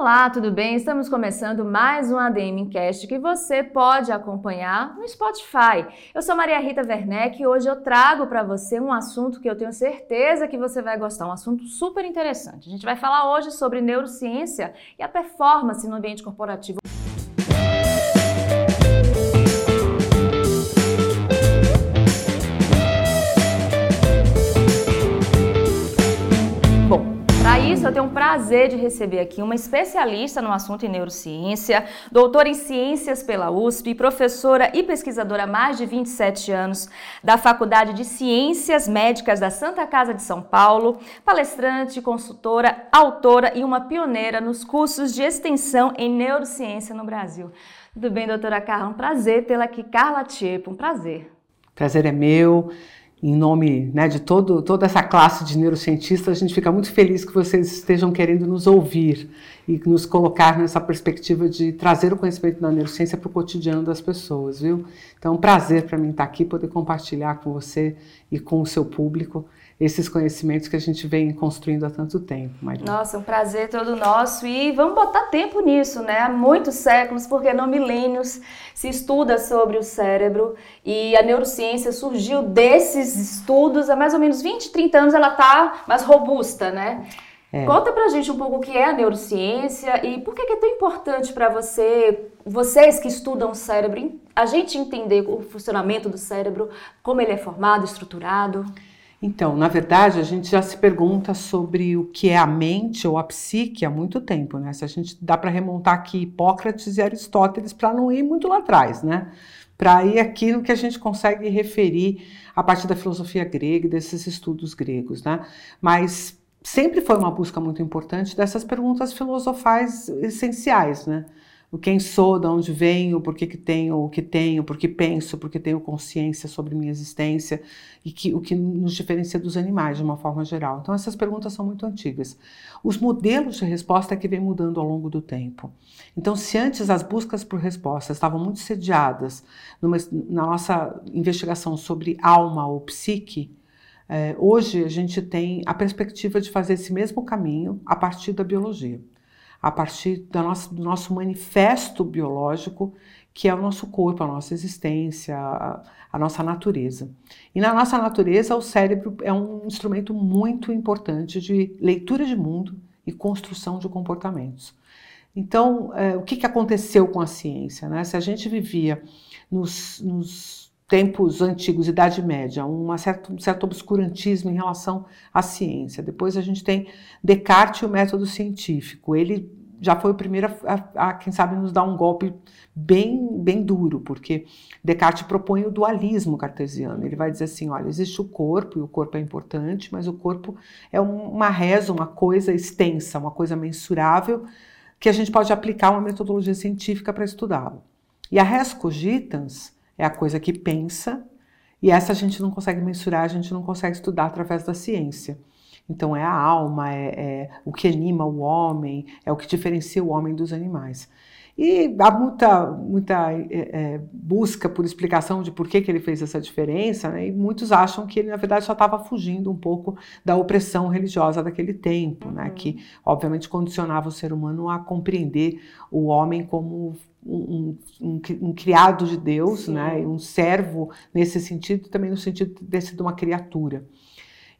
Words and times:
Olá, 0.00 0.30
tudo 0.30 0.52
bem? 0.52 0.76
Estamos 0.76 1.08
começando 1.08 1.64
mais 1.64 2.12
um 2.12 2.16
ADM 2.16 2.70
Cast 2.70 3.04
que 3.04 3.18
você 3.18 3.64
pode 3.64 4.12
acompanhar 4.12 4.94
no 4.96 5.08
Spotify. 5.08 5.84
Eu 6.14 6.22
sou 6.22 6.36
Maria 6.36 6.60
Rita 6.60 6.82
Werneck 6.86 7.42
e 7.42 7.46
hoje 7.48 7.68
eu 7.68 7.82
trago 7.82 8.28
para 8.28 8.44
você 8.44 8.78
um 8.78 8.92
assunto 8.92 9.40
que 9.40 9.50
eu 9.50 9.56
tenho 9.56 9.72
certeza 9.72 10.46
que 10.46 10.56
você 10.56 10.80
vai 10.80 10.96
gostar, 10.96 11.26
um 11.26 11.32
assunto 11.32 11.64
super 11.64 12.04
interessante. 12.04 12.68
A 12.68 12.70
gente 12.70 12.84
vai 12.84 12.94
falar 12.94 13.28
hoje 13.32 13.50
sobre 13.50 13.80
neurociência 13.80 14.72
e 14.96 15.02
a 15.02 15.08
performance 15.08 15.84
no 15.88 15.96
ambiente 15.96 16.22
corporativo. 16.22 16.78
Eu 27.88 27.92
tenho 27.92 28.04
o 28.04 28.10
prazer 28.10 28.68
de 28.68 28.76
receber 28.76 29.18
aqui 29.18 29.40
uma 29.40 29.54
especialista 29.54 30.42
no 30.42 30.52
assunto 30.52 30.84
em 30.84 30.90
neurociência, 30.90 31.86
doutora 32.12 32.46
em 32.46 32.54
ciências 32.54 33.22
pela 33.22 33.50
USP, 33.50 33.94
professora 33.94 34.70
e 34.74 34.82
pesquisadora 34.82 35.44
há 35.44 35.46
mais 35.46 35.78
de 35.78 35.86
27 35.86 36.52
anos 36.52 36.90
da 37.24 37.38
Faculdade 37.38 37.94
de 37.94 38.04
Ciências 38.04 38.86
Médicas 38.86 39.40
da 39.40 39.48
Santa 39.48 39.86
Casa 39.86 40.12
de 40.12 40.20
São 40.20 40.42
Paulo, 40.42 40.98
palestrante, 41.24 42.02
consultora, 42.02 42.86
autora 42.92 43.56
e 43.56 43.64
uma 43.64 43.80
pioneira 43.80 44.38
nos 44.38 44.64
cursos 44.64 45.14
de 45.14 45.22
extensão 45.22 45.94
em 45.96 46.10
neurociência 46.10 46.94
no 46.94 47.06
Brasil. 47.06 47.50
Tudo 47.94 48.10
bem, 48.10 48.26
doutora 48.26 48.60
Carla? 48.60 48.90
Um 48.90 48.92
prazer 48.92 49.46
tê-la 49.46 49.64
aqui. 49.64 49.82
Carla 49.82 50.24
Tiepo, 50.24 50.70
um 50.70 50.76
prazer. 50.76 51.32
Prazer 51.74 52.04
é 52.04 52.12
meu 52.12 52.70
em 53.22 53.34
nome 53.34 53.90
né, 53.92 54.06
de 54.06 54.20
todo, 54.20 54.62
toda 54.62 54.86
essa 54.86 55.02
classe 55.02 55.44
de 55.44 55.58
neurocientistas, 55.58 56.36
a 56.36 56.40
gente 56.40 56.54
fica 56.54 56.70
muito 56.70 56.92
feliz 56.92 57.24
que 57.24 57.34
vocês 57.34 57.72
estejam 57.72 58.12
querendo 58.12 58.46
nos 58.46 58.66
ouvir 58.66 59.28
e 59.66 59.80
nos 59.84 60.06
colocar 60.06 60.58
nessa 60.58 60.80
perspectiva 60.80 61.48
de 61.48 61.72
trazer 61.72 62.12
o 62.12 62.16
conhecimento 62.16 62.60
da 62.60 62.70
neurociência 62.70 63.18
para 63.18 63.28
o 63.28 63.32
cotidiano 63.32 63.82
das 63.82 64.00
pessoas, 64.00 64.60
viu? 64.60 64.84
Então, 65.18 65.32
é 65.32 65.36
um 65.36 65.40
prazer 65.40 65.84
para 65.84 65.98
mim 65.98 66.10
estar 66.10 66.24
aqui, 66.24 66.44
poder 66.44 66.68
compartilhar 66.68 67.40
com 67.40 67.52
você 67.52 67.96
e 68.30 68.38
com 68.38 68.60
o 68.60 68.66
seu 68.66 68.84
público 68.84 69.44
esses 69.80 70.08
conhecimentos 70.08 70.66
que 70.66 70.74
a 70.74 70.80
gente 70.80 71.06
vem 71.06 71.32
construindo 71.32 71.86
há 71.86 71.90
tanto 71.90 72.18
tempo. 72.18 72.54
Maria. 72.60 72.84
Nossa, 72.84 73.16
um 73.16 73.22
prazer 73.22 73.68
todo 73.68 73.94
nosso 73.94 74.44
e 74.44 74.72
vamos 74.72 74.94
botar 74.94 75.26
tempo 75.26 75.60
nisso, 75.60 76.02
né? 76.02 76.18
Há 76.18 76.28
muitos 76.28 76.74
séculos, 76.74 77.26
porque 77.26 77.52
não 77.52 77.66
milênios, 77.68 78.40
se 78.74 78.88
estuda 78.88 79.38
sobre 79.38 79.78
o 79.78 79.82
cérebro 79.82 80.56
e 80.84 81.16
a 81.16 81.22
neurociência 81.22 81.92
surgiu 81.92 82.42
desses 82.42 83.14
estudos 83.16 83.88
há 83.88 83.94
mais 83.94 84.14
ou 84.14 84.20
menos 84.20 84.42
20, 84.42 84.72
30 84.72 84.98
anos, 84.98 85.14
ela 85.14 85.30
está 85.30 85.84
mais 85.86 86.02
robusta, 86.02 86.70
né? 86.70 87.06
É. 87.52 87.64
Conta 87.64 87.92
pra 87.92 88.08
gente 88.08 88.30
um 88.30 88.36
pouco 88.36 88.56
o 88.56 88.60
que 88.60 88.76
é 88.76 88.84
a 88.84 88.92
neurociência 88.92 90.04
e 90.04 90.20
por 90.20 90.34
que 90.34 90.42
é 90.42 90.56
tão 90.56 90.68
importante 90.68 91.32
para 91.32 91.48
você, 91.48 92.28
vocês 92.44 92.98
que 93.00 93.08
estudam 93.08 93.52
o 93.52 93.54
cérebro, 93.54 94.20
a 94.36 94.44
gente 94.44 94.76
entender 94.76 95.24
o 95.26 95.40
funcionamento 95.40 96.10
do 96.10 96.18
cérebro, 96.18 96.68
como 97.02 97.20
ele 97.20 97.32
é 97.32 97.38
formado, 97.38 97.84
estruturado. 97.84 98.66
Então, 99.20 99.56
na 99.56 99.66
verdade, 99.66 100.20
a 100.20 100.22
gente 100.22 100.48
já 100.48 100.62
se 100.62 100.76
pergunta 100.76 101.34
sobre 101.34 101.96
o 101.96 102.04
que 102.04 102.28
é 102.28 102.36
a 102.36 102.46
mente 102.46 103.06
ou 103.06 103.18
a 103.18 103.24
psique 103.24 103.84
há 103.84 103.90
muito 103.90 104.20
tempo, 104.20 104.58
né? 104.58 104.72
Se 104.72 104.84
a 104.84 104.88
gente 104.88 105.16
dá 105.20 105.36
para 105.36 105.50
remontar 105.50 105.94
aqui 105.94 106.18
Hipócrates 106.18 106.96
e 106.96 107.02
Aristóteles 107.02 107.72
para 107.72 107.92
não 107.92 108.12
ir 108.12 108.22
muito 108.22 108.46
lá 108.46 108.58
atrás, 108.58 109.02
né? 109.02 109.32
Para 109.76 110.04
ir 110.04 110.20
aqui 110.20 110.52
no 110.52 110.62
que 110.62 110.70
a 110.70 110.76
gente 110.76 111.00
consegue 111.00 111.48
referir 111.48 112.28
a 112.54 112.62
partir 112.62 112.86
da 112.86 112.94
filosofia 112.94 113.44
grega 113.44 113.86
e 113.86 113.90
desses 113.90 114.24
estudos 114.26 114.72
gregos, 114.72 115.24
né? 115.24 115.44
Mas 115.80 116.38
sempre 116.62 117.00
foi 117.00 117.16
uma 117.16 117.30
busca 117.30 117.58
muito 117.60 117.82
importante 117.82 118.36
dessas 118.36 118.62
perguntas 118.62 119.12
filosofais 119.12 120.08
essenciais, 120.08 121.06
né? 121.06 121.26
O 121.70 121.76
quem 121.76 122.00
sou, 122.00 122.38
de 122.38 122.46
onde 122.46 122.72
venho, 122.72 123.20
por 123.20 123.34
que, 123.34 123.46
que 123.46 123.56
tenho 123.58 124.02
o 124.02 124.08
que 124.08 124.22
tenho, 124.22 124.64
por 124.64 124.78
que 124.78 124.88
penso, 124.88 125.36
por 125.36 125.50
que 125.50 125.60
tenho 125.60 125.78
consciência 125.80 126.48
sobre 126.48 126.74
minha 126.74 126.90
existência 126.90 127.60
e 128.02 128.10
que, 128.10 128.34
o 128.34 128.40
que 128.40 128.54
nos 128.54 128.94
diferencia 128.94 129.38
dos 129.38 129.54
animais 129.56 129.98
de 129.98 130.02
uma 130.02 130.16
forma 130.16 130.44
geral. 130.44 130.80
Então 130.80 130.94
essas 130.94 131.14
perguntas 131.14 131.52
são 131.52 131.66
muito 131.66 131.84
antigas. 131.84 132.38
Os 132.82 132.96
modelos 132.96 133.56
de 133.56 133.66
resposta 133.66 134.14
é 134.14 134.16
que 134.16 134.26
vem 134.26 134.40
mudando 134.40 134.80
ao 134.80 134.86
longo 134.86 135.10
do 135.10 135.20
tempo. 135.20 135.70
Então 136.16 136.34
se 136.34 136.56
antes 136.56 136.88
as 136.88 137.02
buscas 137.02 137.44
por 137.44 137.60
respostas 137.60 138.16
estavam 138.16 138.42
muito 138.42 138.60
sediadas 138.60 139.44
numa, 139.80 139.98
na 140.10 140.46
nossa 140.46 140.98
investigação 141.12 141.76
sobre 141.76 142.16
alma 142.22 142.66
ou 142.66 142.80
psique, 142.80 143.54
é, 144.08 144.34
hoje 144.38 144.82
a 144.82 144.88
gente 144.88 145.20
tem 145.20 145.62
a 145.66 145.74
perspectiva 145.74 146.40
de 146.40 146.50
fazer 146.50 146.74
esse 146.74 146.94
mesmo 146.94 147.22
caminho 147.26 147.78
a 147.84 147.94
partir 147.94 148.32
da 148.32 148.42
biologia 148.42 148.98
a 149.60 149.70
partir 149.70 150.18
do 150.30 150.42
nosso, 150.42 150.74
do 150.74 150.82
nosso 150.82 151.14
manifesto 151.14 152.04
biológico, 152.04 152.94
que 153.34 153.48
é 153.48 153.54
o 153.54 153.60
nosso 153.60 153.86
corpo, 153.88 154.22
a 154.22 154.26
nossa 154.26 154.54
existência, 154.54 155.36
a, 155.36 155.82
a 156.12 156.18
nossa 156.18 156.42
natureza. 156.42 157.10
E 157.54 157.60
na 157.60 157.72
nossa 157.72 157.98
natureza, 157.98 158.56
o 158.56 158.62
cérebro 158.62 159.16
é 159.22 159.32
um 159.32 159.66
instrumento 159.66 160.14
muito 160.14 160.72
importante 160.72 161.40
de 161.40 161.76
leitura 161.80 162.24
de 162.24 162.36
mundo 162.36 162.76
e 163.06 163.12
construção 163.12 163.78
de 163.78 163.88
comportamentos. 163.88 164.74
Então, 165.34 165.94
é, 165.94 166.16
o 166.16 166.22
que, 166.22 166.36
que 166.36 166.46
aconteceu 166.46 167.06
com 167.06 167.20
a 167.20 167.26
ciência? 167.26 167.88
Né? 167.88 168.02
Se 168.02 168.16
a 168.16 168.20
gente 168.20 168.48
vivia 168.48 169.02
nos, 169.50 170.00
nos 170.00 170.67
tempos 170.88 171.42
antigos, 171.42 171.86
Idade 171.86 172.22
Média, 172.22 172.64
certa, 172.96 173.30
um 173.30 173.38
certo 173.38 173.64
obscurantismo 173.64 174.50
em 174.50 174.54
relação 174.54 175.04
à 175.32 175.42
ciência. 175.42 176.02
Depois 176.02 176.34
a 176.36 176.40
gente 176.40 176.64
tem 176.64 176.88
Descartes 177.22 177.82
e 177.82 177.84
o 177.84 177.88
método 177.90 178.24
científico. 178.24 179.14
Ele 179.14 179.52
já 179.80 179.94
foi 179.94 180.10
o 180.10 180.14
primeiro 180.14 180.46
a, 180.64 180.74
a, 180.96 181.08
a, 181.10 181.14
quem 181.14 181.30
sabe, 181.30 181.54
nos 181.56 181.70
dar 181.70 181.84
um 181.84 181.94
golpe 181.94 182.34
bem, 182.74 183.38
bem 183.38 183.62
duro, 183.62 184.00
porque 184.00 184.46
Descartes 184.82 185.22
propõe 185.24 185.66
o 185.66 185.70
dualismo 185.70 186.38
cartesiano. 186.38 187.04
Ele 187.04 187.14
vai 187.14 187.30
dizer 187.30 187.44
assim: 187.44 187.68
olha, 187.68 187.86
existe 187.86 188.18
o 188.20 188.24
corpo, 188.24 188.78
e 188.78 188.82
o 188.82 188.88
corpo 188.88 189.18
é 189.18 189.20
importante, 189.20 189.92
mas 189.92 190.08
o 190.08 190.14
corpo 190.14 190.56
é 190.90 190.98
uma 190.98 191.50
reza, 191.50 191.92
uma 191.92 192.06
coisa 192.06 192.52
extensa, 192.52 193.18
uma 193.18 193.30
coisa 193.30 193.54
mensurável, 193.54 194.46
que 194.98 195.08
a 195.08 195.12
gente 195.12 195.30
pode 195.30 195.52
aplicar 195.52 195.90
uma 195.90 196.00
metodologia 196.00 196.54
científica 196.54 197.12
para 197.12 197.26
estudá-lo. 197.26 197.82
E 198.32 198.38
a 198.38 198.42
res 198.42 198.72
cogitans 198.72 199.77
é 199.98 200.04
a 200.04 200.10
coisa 200.10 200.40
que 200.40 200.56
pensa, 200.56 201.26
e 201.82 201.90
essa 201.90 202.12
a 202.12 202.14
gente 202.14 202.40
não 202.40 202.50
consegue 202.50 202.80
mensurar, 202.80 203.24
a 203.24 203.28
gente 203.28 203.52
não 203.52 203.62
consegue 203.62 203.96
estudar 203.96 204.26
através 204.26 204.64
da 204.64 204.72
ciência. 204.72 205.38
Então 205.88 206.14
é 206.14 206.22
a 206.22 206.32
alma, 206.32 206.92
é, 206.92 207.06
é, 207.06 207.50
o 207.64 207.72
que 207.72 207.88
anima 207.88 208.24
o 208.24 208.38
homem, 208.38 209.06
é 209.24 209.32
o 209.32 209.36
que 209.36 209.46
diferencia 209.46 210.02
o 210.02 210.08
homem 210.08 210.34
dos 210.34 210.52
animais. 210.52 211.08
E 211.58 211.92
há 211.98 212.10
muita, 212.12 212.70
muita 212.70 213.32
é, 213.32 213.48
é, 213.50 214.00
busca 214.12 214.68
por 214.68 214.84
explicação 214.84 215.42
de 215.42 215.50
por 215.50 215.66
que, 215.66 215.80
que 215.80 215.90
ele 215.90 215.98
fez 215.98 216.22
essa 216.22 216.40
diferença, 216.40 217.08
né? 217.08 217.26
e 217.26 217.32
muitos 217.32 217.72
acham 217.72 218.06
que 218.06 218.20
ele, 218.20 218.28
na 218.28 218.36
verdade, 218.36 218.64
só 218.64 218.74
estava 218.74 219.00
fugindo 219.00 219.50
um 219.50 219.56
pouco 219.56 219.98
da 220.24 220.36
opressão 220.36 220.86
religiosa 220.86 221.42
daquele 221.42 221.74
tempo, 221.74 222.30
né? 222.30 222.42
uhum. 222.42 222.48
né? 222.48 222.52
que, 222.54 222.84
obviamente, 223.04 223.48
condicionava 223.48 224.08
o 224.08 224.12
ser 224.12 224.32
humano 224.32 224.70
a 224.70 224.78
compreender 224.78 225.60
o 225.90 226.06
homem 226.06 226.44
como 226.44 226.96
um, 227.28 227.78
um, 228.00 228.20
um 228.40 228.52
criado 228.54 229.04
de 229.06 229.16
Deus, 229.16 229.68
né? 229.68 229.98
um 229.98 230.18
servo 230.18 230.90
nesse 231.12 231.40
sentido, 231.40 231.88
também 231.88 232.10
no 232.10 232.16
sentido 232.16 232.54
de 232.60 232.66
ter 232.66 232.80
sido 232.80 233.02
uma 233.02 233.12
criatura. 233.12 233.84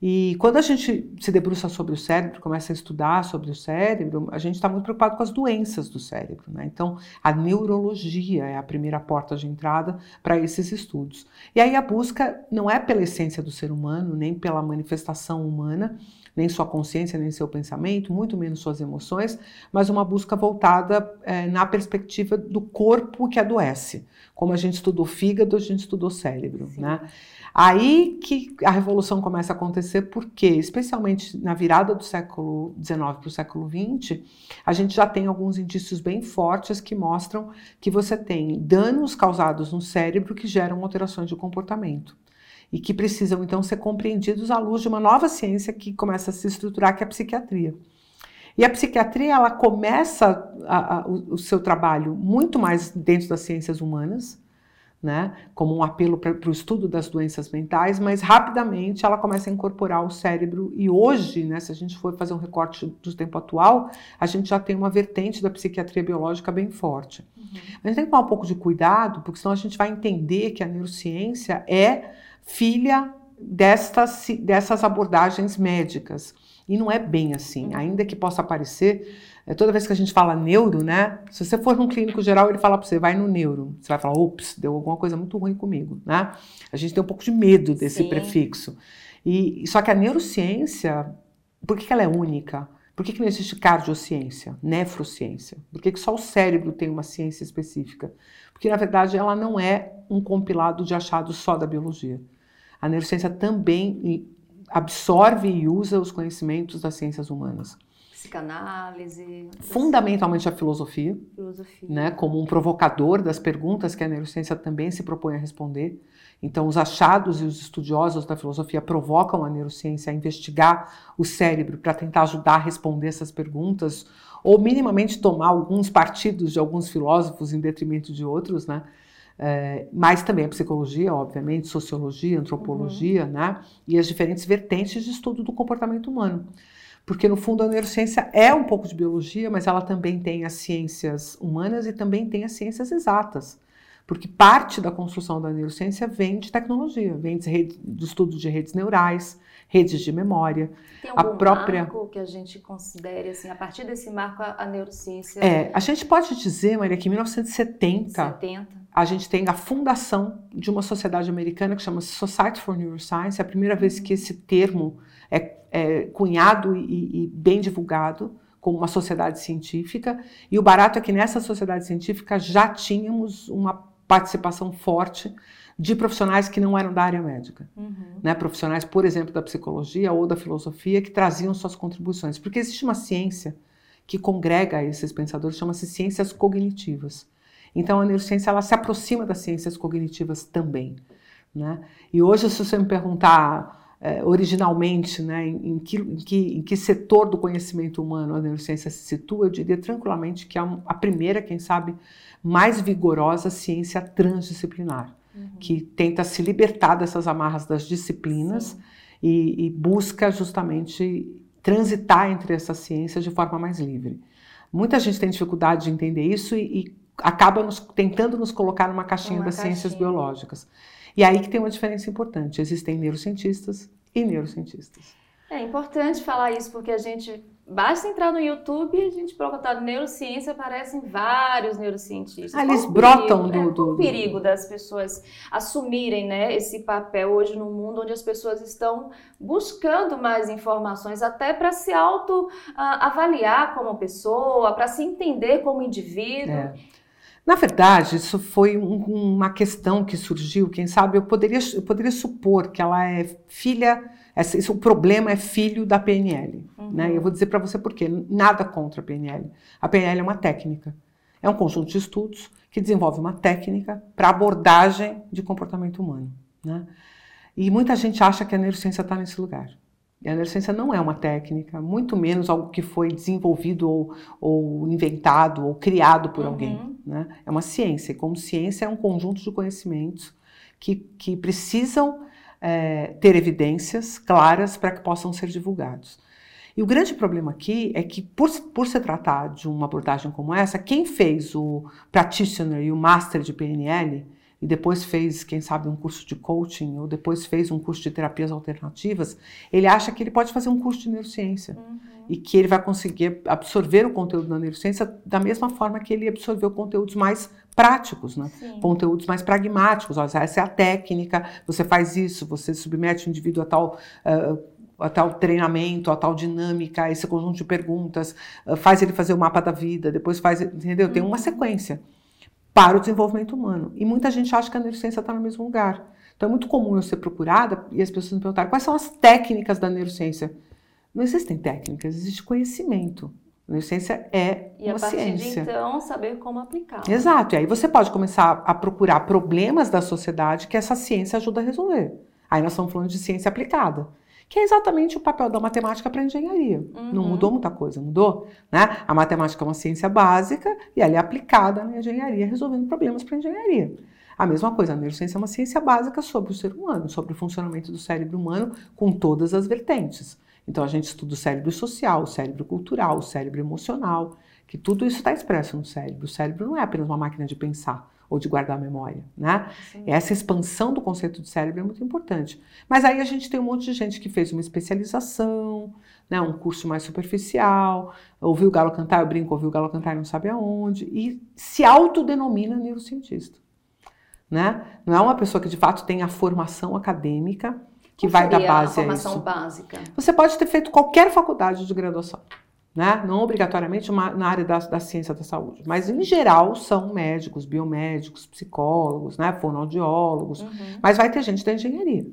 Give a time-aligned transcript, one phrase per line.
[0.00, 4.28] E quando a gente se debruça sobre o cérebro, começa a estudar sobre o cérebro,
[4.30, 6.44] a gente está muito preocupado com as doenças do cérebro.
[6.46, 6.66] Né?
[6.72, 11.26] Então, a neurologia é a primeira porta de entrada para esses estudos.
[11.52, 15.98] E aí a busca não é pela essência do ser humano, nem pela manifestação humana,
[16.38, 19.37] nem sua consciência, nem seu pensamento, muito menos suas emoções,
[19.72, 24.06] mas uma busca voltada é, na perspectiva do corpo que adoece.
[24.37, 26.70] Como a gente estudou fígado, a gente estudou cérebro.
[26.79, 27.00] Né?
[27.52, 33.26] Aí que a revolução começa a acontecer, porque, especialmente na virada do século XIX para
[33.26, 34.20] o século XX,
[34.64, 37.50] a gente já tem alguns indícios bem fortes que mostram
[37.81, 42.17] que você tem danos causados no cérebro que geram alterações de comportamento
[42.73, 46.35] e que precisam então ser compreendidos à luz de uma nova ciência que começa a
[46.35, 47.75] se estruturar, que é a psiquiatria.
[48.56, 53.41] E a psiquiatria ela começa a, a, o, o seu trabalho muito mais dentro das
[53.41, 54.38] ciências humanas,
[55.00, 59.53] né, como um apelo para o estudo das doenças mentais, mas rapidamente ela começa a
[59.53, 63.38] incorporar o cérebro e hoje, né, se a gente for fazer um recorte do tempo
[63.38, 67.25] atual, a gente já tem uma vertente da psiquiatria biológica bem forte.
[67.37, 67.44] Uhum.
[67.53, 69.88] Mas a gente tem que tomar um pouco de cuidado, porque senão a gente vai
[69.88, 72.11] entender que a neurociência é
[72.48, 76.34] filha destas, dessas abordagens médicas.
[76.66, 79.16] E não é bem assim, ainda que possa parecer.
[79.46, 81.20] É, toda vez que a gente fala neuro, né?
[81.30, 83.76] Se você for num clínico geral, ele fala para você, vai no neuro.
[83.80, 86.32] Você vai falar, ops, deu alguma coisa muito ruim comigo, né?
[86.72, 88.08] A gente tem um pouco de medo desse Sim.
[88.08, 88.76] prefixo.
[89.24, 91.14] E só que a neurociência,
[91.66, 92.68] por que, que ela é única?
[92.94, 95.58] Por que, que não existe cardiociência, nefrociência?
[95.70, 98.12] Por que, que só o cérebro tem uma ciência específica?
[98.52, 102.20] Porque, na verdade, ela não é um compilado de achados só da biologia.
[102.80, 104.28] A neurociência também
[104.69, 107.76] absorve e usa os conhecimentos das ciências humanas.
[108.12, 109.48] Psicanálise.
[109.60, 111.88] Fundamentalmente a filosofia, filosofia.
[111.88, 116.02] Né, como um provocador das perguntas que a neurociência também se propõe a responder.
[116.42, 121.78] Então, os achados e os estudiosos da filosofia provocam a neurociência a investigar o cérebro
[121.78, 124.06] para tentar ajudar a responder essas perguntas,
[124.42, 128.82] ou minimamente tomar alguns partidos de alguns filósofos em detrimento de outros, né?
[129.38, 133.31] É, mas também a psicologia, obviamente, sociologia, antropologia, uhum.
[133.31, 133.61] né?
[133.87, 136.46] E as diferentes vertentes de estudo do comportamento humano.
[137.06, 140.55] Porque, no fundo, a neurociência é um pouco de biologia, mas ela também tem as
[140.55, 143.58] ciências humanas e também tem as ciências exatas.
[144.06, 148.49] Porque parte da construção da neurociência vem de tecnologia, vem de rede, do estudo de
[148.49, 149.38] redes neurais,
[149.69, 150.70] redes de memória.
[151.00, 151.82] Tem algum a própria...
[151.82, 155.41] marco que a gente considere, assim, a partir desse marco, a, a neurociência...
[155.41, 158.11] É, a gente pode dizer, Maria, que em 1970...
[158.41, 163.40] 70 a gente tem a fundação de uma sociedade americana que chama Society for Neuroscience.
[163.40, 164.98] É a primeira vez que esse termo
[165.30, 170.18] é, é cunhado e, e, bem divulgado como uma sociedade científica.
[170.50, 175.32] E o barato é que nessa sociedade científica já tínhamos uma participação forte
[175.78, 177.94] de profissionais que não eram da área médica, uhum.
[178.20, 178.34] né?
[178.34, 182.96] profissionais, por exemplo, da psicologia ou da filosofia que traziam suas contribuições, porque existe uma
[182.96, 183.54] ciência
[184.08, 187.28] que congrega esses pensadores, chama-se ciências cognitivas.
[187.78, 190.96] Então a neurociência ela se aproxima das ciências cognitivas também.
[191.54, 191.80] Né?
[192.12, 196.76] E hoje, se você me perguntar é, originalmente né, em, que, em, que, em que
[196.76, 201.40] setor do conhecimento humano a neurociência se situa, eu diria tranquilamente que é a primeira,
[201.40, 201.94] quem sabe,
[202.42, 205.50] mais vigorosa ciência transdisciplinar, uhum.
[205.60, 208.76] que tenta se libertar dessas amarras das disciplinas
[209.22, 211.32] e, e busca justamente
[211.62, 214.20] transitar entre essas ciências de forma mais livre.
[214.72, 219.05] Muita gente tem dificuldade de entender isso e, e acaba nos, tentando nos colocar numa
[219.05, 219.75] caixinha uma das caixinha.
[219.75, 220.69] ciências biológicas.
[221.17, 222.61] E aí que tem uma diferença importante.
[222.61, 225.15] Existem neurocientistas e neurocientistas.
[225.50, 229.81] É importante falar isso porque a gente basta entrar no YouTube e a gente perguntar
[229.81, 232.55] neurociência, aparecem vários neurocientistas.
[232.55, 237.56] Ah, eles brotam perigo, do, é, do, perigo das pessoas assumirem né, esse papel hoje
[237.56, 243.75] no mundo onde as pessoas estão buscando mais informações até para se auto uh, avaliar
[243.75, 246.55] como pessoa, para se entender como indivíduo.
[246.55, 246.75] É.
[247.48, 252.12] Na verdade, isso foi um, uma questão que surgiu, quem sabe, eu poderia, eu poderia
[252.12, 254.04] supor que ela é filha,
[254.36, 256.68] essa, isso, o problema é filho da PNL.
[256.76, 256.90] Uhum.
[256.90, 257.16] Né?
[257.16, 259.50] Eu vou dizer para você por quê, nada contra a PNL.
[259.80, 260.94] A PNL é uma técnica,
[261.42, 266.30] é um conjunto de estudos que desenvolve uma técnica para abordagem de comportamento humano.
[266.62, 266.86] Né?
[267.56, 269.70] E muita gente acha que a neurociência está nesse lugar.
[270.20, 274.88] E a neurociência não é uma técnica, muito menos algo que foi desenvolvido ou, ou
[274.88, 276.50] inventado ou criado por uhum.
[276.50, 276.97] alguém.
[277.08, 277.27] Né?
[277.46, 280.34] É uma ciência, e como ciência é um conjunto de conhecimentos
[280.79, 282.27] que, que precisam
[282.60, 286.19] é, ter evidências claras para que possam ser divulgados.
[286.77, 290.55] E o grande problema aqui é que, por, por se tratar de uma abordagem como
[290.55, 294.27] essa, quem fez o practitioner e o master de PNL
[294.60, 298.10] e depois fez, quem sabe, um curso de coaching, ou depois fez um curso de
[298.10, 299.38] terapias alternativas,
[299.72, 301.77] ele acha que ele pode fazer um curso de neurociência.
[301.77, 301.98] Uhum.
[302.29, 306.29] E que ele vai conseguir absorver o conteúdo da neurociência da mesma forma que ele
[306.29, 308.50] absorveu conteúdos mais práticos, né?
[308.82, 310.19] conteúdos mais pragmáticos.
[310.19, 313.98] Olha, essa é a técnica, você faz isso, você submete o indivíduo a tal.
[314.27, 318.34] Uh, a tal treinamento, a tal dinâmica, a esse conjunto de perguntas,
[318.67, 321.08] uh, faz ele fazer o mapa da vida, depois faz, entendeu?
[321.08, 321.38] Tem uma uhum.
[321.38, 322.00] sequência
[322.79, 323.91] para o desenvolvimento humano.
[323.97, 326.15] E muita gente acha que a neurociência está no mesmo lugar.
[326.37, 329.11] Então é muito comum eu ser procurada e as pessoas me perguntarem quais são as
[329.11, 330.56] técnicas da neurociência.
[331.13, 333.35] Não existem técnicas, existe conhecimento.
[333.69, 335.17] A neurociência é e uma ciência.
[335.19, 337.03] E a partir de então saber como aplicar.
[337.11, 337.56] Exato.
[337.56, 341.65] E aí você pode começar a procurar problemas da sociedade que essa ciência ajuda a
[341.65, 342.13] resolver.
[342.49, 344.06] Aí nós estamos falando de ciência aplicada
[344.48, 346.78] que é exatamente o papel da matemática para a engenharia.
[346.78, 347.12] Uhum.
[347.12, 348.46] Não mudou muita coisa, mudou?
[348.72, 348.98] Né?
[349.06, 353.36] A matemática é uma ciência básica e ela é aplicada na engenharia, resolvendo problemas para
[353.36, 353.94] a engenharia.
[354.38, 357.36] A mesma coisa, a neurociência é uma ciência básica sobre o ser humano, sobre o
[357.36, 360.38] funcionamento do cérebro humano com todas as vertentes.
[360.67, 364.36] Então a gente estuda o cérebro social, o cérebro cultural, o cérebro emocional,
[364.67, 366.24] que tudo isso está expresso no cérebro.
[366.24, 369.69] O cérebro não é apenas uma máquina de pensar ou de guardar memória, né?
[369.91, 370.05] Sim.
[370.06, 372.63] Essa expansão do conceito de cérebro é muito importante.
[372.89, 375.94] Mas aí a gente tem um monte de gente que fez uma especialização,
[376.29, 380.13] né, um curso mais superficial, ouviu o galo cantar, eu brinco, ouviu o galo cantar
[380.13, 383.58] e não sabe aonde, e se autodenomina neurocientista.
[384.51, 384.85] Né?
[385.06, 387.81] Não é uma pessoa que de fato tem a formação acadêmica
[388.17, 389.39] que Qual vai dar base a, a isso.
[389.39, 390.01] básica?
[390.17, 392.41] Você pode ter feito qualquer faculdade de graduação.
[392.94, 393.22] Né?
[393.26, 397.64] Não obrigatoriamente uma, na área da, da, ciência da saúde, mas em geral são médicos,
[397.64, 399.52] biomédicos, psicólogos, né?
[399.52, 400.98] fonoaudiólogos, uhum.
[401.00, 402.26] mas vai ter gente da engenharia.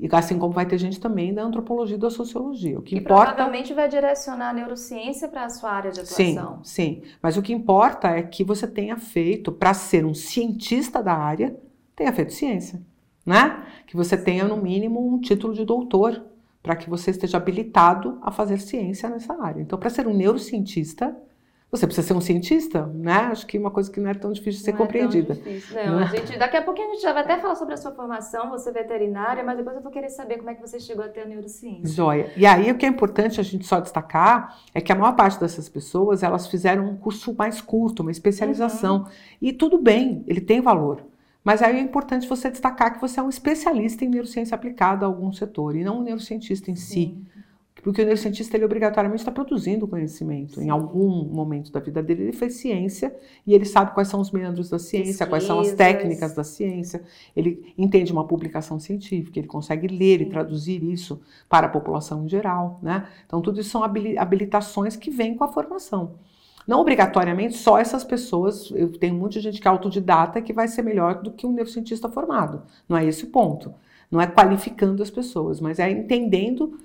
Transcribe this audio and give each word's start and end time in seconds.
E 0.00 0.08
assim 0.12 0.38
como 0.38 0.54
vai 0.54 0.64
ter 0.64 0.78
gente 0.78 0.98
também 0.98 1.34
da 1.34 1.42
antropologia 1.42 1.96
e 1.96 2.00
da 2.00 2.08
sociologia. 2.08 2.78
O 2.78 2.82
que, 2.82 2.96
que 2.96 3.02
importa... 3.02 3.34
provavelmente 3.34 3.74
vai 3.74 3.86
direcionar 3.86 4.48
a 4.48 4.52
neurociência 4.54 5.28
para 5.28 5.44
a 5.44 5.50
sua 5.50 5.70
área 5.70 5.90
de 5.90 6.00
atuação. 6.00 6.60
Sim, 6.62 7.02
sim. 7.02 7.02
Mas 7.22 7.36
o 7.36 7.42
que 7.42 7.52
importa 7.52 8.08
é 8.08 8.22
que 8.22 8.42
você 8.42 8.66
tenha 8.66 8.96
feito, 8.96 9.52
para 9.52 9.74
ser 9.74 10.06
um 10.06 10.14
cientista 10.14 11.02
da 11.02 11.12
área, 11.12 11.54
tenha 11.94 12.10
feito 12.14 12.32
ciência. 12.32 12.80
Né? 13.26 13.62
Que 13.86 13.94
você 13.94 14.16
tenha, 14.16 14.44
no 14.44 14.56
mínimo, 14.56 15.06
um 15.06 15.20
título 15.20 15.52
de 15.52 15.66
doutor, 15.66 16.24
para 16.62 16.76
que 16.76 16.90
você 16.90 17.10
esteja 17.10 17.36
habilitado 17.36 18.18
a 18.22 18.30
fazer 18.30 18.58
ciência 18.58 19.08
nessa 19.08 19.40
área. 19.42 19.60
Então, 19.60 19.78
para 19.78 19.90
ser 19.90 20.06
um 20.06 20.14
neurocientista, 20.14 21.16
você 21.70 21.86
precisa 21.86 22.08
ser 22.08 22.14
um 22.14 22.20
cientista, 22.20 22.86
né? 22.86 23.28
Acho 23.30 23.46
que 23.46 23.56
é 23.56 23.60
uma 23.60 23.70
coisa 23.70 23.90
que 23.90 24.00
não 24.00 24.10
é 24.10 24.14
tão 24.14 24.32
difícil 24.32 24.58
de 24.58 24.64
ser 24.64 24.72
não 24.72 24.78
compreendida. 24.78 25.34
É 25.34 25.36
tão 25.36 25.44
difícil. 25.44 25.76
Não, 25.76 25.92
não. 25.92 25.98
A 26.00 26.06
gente, 26.06 26.36
daqui 26.36 26.56
a 26.56 26.62
pouquinho 26.62 26.88
a 26.88 26.92
gente 26.94 27.02
já 27.02 27.12
vai 27.12 27.22
até 27.22 27.38
falar 27.38 27.54
sobre 27.54 27.74
a 27.74 27.76
sua 27.76 27.92
formação, 27.92 28.50
você 28.50 28.70
é 28.70 28.72
veterinária, 28.72 29.44
mas 29.44 29.56
depois 29.56 29.76
eu 29.76 29.82
vou 29.82 29.92
querer 29.92 30.08
saber 30.08 30.38
como 30.38 30.50
é 30.50 30.54
que 30.54 30.60
você 30.60 30.80
chegou 30.80 31.04
até 31.04 31.22
a 31.22 31.26
neurociência. 31.26 31.94
Joia. 31.94 32.32
E 32.36 32.44
aí 32.44 32.72
o 32.72 32.76
que 32.76 32.84
é 32.84 32.88
importante 32.88 33.40
a 33.40 33.44
gente 33.44 33.64
só 33.66 33.78
destacar 33.78 34.58
é 34.74 34.80
que 34.80 34.90
a 34.90 34.96
maior 34.96 35.14
parte 35.14 35.38
dessas 35.38 35.68
pessoas, 35.68 36.24
elas 36.24 36.48
fizeram 36.48 36.88
um 36.88 36.96
curso 36.96 37.32
mais 37.38 37.60
curto, 37.60 38.02
uma 38.02 38.10
especialização. 38.10 39.02
Uhum. 39.02 39.08
E 39.40 39.52
tudo 39.52 39.80
bem, 39.80 40.24
ele 40.26 40.40
tem 40.40 40.60
valor. 40.60 41.04
Mas 41.42 41.62
aí 41.62 41.78
é 41.78 41.80
importante 41.80 42.28
você 42.28 42.50
destacar 42.50 42.92
que 42.94 43.00
você 43.00 43.18
é 43.18 43.22
um 43.22 43.28
especialista 43.28 44.04
em 44.04 44.08
neurociência 44.08 44.54
aplicada 44.54 45.06
a 45.06 45.08
algum 45.08 45.32
setor 45.32 45.74
e 45.74 45.82
não 45.82 46.00
um 46.00 46.02
neurocientista 46.02 46.70
em 46.70 46.76
Sim. 46.76 47.16
si. 47.26 47.30
Porque 47.82 48.02
o 48.02 48.04
neurocientista, 48.04 48.56
ele 48.56 48.64
obrigatoriamente 48.64 49.22
está 49.22 49.32
produzindo 49.32 49.88
conhecimento. 49.88 50.56
Sim. 50.56 50.66
Em 50.66 50.68
algum 50.68 51.24
momento 51.24 51.72
da 51.72 51.80
vida 51.80 52.02
dele, 52.02 52.24
ele 52.24 52.32
fez 52.32 52.54
ciência 52.56 53.14
e 53.46 53.54
ele 53.54 53.64
sabe 53.64 53.94
quais 53.94 54.08
são 54.08 54.20
os 54.20 54.30
meandros 54.30 54.68
da 54.68 54.78
ciência, 54.78 55.26
Pesquisas. 55.26 55.28
quais 55.28 55.44
são 55.44 55.60
as 55.60 55.72
técnicas 55.72 56.34
da 56.34 56.44
ciência. 56.44 57.02
Ele 57.34 57.72
entende 57.78 58.12
uma 58.12 58.26
publicação 58.26 58.78
científica, 58.78 59.38
ele 59.38 59.48
consegue 59.48 59.86
ler 59.88 60.18
Sim. 60.18 60.24
e 60.24 60.28
traduzir 60.28 60.84
isso 60.84 61.22
para 61.48 61.68
a 61.68 61.70
população 61.70 62.24
em 62.26 62.28
geral. 62.28 62.78
Né? 62.82 63.06
Então, 63.24 63.40
tudo 63.40 63.60
isso 63.60 63.70
são 63.70 63.82
habilitações 63.82 64.94
que 64.94 65.10
vêm 65.10 65.34
com 65.34 65.44
a 65.44 65.48
formação. 65.48 66.16
Não 66.66 66.80
obrigatoriamente 66.80 67.56
só 67.56 67.78
essas 67.78 68.04
pessoas, 68.04 68.70
eu 68.72 68.92
tenho 68.92 69.14
muita 69.14 69.40
gente 69.40 69.60
que 69.60 69.66
é 69.66 69.70
autodidata 69.70 70.40
que 70.42 70.52
vai 70.52 70.68
ser 70.68 70.82
melhor 70.82 71.22
do 71.22 71.32
que 71.32 71.46
um 71.46 71.52
neurocientista 71.52 72.08
formado. 72.08 72.62
Não 72.88 72.96
é 72.96 73.04
esse 73.04 73.24
o 73.24 73.28
ponto. 73.28 73.74
Não 74.10 74.20
é 74.20 74.26
qualificando 74.26 75.02
as 75.02 75.10
pessoas, 75.10 75.60
mas 75.60 75.78
é 75.78 75.90
entendendo 75.90 76.78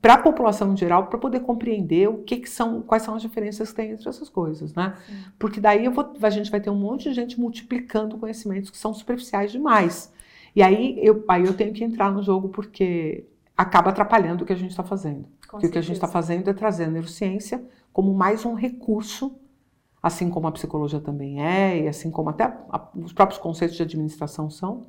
para 0.00 0.14
a 0.14 0.18
população 0.18 0.72
em 0.72 0.76
geral, 0.76 1.06
para 1.06 1.18
poder 1.18 1.40
compreender 1.40 2.08
o 2.08 2.18
que, 2.18 2.36
que, 2.36 2.48
são, 2.48 2.80
quais 2.82 3.02
são 3.02 3.14
as 3.14 3.22
diferenças 3.22 3.70
que 3.70 3.76
tem 3.76 3.90
entre 3.90 4.08
essas 4.08 4.28
coisas, 4.28 4.72
né? 4.74 4.94
Sim. 5.06 5.14
Porque 5.38 5.60
daí 5.60 5.88
vou, 5.88 6.14
a 6.22 6.30
gente 6.30 6.50
vai 6.50 6.60
ter 6.60 6.70
um 6.70 6.76
monte 6.76 7.08
de 7.08 7.14
gente 7.14 7.40
multiplicando 7.40 8.16
conhecimentos 8.16 8.70
que 8.70 8.78
são 8.78 8.94
superficiais 8.94 9.50
demais. 9.50 10.12
E 10.54 10.62
aí 10.62 10.98
eu, 11.02 11.24
aí 11.26 11.44
eu 11.44 11.54
tenho 11.54 11.72
que 11.72 11.82
entrar 11.82 12.12
no 12.12 12.22
jogo 12.22 12.48
porque 12.48 13.24
acaba 13.56 13.90
atrapalhando 13.90 14.44
o 14.44 14.46
que 14.46 14.52
a 14.52 14.56
gente 14.56 14.70
está 14.70 14.84
fazendo. 14.84 15.26
Porque 15.50 15.66
o 15.66 15.70
que 15.70 15.78
a 15.78 15.82
gente 15.82 15.94
está 15.94 16.06
fazendo 16.06 16.48
é 16.48 16.52
trazer 16.52 16.84
a 16.84 16.88
neurociência 16.88 17.64
como 17.96 18.12
mais 18.12 18.44
um 18.44 18.52
recurso, 18.52 19.38
assim 20.02 20.28
como 20.28 20.46
a 20.46 20.52
psicologia 20.52 21.00
também 21.00 21.42
é, 21.42 21.84
e 21.84 21.88
assim 21.88 22.10
como 22.10 22.28
até 22.28 22.44
a, 22.44 22.88
os 22.94 23.10
próprios 23.14 23.40
conceitos 23.40 23.74
de 23.74 23.82
administração 23.82 24.50
são, 24.50 24.82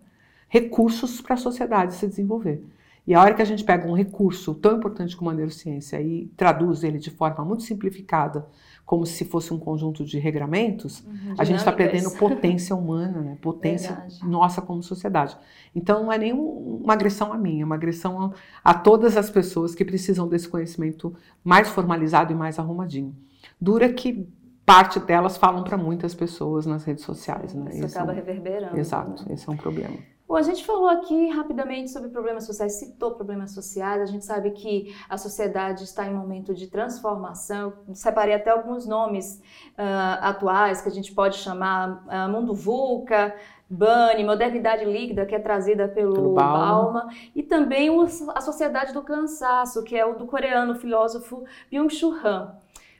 recursos 0.49 1.21
para 1.21 1.35
a 1.35 1.37
sociedade 1.37 1.93
se 1.93 2.05
desenvolver. 2.05 2.61
E 3.07 3.15
a 3.15 3.21
hora 3.21 3.33
que 3.33 3.41
a 3.41 3.45
gente 3.45 3.63
pega 3.63 3.87
um 3.87 3.93
recurso 3.93 4.53
tão 4.55 4.75
importante 4.75 5.15
como 5.15 5.29
a 5.29 5.33
neurociência 5.33 6.01
e 6.01 6.27
traduz 6.35 6.83
ele 6.83 6.97
de 6.97 7.09
forma 7.09 7.45
muito 7.45 7.63
simplificada, 7.63 8.45
como 8.88 9.06
se 9.06 9.25
fosse 9.25 9.53
um 9.53 9.60
conjunto 9.60 10.06
de 10.06 10.17
regramentos, 10.17 11.03
uhum, 11.06 11.36
a 11.38 11.44
gente 11.44 11.58
está 11.58 11.74
perdendo 11.74 12.10
potência 12.12 12.74
humana, 12.74 13.20
né? 13.20 13.38
potência 13.44 13.94
Verdade. 13.94 14.25
nossa 14.25 14.62
como 14.62 14.82
sociedade. 14.82 15.38
Então 15.75 16.03
não 16.03 16.12
é 16.12 16.17
nem 16.17 16.32
uma 16.32 16.94
agressão 16.94 17.34
a 17.34 17.38
mim, 17.38 17.60
é 17.60 17.65
uma 17.65 17.75
agressão 17.75 18.34
a, 18.63 18.72
a 18.72 18.74
todas 18.74 19.17
as 19.17 19.29
pessoas 19.29 19.75
que 19.75 19.84
precisam 19.84 20.25
desse 20.25 20.48
conhecimento 20.48 21.13
mais 21.44 21.67
formalizado 21.67 22.32
e 22.32 22.36
mais 22.36 22.58
arrumadinho. 22.58 23.13
Dura 23.60 23.91
que 23.91 24.25
parte 24.65 25.01
delas 25.01 25.36
falam 25.36 25.65
para 25.65 25.77
muitas 25.77 26.15
pessoas 26.15 26.65
nas 26.65 26.86
redes 26.86 27.03
sociais. 27.03 27.53
Né? 27.53 27.72
Isso 27.74 27.98
acaba 27.98 28.13
é 28.13 28.15
um, 28.15 28.15
reverberando. 28.15 28.77
Exato, 28.79 29.27
né? 29.27 29.36
esse 29.36 29.50
é 29.50 29.51
um 29.51 29.58
problema. 29.58 29.98
Bom, 30.27 30.36
a 30.36 30.41
gente 30.41 30.65
falou 30.65 30.89
aqui 30.89 31.29
rapidamente 31.29 31.89
sobre 31.89 32.10
problemas 32.10 32.46
sociais, 32.46 32.74
citou 32.74 33.12
problemas 33.12 33.51
sociais, 33.51 34.01
a 34.01 34.05
gente 34.05 34.25
sabe 34.25 34.51
que 34.51 34.93
a 35.07 35.17
sociedade 35.17 35.86
está 35.86 36.05
em 36.05 36.13
um 36.13 36.17
momento 36.17 36.53
de 36.53 36.67
transformação, 36.67 37.72
separei 37.93 38.36
até 38.36 38.50
alguns 38.50 38.86
nomes 38.86 39.41
uh, 39.77 40.19
atuais 40.19 40.81
que 40.81 40.89
a 40.89 40.91
gente 40.91 41.13
pode 41.13 41.38
chamar 41.38 42.03
uh, 42.07 42.29
Mundo 42.29 42.53
VUCA, 42.53 43.34
Bunny, 43.69 44.25
Modernidade 44.25 44.84
Líquida, 44.84 45.25
que 45.25 45.34
é 45.34 45.39
trazida 45.39 45.88
pelo, 45.88 46.13
pelo 46.13 46.34
Balma, 46.34 47.07
e 47.34 47.41
também 47.41 47.89
o, 47.89 48.05
a 48.36 48.41
Sociedade 48.41 48.91
do 48.91 49.03
Cansaço, 49.03 49.81
que 49.81 49.96
é 49.96 50.05
o 50.05 50.15
do 50.15 50.25
coreano 50.25 50.75
filósofo 50.75 51.46
Byung-Chul 51.72 52.13
Han. 52.25 52.53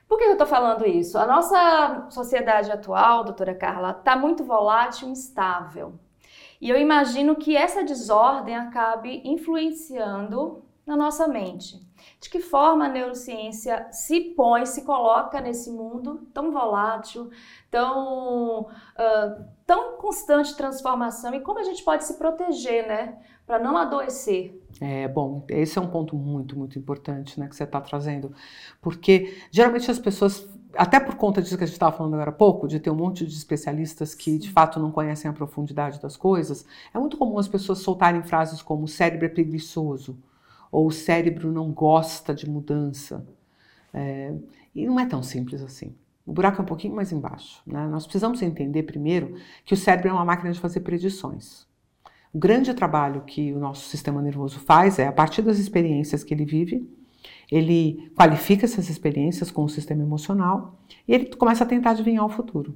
Por 0.08 0.16
que 0.16 0.24
eu 0.24 0.32
estou 0.32 0.46
falando 0.46 0.86
isso? 0.86 1.18
A 1.18 1.26
nossa 1.26 2.06
sociedade 2.08 2.72
atual, 2.72 3.22
doutora 3.22 3.54
Carla, 3.54 3.90
está 3.90 4.16
muito 4.16 4.42
volátil 4.44 5.08
e 5.08 5.10
instável. 5.10 5.92
E 6.60 6.68
eu 6.68 6.76
imagino 6.76 7.36
que 7.36 7.56
essa 7.56 7.84
desordem 7.84 8.56
acabe 8.56 9.22
influenciando 9.24 10.64
na 10.86 10.96
nossa 10.96 11.28
mente. 11.28 11.86
De 12.20 12.30
que 12.30 12.40
forma 12.40 12.86
a 12.86 12.88
neurociência 12.88 13.86
se 13.92 14.20
põe, 14.34 14.64
se 14.64 14.84
coloca 14.84 15.40
nesse 15.40 15.70
mundo 15.70 16.26
tão 16.32 16.50
volátil, 16.50 17.30
tão, 17.70 18.62
uh, 18.62 19.44
tão 19.66 19.98
constante 19.98 20.56
transformação 20.56 21.34
e 21.34 21.40
como 21.40 21.58
a 21.58 21.64
gente 21.64 21.84
pode 21.84 22.04
se 22.04 22.14
proteger, 22.14 22.88
né? 22.88 23.18
Para 23.46 23.58
não 23.58 23.76
adoecer. 23.76 24.58
É, 24.80 25.06
bom, 25.08 25.44
esse 25.48 25.78
é 25.78 25.80
um 25.82 25.88
ponto 25.88 26.16
muito, 26.16 26.56
muito 26.56 26.78
importante, 26.78 27.38
né, 27.38 27.48
que 27.48 27.56
você 27.56 27.64
está 27.64 27.80
trazendo. 27.80 28.32
Porque 28.80 29.36
geralmente 29.50 29.90
as 29.90 29.98
pessoas 29.98 30.46
até 30.74 31.00
por 31.00 31.14
conta 31.14 31.40
disso 31.40 31.56
que 31.56 31.64
a 31.64 31.66
gente 31.66 31.74
estava 31.74 31.96
falando 31.96 32.14
agora 32.14 32.30
há 32.30 32.32
pouco, 32.32 32.68
de 32.68 32.78
ter 32.78 32.90
um 32.90 32.94
monte 32.94 33.26
de 33.26 33.34
especialistas 33.34 34.14
que 34.14 34.38
de 34.38 34.50
fato 34.50 34.78
não 34.78 34.90
conhecem 34.90 35.30
a 35.30 35.34
profundidade 35.34 36.00
das 36.00 36.16
coisas, 36.16 36.64
é 36.92 36.98
muito 36.98 37.16
comum 37.16 37.38
as 37.38 37.48
pessoas 37.48 37.78
soltarem 37.78 38.22
frases 38.22 38.60
como 38.62 38.84
o 38.84 38.88
cérebro 38.88 39.26
é 39.26 39.28
preguiçoso, 39.28 40.18
ou 40.70 40.86
o 40.86 40.92
cérebro 40.92 41.50
não 41.50 41.72
gosta 41.72 42.34
de 42.34 42.48
mudança. 42.48 43.26
É, 43.92 44.34
e 44.74 44.86
não 44.86 45.00
é 45.00 45.06
tão 45.06 45.22
simples 45.22 45.62
assim. 45.62 45.94
O 46.26 46.32
buraco 46.32 46.60
é 46.60 46.62
um 46.62 46.66
pouquinho 46.66 46.94
mais 46.94 47.10
embaixo. 47.10 47.62
Né? 47.66 47.86
Nós 47.88 48.04
precisamos 48.04 48.42
entender 48.42 48.82
primeiro 48.82 49.36
que 49.64 49.72
o 49.72 49.76
cérebro 49.76 50.10
é 50.10 50.12
uma 50.12 50.26
máquina 50.26 50.52
de 50.52 50.60
fazer 50.60 50.80
predições. 50.80 51.66
O 52.32 52.38
grande 52.38 52.74
trabalho 52.74 53.22
que 53.22 53.52
o 53.54 53.58
nosso 53.58 53.88
sistema 53.88 54.20
nervoso 54.20 54.60
faz 54.60 54.98
é, 54.98 55.06
a 55.06 55.12
partir 55.12 55.40
das 55.40 55.58
experiências 55.58 56.22
que 56.22 56.34
ele 56.34 56.44
vive, 56.44 56.86
ele 57.50 58.10
qualifica 58.14 58.64
essas 58.64 58.88
experiências 58.88 59.50
com 59.50 59.64
o 59.64 59.68
sistema 59.68 60.02
emocional 60.02 60.78
e 61.06 61.14
ele 61.14 61.26
começa 61.36 61.64
a 61.64 61.66
tentar 61.66 61.90
adivinhar 61.90 62.24
o 62.24 62.28
futuro. 62.28 62.74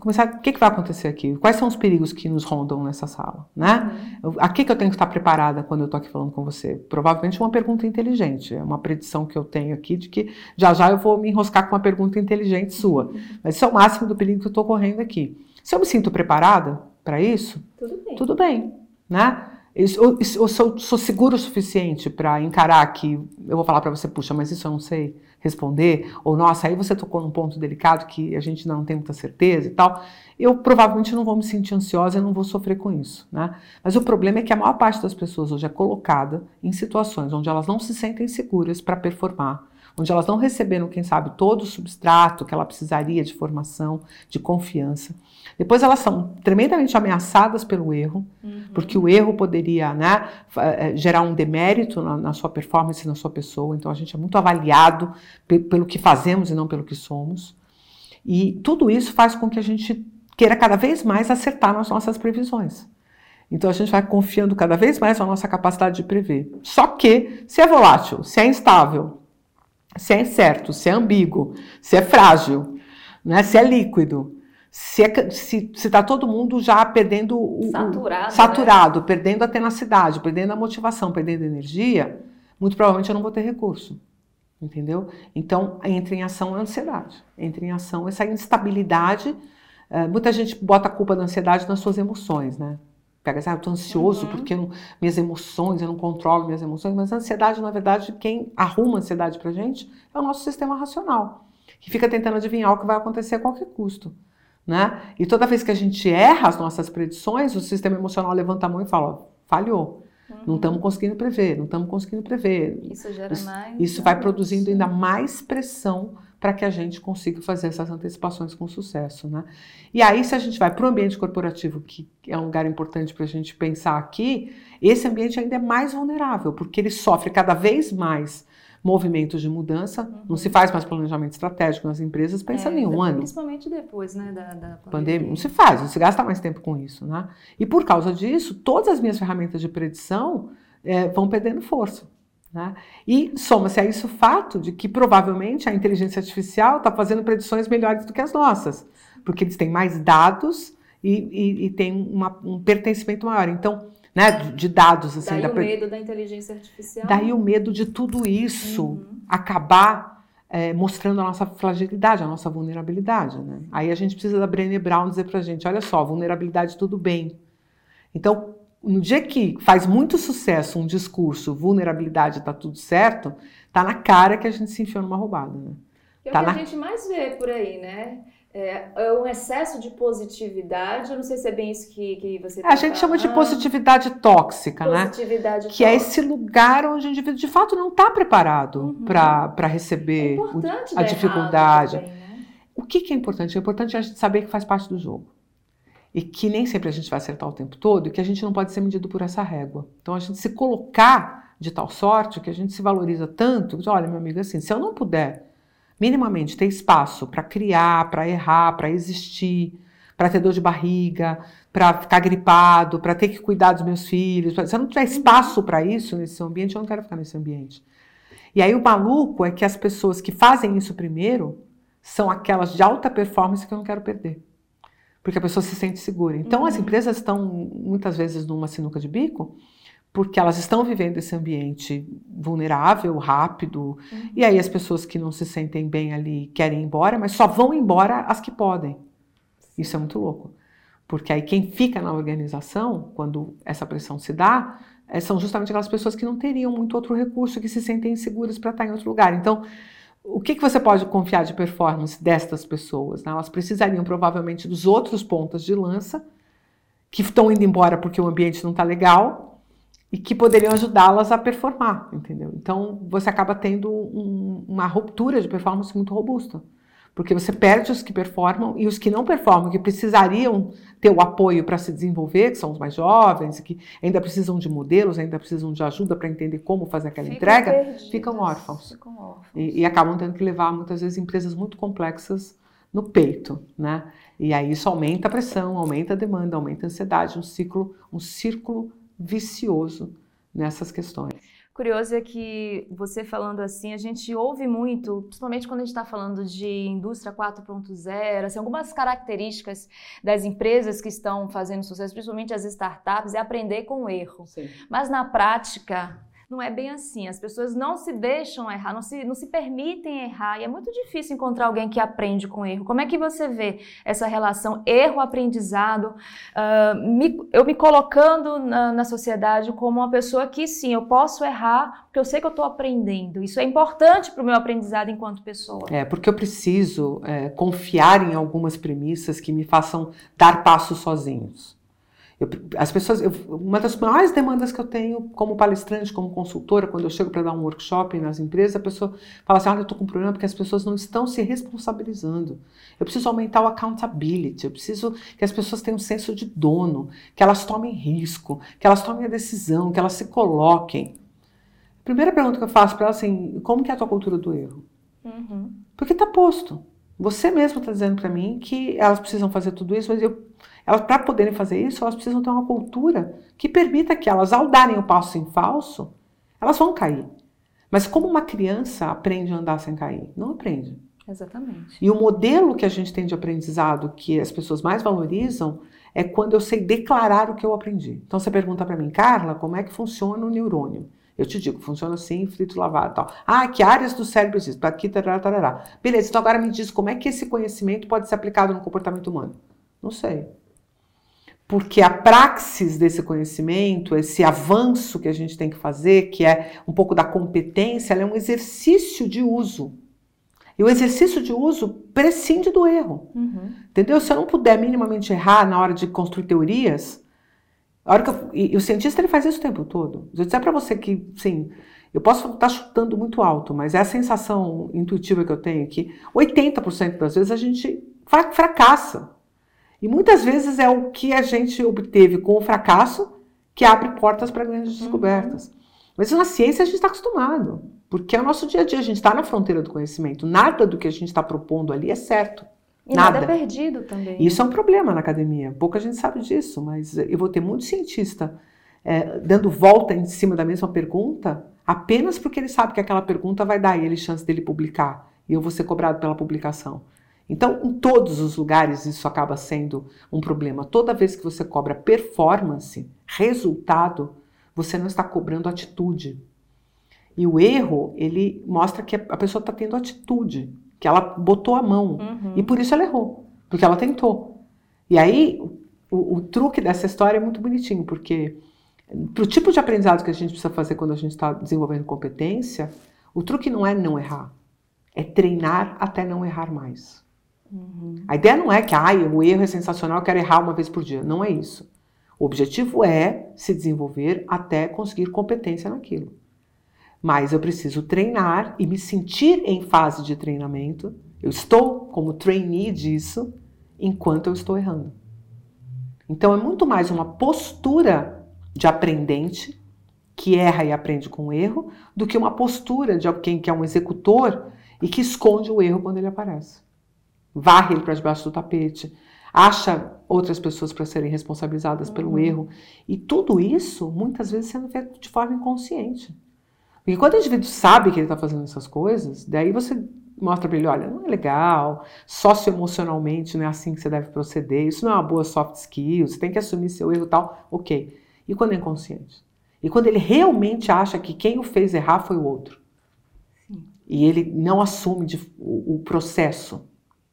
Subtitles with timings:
[0.00, 1.36] Começar, o que, que vai acontecer aqui?
[1.36, 3.48] Quais são os perigos que nos rondam nessa sala?
[3.54, 4.18] Né?
[4.24, 4.34] Uhum.
[4.38, 6.74] A que, que eu tenho que estar preparada quando eu estou aqui falando com você?
[6.74, 8.52] Provavelmente uma pergunta inteligente.
[8.52, 11.68] É uma predição que eu tenho aqui de que já já eu vou me enroscar
[11.68, 13.04] com uma pergunta inteligente sua.
[13.04, 13.20] Uhum.
[13.44, 15.38] Mas isso é o máximo do perigo que eu estou correndo aqui.
[15.62, 18.16] Se eu me sinto preparada para isso, tudo bem.
[18.16, 19.50] Tudo bem né?
[19.76, 23.12] Eu, eu sou, sou seguro o suficiente para encarar que
[23.46, 26.74] eu vou falar para você, puxa, mas isso eu não sei responder, ou nossa, aí
[26.74, 30.02] você tocou num ponto delicado que a gente não tem muita certeza e tal,
[30.38, 33.54] eu provavelmente não vou me sentir ansiosa e não vou sofrer com isso, né?
[33.84, 37.34] Mas o problema é que a maior parte das pessoas hoje é colocada em situações
[37.34, 39.62] onde elas não se sentem seguras para performar,
[39.98, 44.38] onde elas não receberam, quem sabe, todo o substrato que ela precisaria de formação, de
[44.38, 45.14] confiança.
[45.58, 48.64] Depois elas são tremendamente ameaçadas pelo erro, uhum.
[48.74, 53.30] porque o erro poderia né, eh, gerar um demérito na, na, sua performance, na sua
[53.30, 53.74] pessoa.
[53.74, 55.12] Então a gente é muito avaliado
[55.46, 57.56] pelo que fazemos e não pelo que somos.
[58.24, 60.04] E tudo isso faz com que a gente
[60.36, 62.86] queira cada vez mais acertar nas nossas previsões.
[63.50, 66.50] Então a gente vai confiando cada vez mais na nossa capacidade de prever.
[66.62, 69.22] Só que se é volátil, se é instável,
[69.98, 72.78] se é incerto, se é ambíguo, se é frágil,
[73.24, 74.36] né, se é líquido,
[74.70, 77.70] se está se, se tá todo mundo já perdendo o.
[77.70, 78.32] Saturado.
[78.32, 79.06] saturado né?
[79.06, 82.20] perdendo a tenacidade, perdendo a motivação, perdendo a energia,
[82.60, 83.98] muito provavelmente eu não vou ter recurso.
[84.60, 85.08] Entendeu?
[85.34, 89.30] Então, entra em ação a ansiedade, entra em ação essa instabilidade.
[89.90, 92.78] Uh, muita gente bota a culpa da ansiedade nas suas emoções, né?
[93.26, 94.30] Pega assim, ah, eu tô ansioso uhum.
[94.30, 94.70] porque não,
[95.02, 99.00] minhas emoções, eu não controlo minhas emoções, mas a ansiedade, na verdade, quem arruma a
[99.00, 101.48] ansiedade pra gente é o nosso sistema racional,
[101.80, 104.14] que fica tentando adivinhar o que vai acontecer a qualquer custo.
[104.64, 105.02] Né?
[105.18, 108.68] E toda vez que a gente erra as nossas predições, o sistema emocional levanta a
[108.68, 110.04] mão e fala: ó, falhou.
[110.30, 110.36] Uhum.
[110.46, 112.78] Não estamos conseguindo prever, não estamos conseguindo prever.
[112.84, 113.80] Isso gera mais.
[113.80, 118.68] Isso vai produzindo ainda mais pressão para que a gente consiga fazer essas antecipações com
[118.68, 119.28] sucesso.
[119.28, 119.44] Né?
[119.92, 123.14] E aí, se a gente vai para o ambiente corporativo, que é um lugar importante
[123.14, 127.54] para a gente pensar aqui, esse ambiente ainda é mais vulnerável, porque ele sofre cada
[127.54, 128.46] vez mais
[128.84, 130.20] movimentos de mudança, uhum.
[130.28, 133.16] não se faz mais planejamento estratégico nas empresas, pensa é, em um ano.
[133.16, 134.78] Principalmente depois né, da, da pandemia.
[134.90, 135.28] pandemia.
[135.28, 137.04] Não se faz, não se gasta mais tempo com isso.
[137.04, 137.28] Né?
[137.58, 140.50] E por causa disso, todas as minhas ferramentas de predição
[140.84, 142.08] é, vão perdendo força.
[142.52, 142.74] Né?
[143.06, 147.68] E soma-se a isso o fato de que provavelmente a inteligência artificial está fazendo predições
[147.68, 148.86] melhores do que as nossas,
[149.24, 153.48] porque eles têm mais dados e, e, e têm uma, um pertencimento maior.
[153.48, 155.30] Então, né, de dados assim.
[155.30, 155.50] Daí da...
[155.50, 157.06] o medo da inteligência artificial.
[157.06, 159.20] Daí o medo de tudo isso uhum.
[159.28, 163.38] acabar é, mostrando a nossa fragilidade, a nossa vulnerabilidade.
[163.38, 163.60] Né?
[163.70, 167.38] Aí a gente precisa da Brené Brown dizer pra gente, olha só, vulnerabilidade tudo bem.
[168.14, 168.54] Então,
[168.86, 173.34] no dia que faz muito sucesso um discurso, vulnerabilidade está tudo certo,
[173.72, 175.72] tá na cara que a gente se enfiou numa roubada, né?
[176.24, 176.56] É tá o que na...
[176.56, 178.20] a gente mais vê por aí, né?
[178.54, 182.38] É, é, um excesso de positividade, eu não sei se é bem isso que, que
[182.38, 185.10] você tá A gente chama de positividade tóxica, positividade né?
[185.10, 189.04] Positividade Que é esse lugar onde o indivíduo de fato não está preparado uhum.
[189.04, 191.98] para receber é a dificuldade.
[191.98, 192.46] Também, né?
[192.74, 193.58] O que, que é importante?
[193.58, 195.35] É importante a gente saber que faz parte do jogo
[196.16, 198.42] e que nem sempre a gente vai acertar o tempo todo e que a gente
[198.42, 199.86] não pode ser medido por essa régua.
[200.00, 204.08] Então a gente se colocar de tal sorte que a gente se valoriza tanto, olha,
[204.08, 205.52] meu amigo, assim, se eu não puder
[206.00, 209.78] minimamente ter espaço para criar, para errar, para existir,
[210.16, 211.38] para ter dor de barriga,
[211.70, 215.62] para ficar gripado, para ter que cuidar dos meus filhos, se eu não tiver espaço
[215.62, 217.84] para isso nesse ambiente, eu não quero ficar nesse ambiente.
[218.54, 221.62] E aí o maluco é que as pessoas que fazem isso primeiro
[222.00, 224.45] são aquelas de alta performance que eu não quero perder
[225.26, 226.36] porque a pessoa se sente segura.
[226.36, 226.66] Então, uhum.
[226.66, 229.56] as empresas estão muitas vezes numa sinuca de bico,
[230.12, 234.30] porque elas estão vivendo esse ambiente vulnerável, rápido, uhum.
[234.36, 237.48] e aí as pessoas que não se sentem bem ali querem ir embora, mas só
[237.48, 238.96] vão embora as que podem.
[239.76, 240.54] Isso é muito louco.
[241.08, 245.88] Porque aí quem fica na organização, quando essa pressão se dá, eh, são justamente aquelas
[245.88, 249.10] pessoas que não teriam muito outro recurso, que se sentem inseguras para estar em outro
[249.10, 249.34] lugar.
[249.34, 249.64] Então,
[250.26, 253.22] o que, que você pode confiar de performance destas pessoas?
[253.22, 253.30] Né?
[253.30, 256.26] Elas precisariam provavelmente dos outros pontos de lança
[257.10, 259.62] que estão indo embora porque o ambiente não está legal
[260.10, 262.52] e que poderiam ajudá-las a performar, entendeu?
[262.54, 266.62] Então você acaba tendo um, uma ruptura de performance muito robusta.
[267.16, 271.18] Porque você perde os que performam e os que não performam, que precisariam ter o
[271.18, 275.38] apoio para se desenvolver, que são os mais jovens, que ainda precisam de modelos, ainda
[275.38, 278.90] precisam de ajuda para entender como fazer aquela ficam entrega, ficam órfãos.
[278.90, 279.46] Ficam órfãos.
[279.54, 282.54] E, e, acabam tendo que levar, muitas vezes, empresas muito complexas
[282.92, 284.12] no peito, né?
[284.38, 288.20] E aí isso aumenta a pressão, aumenta a demanda, aumenta a ansiedade, um ciclo, um
[288.20, 290.14] círculo vicioso
[290.54, 295.84] nessas questões curioso é que você falando assim, a gente ouve muito, principalmente quando a
[295.84, 299.86] gente está falando de indústria 4.0, assim, algumas características
[300.24, 304.46] das empresas que estão fazendo sucesso, principalmente as startups, é aprender com o erro.
[304.46, 304.70] Sim.
[304.88, 307.26] Mas na prática, não é bem assim.
[307.26, 310.60] As pessoas não se deixam errar, não se, não se permitem errar.
[310.60, 312.84] E é muito difícil encontrar alguém que aprende com erro.
[312.84, 316.14] Como é que você vê essa relação erro-aprendizado?
[316.54, 322.06] Uh, eu me colocando na, na, sociedade como uma pessoa que, sim, eu posso errar
[322.06, 323.42] porque eu sei que eu estou aprendendo.
[323.42, 325.86] Isso é importante para o meu aprendizado enquanto pessoa.
[325.90, 331.76] É, porque eu preciso é, confiar em algumas premissas que me façam dar passos sozinhos.
[332.38, 336.86] Eu, as pessoas, eu, uma das maiores demandas que eu tenho como palestrante, como consultora,
[336.86, 339.14] quando eu chego para dar um workshop nas empresas, a pessoa
[339.46, 342.60] fala assim: Olha, eu estou com um problema porque as pessoas não estão se responsabilizando.
[343.00, 347.08] Eu preciso aumentar o accountability, eu preciso que as pessoas tenham um senso de dono,
[347.34, 351.16] que elas tomem risco, que elas tomem a decisão, que elas se coloquem.
[352.00, 354.06] A primeira pergunta que eu faço para elas é assim: Como que é a tua
[354.06, 354.84] cultura do erro?
[355.24, 355.72] Uhum.
[355.96, 356.84] Porque está posto.
[357.18, 360.46] Você mesmo está dizendo para mim que elas precisam fazer tudo isso, mas eu
[360.86, 364.68] elas, para poderem fazer isso, elas precisam ter uma cultura que permita que elas, ao
[364.68, 366.14] darem o passo em falso,
[366.60, 367.26] elas vão cair.
[367.90, 370.32] Mas como uma criança aprende a andar sem cair?
[370.36, 370.96] Não aprende.
[371.28, 371.98] Exatamente.
[372.00, 375.80] E o modelo que a gente tem de aprendizado que as pessoas mais valorizam
[376.14, 378.22] é quando eu sei declarar o que eu aprendi.
[378.24, 381.10] Então você pergunta para mim, Carla, como é que funciona o neurônio?
[381.36, 383.30] Eu te digo, funciona assim, frito lavado tal.
[383.46, 384.80] Ah, que áreas do cérebro existem?
[384.80, 385.84] Para aqui, tarará, tarará.
[386.02, 389.26] Beleza, então agora me diz como é que esse conhecimento pode ser aplicado no comportamento
[389.26, 389.56] humano.
[390.00, 390.46] Não sei
[391.68, 396.80] porque a praxis desse conhecimento, esse avanço que a gente tem que fazer, que é
[396.86, 399.94] um pouco da competência, é um exercício de uso.
[400.78, 403.30] E o exercício de uso prescinde do erro.
[403.34, 403.72] Uhum.
[403.90, 404.20] Entendeu?
[404.20, 407.24] Se eu não puder minimamente errar na hora de construir teorias,
[408.04, 410.28] a hora que eu, e, e, o cientista ele faz isso o tempo todo.
[410.34, 411.70] Se eu disser para você que, sim,
[412.14, 415.86] eu posso estar chutando muito alto, mas é a sensação intuitiva que eu tenho é
[415.86, 419.35] que 80% das vezes a gente fracassa.
[420.06, 423.40] E muitas vezes é o que a gente obteve com o fracasso
[423.74, 424.98] que abre portas para grandes uhum.
[425.00, 425.74] descobertas.
[426.16, 429.02] Mas na ciência a gente está acostumado, porque é o nosso dia a dia, a
[429.02, 430.46] gente está na fronteira do conhecimento.
[430.46, 432.64] Nada do que a gente está propondo ali é certo.
[433.04, 433.40] E nada.
[433.40, 434.40] nada é perdido também.
[434.40, 435.74] Isso é um problema na academia.
[435.76, 438.56] Pouca gente sabe disso, mas eu vou ter muito cientista
[439.04, 443.64] é, dando volta em cima da mesma pergunta apenas porque ele sabe que aquela pergunta
[443.64, 447.02] vai dar a ele chance dele publicar e eu vou ser cobrado pela publicação.
[447.48, 450.84] Então, em todos os lugares isso acaba sendo um problema.
[450.84, 454.34] Toda vez que você cobra performance, resultado,
[454.74, 456.38] você não está cobrando atitude.
[457.36, 461.82] E o erro, ele mostra que a pessoa está tendo atitude, que ela botou a
[461.82, 462.18] mão.
[462.18, 462.52] Uhum.
[462.56, 464.64] E por isso ela errou, porque ela tentou.
[465.08, 465.60] E aí,
[466.10, 468.56] o, o truque dessa história é muito bonitinho, porque
[469.34, 472.04] para o tipo de aprendizado que a gente precisa fazer quando a gente está desenvolvendo
[472.04, 472.90] competência,
[473.32, 474.52] o truque não é não errar,
[475.14, 477.24] é treinar até não errar mais.
[477.70, 478.24] Uhum.
[478.28, 480.88] A ideia não é que ah, o erro é sensacional, eu quero errar uma vez
[480.88, 481.22] por dia.
[481.22, 481.90] Não é isso.
[482.38, 486.32] O objetivo é se desenvolver até conseguir competência naquilo.
[487.22, 491.14] Mas eu preciso treinar e me sentir em fase de treinamento.
[491.42, 493.54] Eu estou como trainee disso
[493.98, 495.12] enquanto eu estou errando.
[496.28, 499.80] Então é muito mais uma postura de aprendente
[500.34, 503.72] que erra e aprende com o erro do que uma postura de alguém que é
[503.72, 506.85] um executor e que esconde o erro quando ele aparece
[507.60, 509.16] varre ele para debaixo do tapete,
[509.52, 512.14] acha outras pessoas para serem responsabilizadas uhum.
[512.14, 512.68] pelo erro.
[513.08, 516.36] E tudo isso, muitas vezes, sendo feito de forma inconsciente.
[516.96, 520.04] Porque quando o indivíduo sabe que ele está fazendo essas coisas, daí você
[520.38, 524.86] mostra para ele, olha, não é legal, socioemocionalmente não é assim que você deve proceder,
[524.86, 527.66] isso não é uma boa soft skill, você tem que assumir seu erro e tal,
[527.70, 528.20] ok.
[528.46, 529.42] E quando é inconsciente?
[529.82, 532.80] E quando ele realmente acha que quem o fez errar foi o outro?
[533.66, 533.84] Sim.
[534.06, 536.85] E ele não assume de, o, o processo,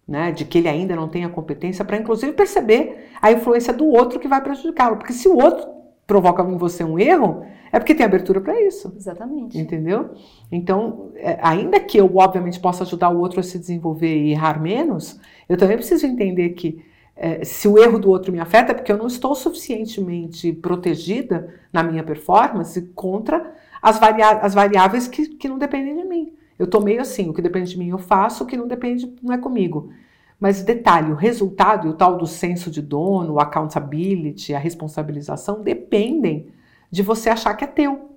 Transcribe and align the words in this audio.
né, 0.07 0.31
de 0.31 0.45
que 0.45 0.57
ele 0.57 0.67
ainda 0.67 0.95
não 0.95 1.07
tem 1.07 1.23
a 1.25 1.29
competência 1.29 1.83
para, 1.85 1.97
inclusive, 1.97 2.33
perceber 2.33 3.09
a 3.21 3.31
influência 3.31 3.73
do 3.73 3.85
outro 3.85 4.19
que 4.19 4.27
vai 4.27 4.41
prejudicá-lo. 4.41 4.97
Porque 4.97 5.13
se 5.13 5.27
o 5.27 5.35
outro 5.35 5.67
provoca 6.05 6.43
em 6.43 6.57
você 6.57 6.83
um 6.83 6.99
erro, 6.99 7.45
é 7.71 7.79
porque 7.79 7.95
tem 7.95 8.05
abertura 8.05 8.41
para 8.41 8.61
isso. 8.61 8.93
Exatamente. 8.95 9.57
Entendeu? 9.57 10.11
Então, 10.51 11.11
é, 11.15 11.39
ainda 11.41 11.79
que 11.79 11.97
eu, 11.97 12.11
obviamente, 12.15 12.59
possa 12.59 12.83
ajudar 12.83 13.09
o 13.09 13.19
outro 13.19 13.39
a 13.39 13.43
se 13.43 13.57
desenvolver 13.57 14.15
e 14.15 14.31
errar 14.31 14.61
menos, 14.61 15.19
eu 15.47 15.57
também 15.57 15.77
preciso 15.77 16.05
entender 16.05 16.49
que 16.49 16.83
é, 17.15 17.43
se 17.45 17.67
o 17.67 17.77
erro 17.77 17.99
do 17.99 18.09
outro 18.09 18.31
me 18.31 18.39
afeta, 18.39 18.71
é 18.71 18.75
porque 18.75 18.91
eu 18.91 18.97
não 18.97 19.07
estou 19.07 19.35
suficientemente 19.35 20.51
protegida 20.51 21.53
na 21.71 21.83
minha 21.83 22.03
performance 22.03 22.81
contra 22.93 23.53
as, 23.81 23.99
as 24.41 24.53
variáveis 24.53 25.07
que, 25.07 25.27
que 25.29 25.47
não 25.47 25.57
dependem 25.57 25.95
de 25.95 26.03
mim. 26.03 26.33
Eu 26.63 26.67
tô 26.67 26.79
meio 26.79 27.01
assim, 27.01 27.29
o 27.29 27.33
que 27.33 27.41
depende 27.41 27.71
de 27.71 27.77
mim 27.77 27.89
eu 27.89 27.97
faço, 27.97 28.45
o 28.45 28.47
que 28.47 28.55
não 28.55 28.69
depende 28.69 29.13
não 29.21 29.33
é 29.33 29.37
comigo. 29.37 29.91
Mas 30.39 30.63
detalhe, 30.63 31.11
o 31.11 31.15
resultado 31.15 31.87
e 31.87 31.89
o 31.89 31.93
tal 31.93 32.15
do 32.17 32.25
senso 32.25 32.71
de 32.71 32.81
dono, 32.81 33.33
o 33.33 33.39
accountability, 33.41 34.53
a 34.53 34.59
responsabilização 34.59 35.61
dependem 35.61 36.47
de 36.89 37.03
você 37.03 37.29
achar 37.29 37.53
que 37.55 37.65
é 37.65 37.67
teu. 37.67 38.11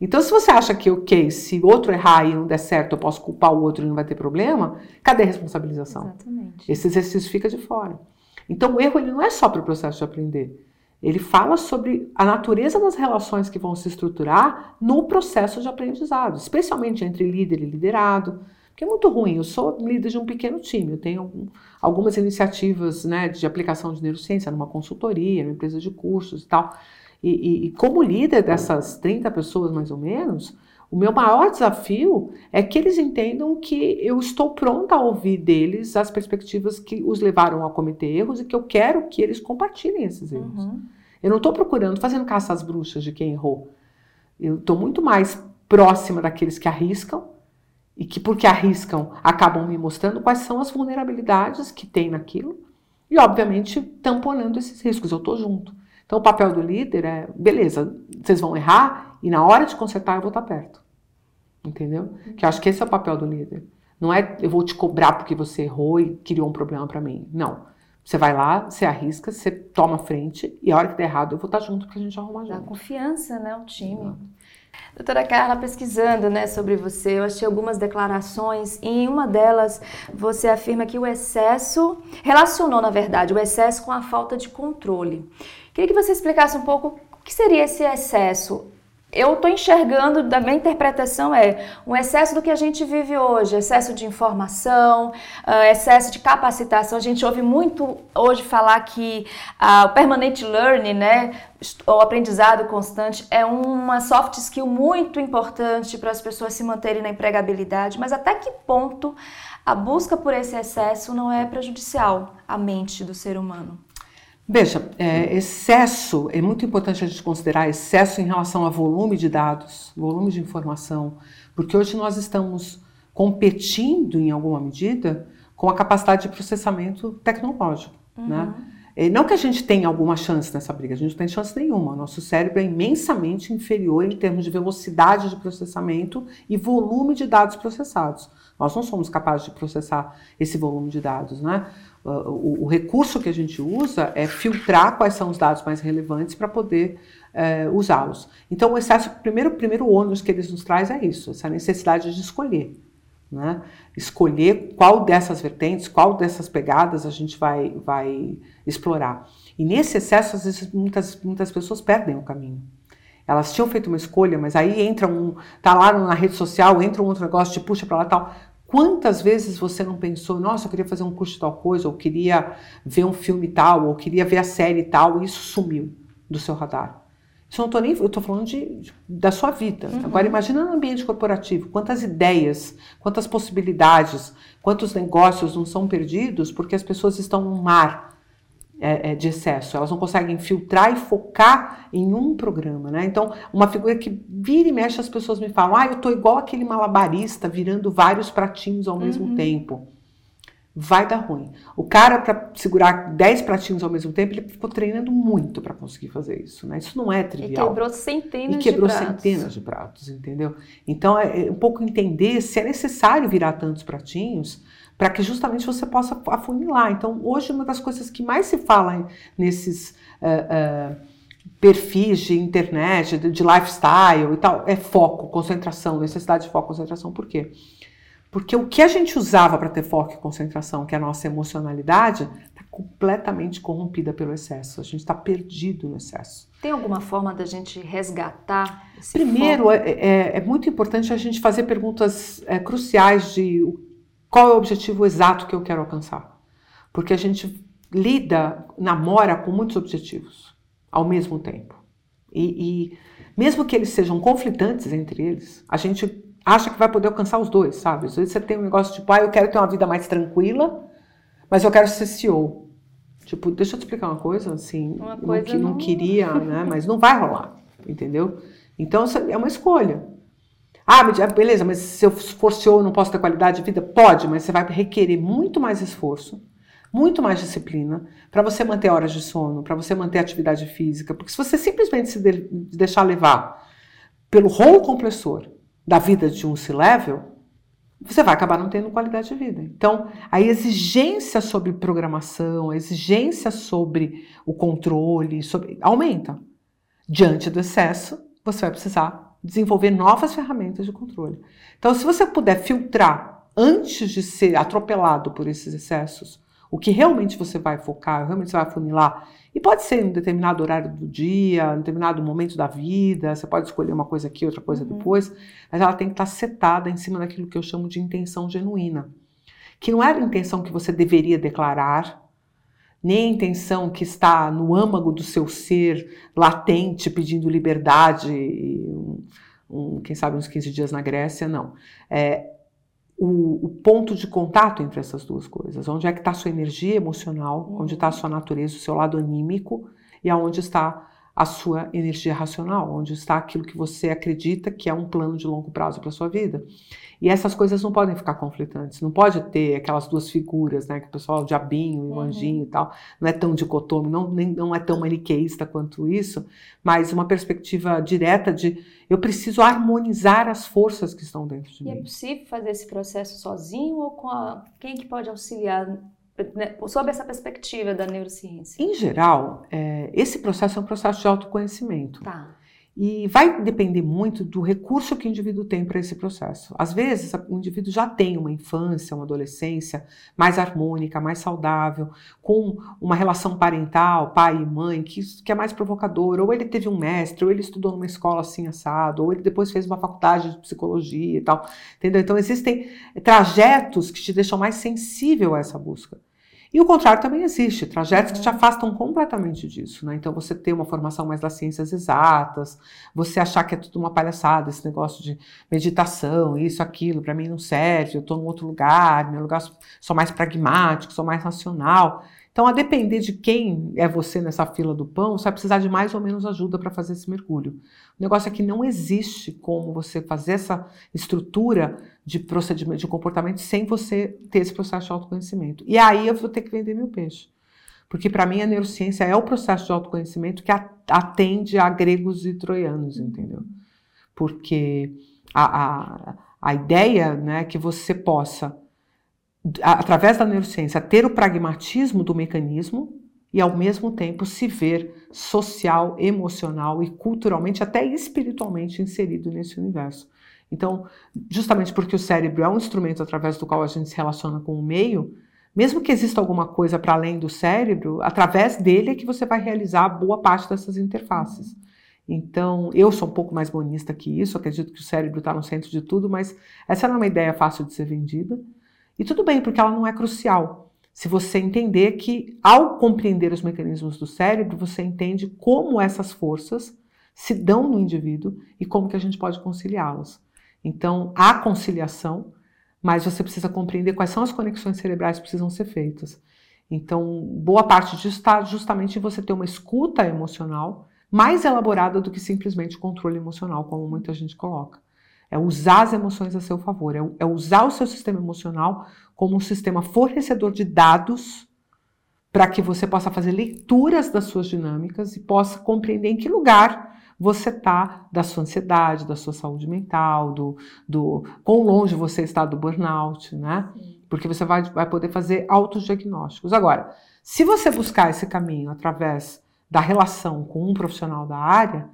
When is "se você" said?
0.22-0.52, 281.30-281.56, 301.94-302.24, 471.12-471.58, 517.42-517.90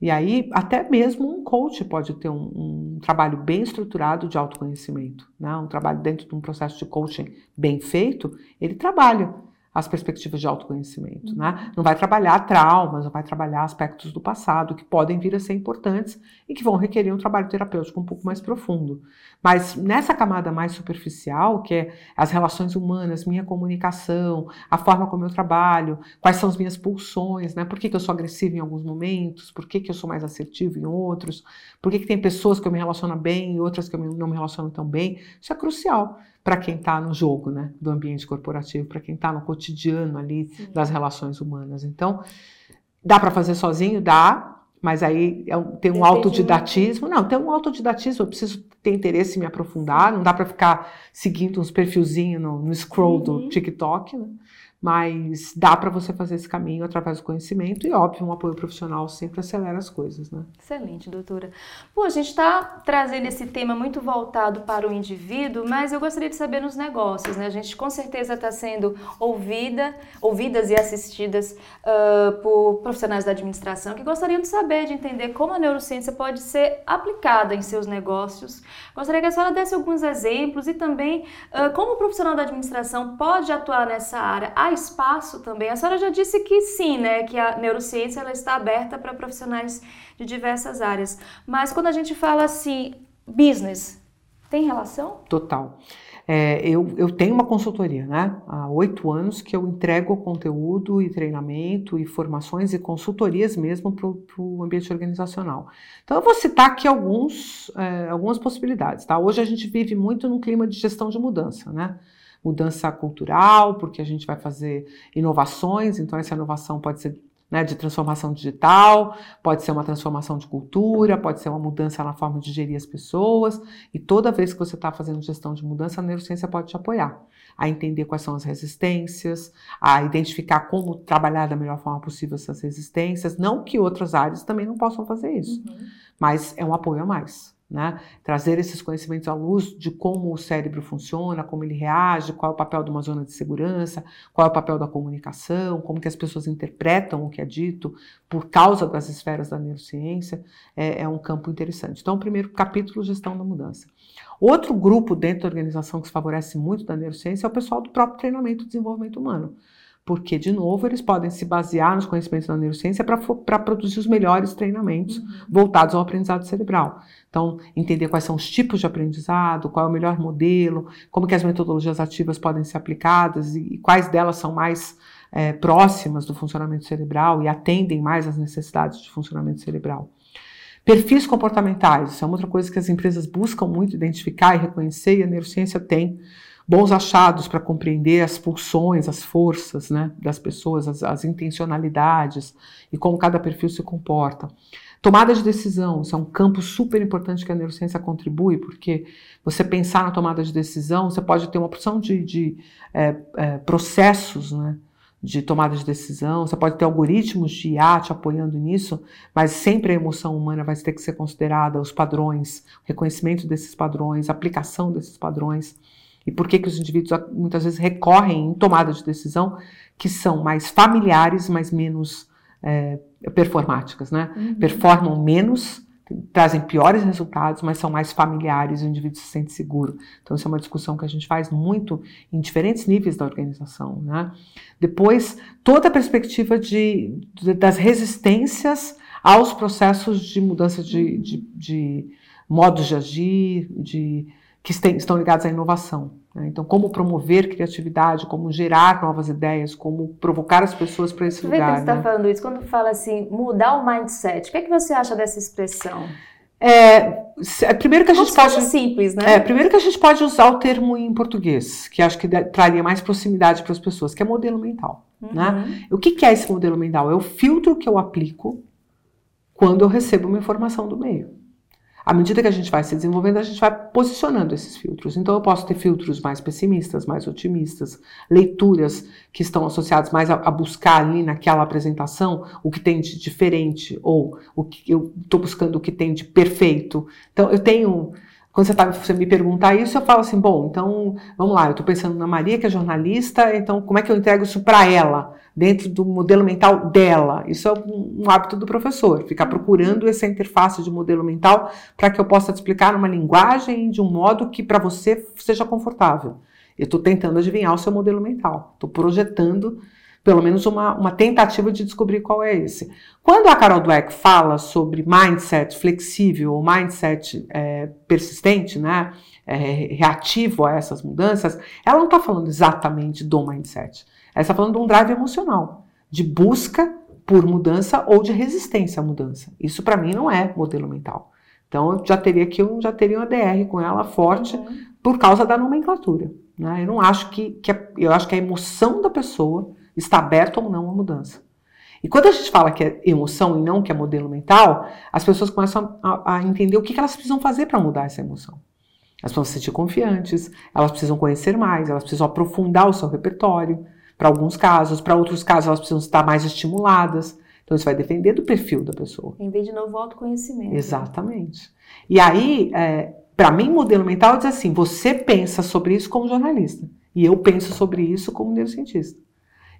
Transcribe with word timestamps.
e 0.00 0.10
aí, 0.10 0.48
até 0.52 0.88
mesmo 0.88 1.28
um 1.28 1.44
coach 1.44 1.84
pode 1.84 2.14
ter 2.14 2.30
um, 2.30 2.94
um, 2.94 2.98
trabalho 3.02 3.36
bem 3.36 3.62
estruturado 3.62 4.28
de 4.28 4.38
autoconhecimento, 4.38 5.30
né? 5.38 5.54
um 5.56 5.66
trabalho 5.66 6.00
dentro 6.00 6.26
de 6.26 6.34
um 6.34 6.40
processo 6.40 6.78
de 6.78 6.86
coaching 6.86 7.34
bem 7.54 7.80
feito, 7.80 8.34
ele 8.58 8.74
trabalha 8.74 9.34
as 9.72 9.86
perspectivas 9.86 10.40
de 10.40 10.48
autoconhecimento, 10.48 11.36
né? 11.36 11.50
Uhum. 11.50 11.72
Não 11.76 11.84
vai 11.84 11.94
trabalhar 11.94 12.40
traumas, 12.40 13.04
não 13.04 13.10
vai 13.10 13.22
trabalhar 13.22 13.62
aspectos 13.62 14.12
do 14.12 14.20
passado 14.20 14.74
que 14.74 14.84
podem 14.84 15.18
vir 15.20 15.32
a 15.36 15.38
ser 15.38 15.52
importantes 15.52 16.20
e 16.48 16.54
que 16.54 16.64
vão 16.64 16.74
requerer 16.74 17.14
um 17.14 17.18
trabalho 17.18 17.48
terapêutico 17.48 18.00
um 18.00 18.04
pouco 18.04 18.26
mais 18.26 18.40
profundo. 18.40 19.00
Mas 19.40 19.76
nessa 19.76 20.12
camada 20.12 20.50
mais 20.50 20.72
superficial, 20.72 21.62
que 21.62 21.74
é 21.74 21.94
as 22.16 22.32
relações 22.32 22.74
humanas, 22.74 23.24
minha 23.24 23.44
comunicação, 23.44 24.48
a 24.68 24.76
forma 24.76 25.06
como 25.06 25.24
eu 25.24 25.30
trabalho, 25.30 26.00
quais 26.20 26.36
são 26.36 26.48
as 26.48 26.56
minhas 26.56 26.76
pulsões, 26.76 27.54
né? 27.54 27.64
Por 27.64 27.78
que, 27.78 27.88
que 27.88 27.94
eu 27.94 28.00
sou 28.00 28.12
agressivo 28.12 28.56
em 28.56 28.60
alguns 28.60 28.82
momentos, 28.82 29.52
por 29.52 29.68
que, 29.68 29.78
que 29.78 29.90
eu 29.90 29.94
sou 29.94 30.08
mais 30.08 30.24
assertivo 30.24 30.80
em 30.80 30.84
outros, 30.84 31.44
por 31.80 31.92
que, 31.92 32.00
que 32.00 32.06
tem 32.06 32.20
pessoas 32.20 32.58
que 32.58 32.66
eu 32.66 32.72
me 32.72 32.78
relaciono 32.78 33.14
bem 33.14 33.54
e 33.54 33.60
outras 33.60 33.88
que 33.88 33.94
eu 33.94 34.00
não 34.00 34.26
me 34.26 34.34
relaciono 34.34 34.68
tão 34.68 34.84
bem, 34.84 35.20
isso 35.40 35.52
é 35.52 35.56
crucial 35.56 36.18
para 36.42 36.56
quem 36.56 36.76
está 36.76 37.00
no 37.00 37.12
jogo, 37.12 37.50
né, 37.50 37.72
do 37.80 37.90
ambiente 37.90 38.26
corporativo, 38.26 38.86
para 38.86 39.00
quem 39.00 39.14
está 39.14 39.32
no 39.32 39.42
cotidiano 39.42 40.18
ali 40.18 40.48
Sim. 40.48 40.68
das 40.72 40.90
relações 40.90 41.40
humanas. 41.40 41.84
Então, 41.84 42.22
dá 43.04 43.20
para 43.20 43.30
fazer 43.30 43.54
sozinho, 43.54 44.00
dá, 44.00 44.60
mas 44.80 45.02
aí 45.02 45.44
é 45.46 45.58
tem 45.80 45.92
um 45.92 46.04
autodidatismo. 46.04 47.08
Não, 47.08 47.24
tem 47.24 47.38
um 47.38 47.50
autodidatismo, 47.50 48.22
eu 48.22 48.28
preciso 48.28 48.64
ter 48.82 48.94
interesse 48.94 49.36
em 49.36 49.40
me 49.40 49.46
aprofundar, 49.46 50.12
não 50.12 50.22
dá 50.22 50.32
para 50.32 50.46
ficar 50.46 50.90
seguindo 51.12 51.60
uns 51.60 51.70
perfilzinhos 51.70 52.40
no, 52.40 52.58
no 52.58 52.74
scroll 52.74 53.18
uhum. 53.18 53.22
do 53.22 53.48
TikTok, 53.48 54.16
né? 54.16 54.26
Mas 54.80 55.52
dá 55.54 55.76
para 55.76 55.90
você 55.90 56.12
fazer 56.12 56.36
esse 56.36 56.48
caminho 56.48 56.84
através 56.84 57.18
do 57.18 57.24
conhecimento 57.24 57.86
e, 57.86 57.92
óbvio, 57.92 58.26
um 58.26 58.32
apoio 58.32 58.54
profissional 58.54 59.08
sempre 59.08 59.40
acelera 59.40 59.76
as 59.76 59.90
coisas, 59.90 60.30
né? 60.30 60.42
Excelente, 60.58 61.10
doutora. 61.10 61.50
Pô, 61.94 62.04
a 62.04 62.08
gente 62.08 62.28
está 62.28 62.62
trazendo 62.84 63.26
esse 63.26 63.46
tema 63.46 63.74
muito 63.74 64.00
voltado 64.00 64.62
para 64.62 64.88
o 64.88 64.92
indivíduo, 64.92 65.68
mas 65.68 65.92
eu 65.92 66.00
gostaria 66.00 66.30
de 66.30 66.36
saber 66.36 66.60
nos 66.60 66.76
negócios, 66.76 67.36
né? 67.36 67.46
A 67.46 67.50
gente 67.50 67.76
com 67.76 67.90
certeza 67.90 68.34
está 68.34 68.50
sendo 68.50 68.96
ouvida, 69.18 69.94
ouvidas 70.20 70.70
e 70.70 70.74
assistidas 70.74 71.52
uh, 71.84 72.40
por 72.40 72.80
profissionais 72.82 73.24
da 73.24 73.32
administração 73.32 73.92
que 73.92 74.02
gostariam 74.02 74.40
de 74.40 74.48
saber, 74.48 74.86
de 74.86 74.94
entender 74.94 75.30
como 75.30 75.52
a 75.52 75.58
neurociência 75.58 76.12
pode 76.12 76.40
ser 76.40 76.82
aplicada 76.86 77.54
em 77.54 77.60
seus 77.60 77.86
negócios. 77.86 78.62
Gostaria 78.94 79.20
que 79.20 79.26
a 79.26 79.30
senhora 79.30 79.52
desse 79.52 79.74
alguns 79.74 80.02
exemplos 80.02 80.66
e 80.66 80.72
também 80.72 81.26
uh, 81.52 81.70
como 81.74 81.92
o 81.92 81.96
profissional 81.96 82.34
da 82.34 82.42
administração 82.42 83.18
pode 83.18 83.52
atuar 83.52 83.86
nessa 83.86 84.18
área 84.18 84.52
espaço 84.72 85.40
também. 85.40 85.68
A 85.68 85.76
senhora 85.76 85.98
já 85.98 86.10
disse 86.10 86.40
que 86.40 86.60
sim, 86.62 86.98
né, 86.98 87.24
que 87.24 87.38
a 87.38 87.58
neurociência 87.58 88.20
ela 88.20 88.32
está 88.32 88.54
aberta 88.54 88.98
para 88.98 89.14
profissionais 89.14 89.82
de 90.16 90.24
diversas 90.24 90.80
áreas. 90.80 91.18
Mas 91.46 91.72
quando 91.72 91.86
a 91.86 91.92
gente 91.92 92.14
fala 92.14 92.44
assim, 92.44 92.94
business, 93.26 94.00
tem 94.48 94.64
relação? 94.64 95.20
Total. 95.28 95.78
É, 96.32 96.60
eu, 96.68 96.94
eu 96.96 97.10
tenho 97.10 97.34
uma 97.34 97.44
consultoria, 97.44 98.06
né? 98.06 98.40
Há 98.46 98.68
oito 98.68 99.10
anos 99.10 99.42
que 99.42 99.56
eu 99.56 99.66
entrego 99.66 100.16
conteúdo 100.18 101.02
e 101.02 101.10
treinamento 101.10 101.98
e 101.98 102.06
formações 102.06 102.72
e 102.72 102.78
consultorias 102.78 103.56
mesmo 103.56 103.90
para 103.90 104.06
o 104.38 104.62
ambiente 104.62 104.92
organizacional. 104.92 105.68
Então 106.04 106.16
eu 106.16 106.22
vou 106.22 106.34
citar 106.34 106.66
aqui 106.66 106.86
alguns, 106.86 107.70
é, 107.76 108.08
algumas 108.10 108.38
possibilidades, 108.38 109.04
tá? 109.04 109.18
Hoje 109.18 109.40
a 109.40 109.44
gente 109.44 109.66
vive 109.66 109.96
muito 109.96 110.28
num 110.28 110.38
clima 110.38 110.68
de 110.68 110.78
gestão 110.78 111.10
de 111.10 111.18
mudança, 111.18 111.72
né? 111.72 111.98
Mudança 112.42 112.90
cultural, 112.90 113.74
porque 113.74 114.00
a 114.00 114.04
gente 114.04 114.26
vai 114.26 114.36
fazer 114.36 114.86
inovações, 115.14 115.98
então 115.98 116.18
essa 116.18 116.34
inovação 116.34 116.80
pode 116.80 117.00
ser 117.00 117.20
né, 117.50 117.64
de 117.64 117.74
transformação 117.74 118.32
digital, 118.32 119.16
pode 119.42 119.64
ser 119.64 119.72
uma 119.72 119.82
transformação 119.82 120.38
de 120.38 120.46
cultura, 120.46 121.18
pode 121.18 121.40
ser 121.40 121.48
uma 121.48 121.58
mudança 121.58 122.04
na 122.04 122.14
forma 122.14 122.38
de 122.38 122.52
gerir 122.52 122.76
as 122.76 122.86
pessoas, 122.86 123.60
e 123.92 123.98
toda 123.98 124.30
vez 124.30 124.52
que 124.52 124.58
você 124.58 124.76
está 124.76 124.92
fazendo 124.92 125.20
gestão 125.20 125.52
de 125.52 125.64
mudança, 125.64 126.00
a 126.00 126.04
neurociência 126.04 126.46
pode 126.46 126.68
te 126.68 126.76
apoiar 126.76 127.20
a 127.58 127.68
entender 127.68 128.06
quais 128.06 128.22
são 128.22 128.34
as 128.34 128.44
resistências, 128.44 129.52
a 129.80 130.02
identificar 130.02 130.60
como 130.60 130.94
trabalhar 130.94 131.46
da 131.46 131.56
melhor 131.56 131.78
forma 131.78 132.00
possível 132.00 132.36
essas 132.36 132.62
resistências, 132.62 133.36
não 133.36 133.64
que 133.64 133.78
outras 133.78 134.14
áreas 134.14 134.42
também 134.42 134.64
não 134.64 134.78
possam 134.78 135.04
fazer 135.04 135.30
isso, 135.32 135.62
uhum. 135.68 135.76
mas 136.18 136.54
é 136.56 136.64
um 136.64 136.72
apoio 136.72 137.02
a 137.02 137.06
mais. 137.06 137.54
Né? 137.70 138.00
Trazer 138.24 138.58
esses 138.58 138.82
conhecimentos 138.82 139.28
à 139.28 139.34
luz 139.34 139.66
de 139.78 139.92
como 139.92 140.32
o 140.32 140.36
cérebro 140.36 140.82
funciona, 140.82 141.44
como 141.44 141.62
ele 141.62 141.74
reage, 141.74 142.32
qual 142.32 142.50
é 142.50 142.54
o 142.54 142.56
papel 142.56 142.82
de 142.82 142.90
uma 142.90 143.00
zona 143.00 143.24
de 143.24 143.32
segurança, 143.32 144.02
qual 144.32 144.48
é 144.48 144.50
o 144.50 144.52
papel 144.52 144.76
da 144.76 144.88
comunicação, 144.88 145.80
como 145.80 146.00
que 146.00 146.08
as 146.08 146.16
pessoas 146.16 146.48
interpretam 146.48 147.24
o 147.24 147.30
que 147.30 147.40
é 147.40 147.44
dito 147.44 147.94
por 148.28 148.50
causa 148.50 148.88
das 148.88 149.08
esferas 149.08 149.50
da 149.50 149.58
neurociência, 149.58 150.44
é, 150.76 151.02
é 151.02 151.08
um 151.08 151.18
campo 151.18 151.48
interessante. 151.48 152.00
Então, 152.00 152.16
o 152.16 152.18
primeiro 152.18 152.48
capítulo, 152.48 153.04
gestão 153.04 153.38
da 153.38 153.44
mudança. 153.44 153.86
Outro 154.40 154.74
grupo 154.74 155.14
dentro 155.14 155.42
da 155.42 155.48
organização 155.48 156.00
que 156.00 156.08
se 156.08 156.12
favorece 156.12 156.58
muito 156.58 156.84
da 156.84 156.96
neurociência 156.96 157.46
é 157.46 157.48
o 157.48 157.52
pessoal 157.52 157.80
do 157.80 157.90
próprio 157.90 158.18
treinamento 158.18 158.64
e 158.64 158.66
desenvolvimento 158.66 159.20
humano 159.20 159.54
porque, 160.04 160.38
de 160.38 160.50
novo, 160.50 160.86
eles 160.86 161.00
podem 161.00 161.30
se 161.30 161.44
basear 161.44 161.94
nos 161.94 162.06
conhecimentos 162.06 162.48
da 162.48 162.56
neurociência 162.56 163.04
para 163.04 163.58
produzir 163.58 164.00
os 164.00 164.06
melhores 164.06 164.54
treinamentos 164.54 165.18
uhum. 165.18 165.26
voltados 165.48 165.94
ao 165.94 166.00
aprendizado 166.00 166.44
cerebral. 166.46 167.00
Então, 167.28 167.58
entender 167.76 168.08
quais 168.08 168.24
são 168.24 168.34
os 168.34 168.48
tipos 168.48 168.80
de 168.80 168.86
aprendizado, 168.86 169.70
qual 169.70 169.86
é 169.86 169.88
o 169.88 169.92
melhor 169.92 170.18
modelo, 170.18 170.88
como 171.10 171.26
que 171.26 171.34
as 171.34 171.44
metodologias 171.44 172.00
ativas 172.00 172.38
podem 172.38 172.64
ser 172.64 172.76
aplicadas 172.76 173.54
e, 173.54 173.74
e 173.74 173.78
quais 173.78 174.08
delas 174.08 174.36
são 174.36 174.52
mais 174.52 174.98
é, 175.30 175.52
próximas 175.52 176.26
do 176.26 176.34
funcionamento 176.34 176.86
cerebral 176.86 177.42
e 177.42 177.48
atendem 177.48 178.00
mais 178.00 178.26
às 178.26 178.36
necessidades 178.36 179.00
de 179.00 179.10
funcionamento 179.10 179.60
cerebral. 179.60 180.10
Perfis 180.84 181.26
comportamentais, 181.26 182.12
isso 182.12 182.24
é 182.24 182.26
uma 182.26 182.34
outra 182.34 182.48
coisa 182.48 182.72
que 182.72 182.78
as 182.78 182.88
empresas 182.88 183.26
buscam 183.26 183.66
muito 183.66 183.94
identificar 183.94 184.56
e 184.56 184.58
reconhecer, 184.58 185.18
e 185.18 185.22
a 185.22 185.26
neurociência 185.26 185.78
tem 185.78 186.18
bons 186.70 186.92
achados 186.92 187.48
para 187.48 187.58
compreender 187.58 188.22
as 188.22 188.38
pulsões, 188.38 189.08
as 189.08 189.24
forças 189.24 189.90
né, 189.90 190.12
das 190.22 190.38
pessoas, 190.38 190.86
as, 190.86 191.02
as, 191.02 191.24
intencionalidades 191.24 192.54
e 192.92 192.96
como 192.96 193.18
cada 193.18 193.40
perfil 193.40 193.68
se 193.68 193.82
comporta. 193.82 194.46
Tomada 195.02 195.34
de 195.34 195.42
decisão, 195.42 196.02
isso 196.02 196.14
é 196.14 196.18
um 196.18 196.24
campo 196.24 196.62
super 196.62 197.02
importante 197.02 197.44
que 197.44 197.50
a 197.50 197.56
neurociência 197.56 197.98
contribui, 197.98 198.56
porque 198.56 199.04
você 199.44 199.64
pensar 199.64 200.04
na 200.04 200.12
tomada 200.12 200.44
de 200.44 200.52
decisão, 200.52 201.10
você 201.10 201.20
pode 201.20 201.48
ter 201.48 201.58
uma 201.58 201.68
porção 201.68 201.98
de, 201.98 202.22
de 202.22 202.56
é, 202.94 203.16
é, 203.36 203.58
processos, 203.58 204.52
né? 204.52 204.76
de 205.22 205.42
tomada 205.42 205.76
de 205.76 205.84
decisão, 205.84 206.46
você 206.46 206.56
pode 206.56 206.78
ter 206.78 206.84
algoritmos 206.84 207.50
de 207.50 207.70
IA 207.70 208.00
te 208.00 208.12
apoiando 208.12 208.56
nisso, 208.56 209.02
mas 209.34 209.50
sempre 209.50 209.92
a 209.92 209.96
emoção 209.96 210.36
humana 210.36 210.64
vai 210.64 210.76
ter 210.76 210.92
que 210.92 211.02
ser 211.02 211.14
considerada, 211.14 211.80
os 211.80 211.92
padrões, 211.92 212.64
reconhecimento 212.84 213.46
desses 213.46 213.74
padrões, 213.74 214.30
aplicação 214.30 214.92
desses 214.92 215.18
padrões. 215.18 215.76
E 216.26 216.30
por 216.30 216.46
que, 216.46 216.58
que 216.58 216.68
os 216.68 216.78
indivíduos 216.78 217.18
muitas 217.32 217.64
vezes 217.64 217.78
recorrem 217.78 218.48
em 218.48 218.54
tomada 218.54 218.92
de 218.92 219.04
decisão 219.04 219.56
que 219.96 220.08
são 220.08 220.42
mais 220.42 220.68
familiares, 220.68 221.48
mas 221.48 221.70
menos 221.70 222.28
é, 222.62 222.98
performáticas, 223.34 224.10
né? 224.10 224.32
Uhum. 224.36 224.54
Performam 224.54 225.22
menos, 225.22 225.86
trazem 226.32 226.60
piores 226.60 227.02
resultados, 227.04 227.62
mas 227.62 227.78
são 227.78 227.90
mais 227.90 228.12
familiares, 228.12 228.82
o 228.82 228.86
indivíduo 228.86 229.18
se 229.18 229.26
sente 229.26 229.52
seguro. 229.52 229.96
Então, 230.22 230.36
isso 230.36 230.46
é 230.46 230.50
uma 230.50 230.58
discussão 230.58 230.96
que 230.96 231.04
a 231.04 231.08
gente 231.08 231.26
faz 231.26 231.50
muito 231.50 232.02
em 232.32 232.40
diferentes 232.40 232.86
níveis 232.86 233.16
da 233.16 233.24
organização. 233.24 234.02
Né? 234.02 234.30
Depois, 234.78 235.38
toda 235.62 235.88
a 235.88 235.90
perspectiva 235.90 236.58
de, 236.58 237.18
de 237.34 237.54
das 237.54 237.76
resistências 237.76 238.96
aos 239.22 239.52
processos 239.52 240.20
de 240.20 240.40
mudança 240.40 240.82
de, 240.82 241.18
de, 241.18 241.36
de 241.54 242.10
modos 242.48 242.86
de 242.86 242.94
agir, 242.94 243.70
de 243.76 244.26
que 244.62 244.72
estão 244.72 245.16
ligados 245.16 245.46
à 245.46 245.48
inovação. 245.48 246.12
Né? 246.34 246.46
Então, 246.48 246.64
como 246.64 246.90
promover 246.90 247.48
criatividade, 247.48 248.26
como 248.26 248.52
gerar 248.52 249.02
novas 249.02 249.28
ideias, 249.28 249.74
como 249.74 250.08
provocar 250.20 250.62
as 250.62 250.74
pessoas 250.74 251.12
para 251.12 251.26
esse 251.26 251.40
você 251.40 251.46
lugar. 251.46 251.58
Vê 251.58 251.64
que 251.66 251.76
você 251.78 251.80
está 251.80 251.94
né? 251.96 252.02
falando 252.02 252.28
isso, 252.28 252.42
quando 252.42 252.62
fala 252.62 252.90
assim, 252.90 253.28
mudar 253.30 253.74
o 253.78 253.86
mindset, 253.86 254.48
o 254.48 254.52
que, 254.52 254.58
é 254.58 254.62
que 254.62 254.70
você 254.70 254.92
acha 254.92 255.16
dessa 255.16 255.38
expressão? 255.38 256.06
É, 256.62 257.24
é 257.62 257.72
primeiro 257.72 258.04
que 258.04 258.10
a 258.10 258.14
gente 258.14 258.34
pode 258.34 258.60
simples, 258.60 259.14
né? 259.14 259.36
É, 259.36 259.40
primeiro 259.40 259.70
que 259.70 259.76
a 259.76 259.80
gente 259.80 259.98
pode 259.98 260.22
usar 260.22 260.50
o 260.50 260.58
termo 260.58 260.94
em 260.94 261.12
português, 261.14 261.88
que 261.88 262.02
acho 262.02 262.18
que 262.18 262.28
traria 262.28 262.82
mais 262.82 263.00
proximidade 263.00 263.62
para 263.62 263.72
as 263.72 263.78
pessoas, 263.78 264.14
que 264.14 264.22
é 264.22 264.26
modelo 264.26 264.58
mental. 264.58 265.06
Uhum. 265.22 265.32
Né? 265.32 265.86
O 265.90 265.96
que, 265.96 266.10
que 266.10 266.26
é 266.26 266.32
esse 266.34 266.52
modelo 266.52 266.76
mental? 266.76 267.10
É 267.10 267.14
o 267.14 267.20
filtro 267.20 267.76
que 267.76 267.88
eu 267.88 267.96
aplico 267.96 268.62
quando 269.54 269.82
eu 269.82 269.88
recebo 269.88 270.28
uma 270.28 270.38
informação 270.38 270.86
do 270.86 270.98
meio. 270.98 271.39
À 272.04 272.14
medida 272.14 272.40
que 272.40 272.48
a 272.48 272.52
gente 272.52 272.70
vai 272.70 272.82
se 272.82 272.94
desenvolvendo, 272.94 273.36
a 273.36 273.42
gente 273.42 273.60
vai 273.60 273.70
posicionando 273.90 274.54
esses 274.54 274.76
filtros. 274.76 275.16
Então, 275.16 275.34
eu 275.34 275.40
posso 275.40 275.66
ter 275.66 275.74
filtros 275.74 276.20
mais 276.20 276.40
pessimistas, 276.40 277.06
mais 277.06 277.26
otimistas, 277.26 278.00
leituras 278.30 279.06
que 279.32 279.42
estão 279.42 279.66
associadas 279.66 280.10
mais 280.10 280.30
a, 280.30 280.34
a 280.34 280.50
buscar 280.50 281.00
ali 281.04 281.22
naquela 281.22 281.62
apresentação 281.62 282.44
o 282.62 282.70
que 282.70 282.80
tem 282.80 283.00
de 283.00 283.18
diferente, 283.18 283.98
ou 284.02 284.38
o 284.56 284.64
que 284.64 284.90
eu 284.90 285.12
estou 285.22 285.40
buscando 285.40 285.76
o 285.76 285.80
que 285.80 285.92
tem 285.92 286.14
de 286.14 286.24
perfeito. 286.24 287.06
Então, 287.32 287.50
eu 287.50 287.58
tenho 287.58 288.12
quando 288.52 288.66
você, 288.66 288.74
tá, 288.74 288.90
você 288.90 289.12
me 289.12 289.26
perguntar 289.26 289.76
isso, 289.76 289.96
eu 289.96 290.02
falo 290.02 290.20
assim, 290.20 290.38
bom, 290.38 290.66
então, 290.68 291.14
vamos 291.38 291.54
lá, 291.54 291.66
eu 291.66 291.70
estou 291.70 291.86
pensando 291.86 292.16
na 292.16 292.26
Maria, 292.26 292.58
que 292.58 292.66
é 292.66 292.70
jornalista, 292.70 293.54
então 293.54 293.80
como 293.80 293.98
é 293.98 294.02
que 294.02 294.10
eu 294.10 294.16
entrego 294.16 294.42
isso 294.42 294.62
para 294.64 294.86
ela, 294.86 295.34
dentro 295.54 295.88
do 295.88 296.04
modelo 296.04 296.42
mental 296.42 296.90
dela? 296.90 297.44
Isso 297.46 297.68
é 297.68 297.72
um, 297.72 298.28
hábito 298.28 298.56
do 298.56 298.66
professor, 298.66 299.22
ficar 299.22 299.46
procurando 299.46 300.08
essa 300.08 300.26
interface 300.26 300.82
de 300.82 300.90
modelo 300.90 301.22
mental 301.22 301.70
para 301.96 302.10
que 302.10 302.20
eu 302.20 302.24
possa 302.24 302.52
te 302.52 302.56
explicar 302.56 302.92
numa 302.92 303.06
linguagem 303.06 303.88
de 303.88 304.00
um 304.00 304.10
modo 304.10 304.50
que 304.50 304.64
para 304.64 304.80
você 304.80 305.26
seja 305.36 305.64
confortável. 305.64 306.38
Eu 306.76 306.84
estou 306.84 306.98
tentando 306.98 307.38
adivinhar 307.38 307.72
o 307.72 307.78
seu 307.78 307.92
modelo 307.92 308.20
mental, 308.20 308.72
estou 308.74 308.90
projetando 308.90 309.80
pelo 310.22 310.42
menos 310.42 310.66
uma, 310.66 310.94
uma 310.96 311.10
tentativa 311.10 311.72
de 311.72 311.84
descobrir 311.84 312.20
qual 312.20 312.42
é 312.42 312.54
esse. 312.54 312.90
Quando 313.22 313.48
a 313.48 313.56
Carol 313.56 313.80
Dweck 313.80 314.12
fala 314.12 314.58
sobre 314.58 315.04
mindset 315.06 315.76
flexível 315.78 316.54
ou 316.54 316.62
mindset 316.62 317.46
é, 317.48 317.86
persistente, 318.06 318.78
né, 318.78 319.12
é, 319.46 319.56
reativo 319.56 320.66
a 320.66 320.72
essas 320.72 321.02
mudanças, 321.02 321.58
ela 321.84 321.98
não 321.98 322.04
está 322.04 322.20
falando 322.20 322.48
exatamente 322.48 323.24
do 323.24 323.46
mindset. 323.46 324.04
Ela 324.34 324.42
está 324.42 324.54
falando 324.54 324.74
de 324.74 324.78
um 324.78 324.86
drive 324.86 325.10
emocional, 325.10 325.86
de 326.10 326.22
busca 326.22 326.94
por 327.24 327.46
mudança 327.46 328.04
ou 328.06 328.22
de 328.22 328.32
resistência 328.32 329.00
à 329.00 329.04
mudança. 329.04 329.52
Isso 329.58 329.82
para 329.82 329.96
mim 329.96 330.12
não 330.14 330.30
é 330.30 330.52
modelo 330.54 330.88
mental. 330.88 331.32
Então 331.68 331.92
eu 331.92 332.04
já 332.04 332.16
teria 332.16 332.42
aqui 332.42 332.62
um, 332.62 332.80
já 332.82 332.92
teria 332.92 333.18
uma 333.18 333.26
DR 333.26 333.64
com 333.68 333.80
ela 333.80 334.04
forte 334.04 334.56
uhum. 334.56 334.86
por 335.02 335.18
causa 335.18 335.46
da 335.46 335.56
nomenclatura. 335.56 336.30
Né? 336.58 336.82
Eu 336.82 336.86
não 336.86 337.00
acho 337.00 337.30
que, 337.30 337.52
que 337.52 337.70
a, 337.70 337.88
eu 337.96 338.12
acho 338.12 338.28
que 338.28 338.34
a 338.34 338.38
emoção 338.38 339.00
da 339.00 339.08
pessoa 339.08 339.70
está 339.96 340.18
aberto 340.18 340.58
ou 340.58 340.70
não 340.70 340.88
à 340.88 340.92
mudança. 340.92 341.42
E 342.02 342.08
quando 342.08 342.26
a 342.26 342.32
gente 342.32 342.50
fala 342.50 342.70
que 342.70 342.82
é 342.82 343.00
emoção 343.04 343.58
e 343.58 343.62
não 343.62 343.82
que 343.82 343.92
é 343.92 343.94
modelo 343.94 344.28
mental, 344.28 344.86
as 345.12 345.22
pessoas 345.22 345.50
começam 345.50 345.98
a, 346.02 346.36
a 346.36 346.42
entender 346.42 346.76
o 346.76 346.82
que, 346.82 346.98
elas 346.98 347.14
precisam 347.14 347.40
fazer 347.40 347.66
para 347.66 347.78
mudar 347.78 348.06
essa 348.06 348.20
emoção. 348.22 348.58
Elas 349.22 349.32
precisam 349.32 349.44
se 349.44 349.52
sentir 349.52 349.70
confiantes, 349.70 350.50
elas 350.74 350.90
precisam 350.90 351.18
conhecer 351.18 351.56
mais, 351.56 351.90
elas 351.90 352.02
precisam 352.02 352.26
aprofundar 352.26 352.88
o 352.88 352.92
seu 352.92 353.08
repertório, 353.08 353.84
para 354.16 354.28
alguns 354.28 354.56
casos, 354.56 355.00
para 355.00 355.14
outros 355.14 355.42
casos 355.42 355.66
elas 355.66 355.78
precisam 355.78 355.98
estar 355.98 356.24
mais 356.24 356.44
estimuladas. 356.44 357.38
Então 357.64 357.76
isso 357.76 357.84
vai 357.84 357.94
depender 357.94 358.32
do 358.32 358.42
perfil 358.42 358.82
da 358.82 358.92
pessoa. 358.92 359.34
Em 359.38 359.50
vez 359.50 359.66
de 359.66 359.72
novo 359.72 359.96
autoconhecimento. 359.96 360.74
Exatamente. 360.74 361.70
E 362.08 362.18
aí, 362.18 362.70
é, 362.74 363.14
para 363.36 363.50
mim, 363.50 363.70
modelo 363.70 364.04
mental 364.04 364.36
diz 364.36 364.46
assim: 364.46 364.72
você 364.72 365.14
pensa 365.14 365.62
sobre 365.62 365.94
isso 365.94 366.08
como 366.08 366.28
jornalista, 366.28 366.88
e 367.14 367.24
eu 367.24 367.36
penso 367.36 367.72
sobre 367.72 368.02
isso 368.02 368.32
como 368.32 368.52
neurocientista. 368.52 369.18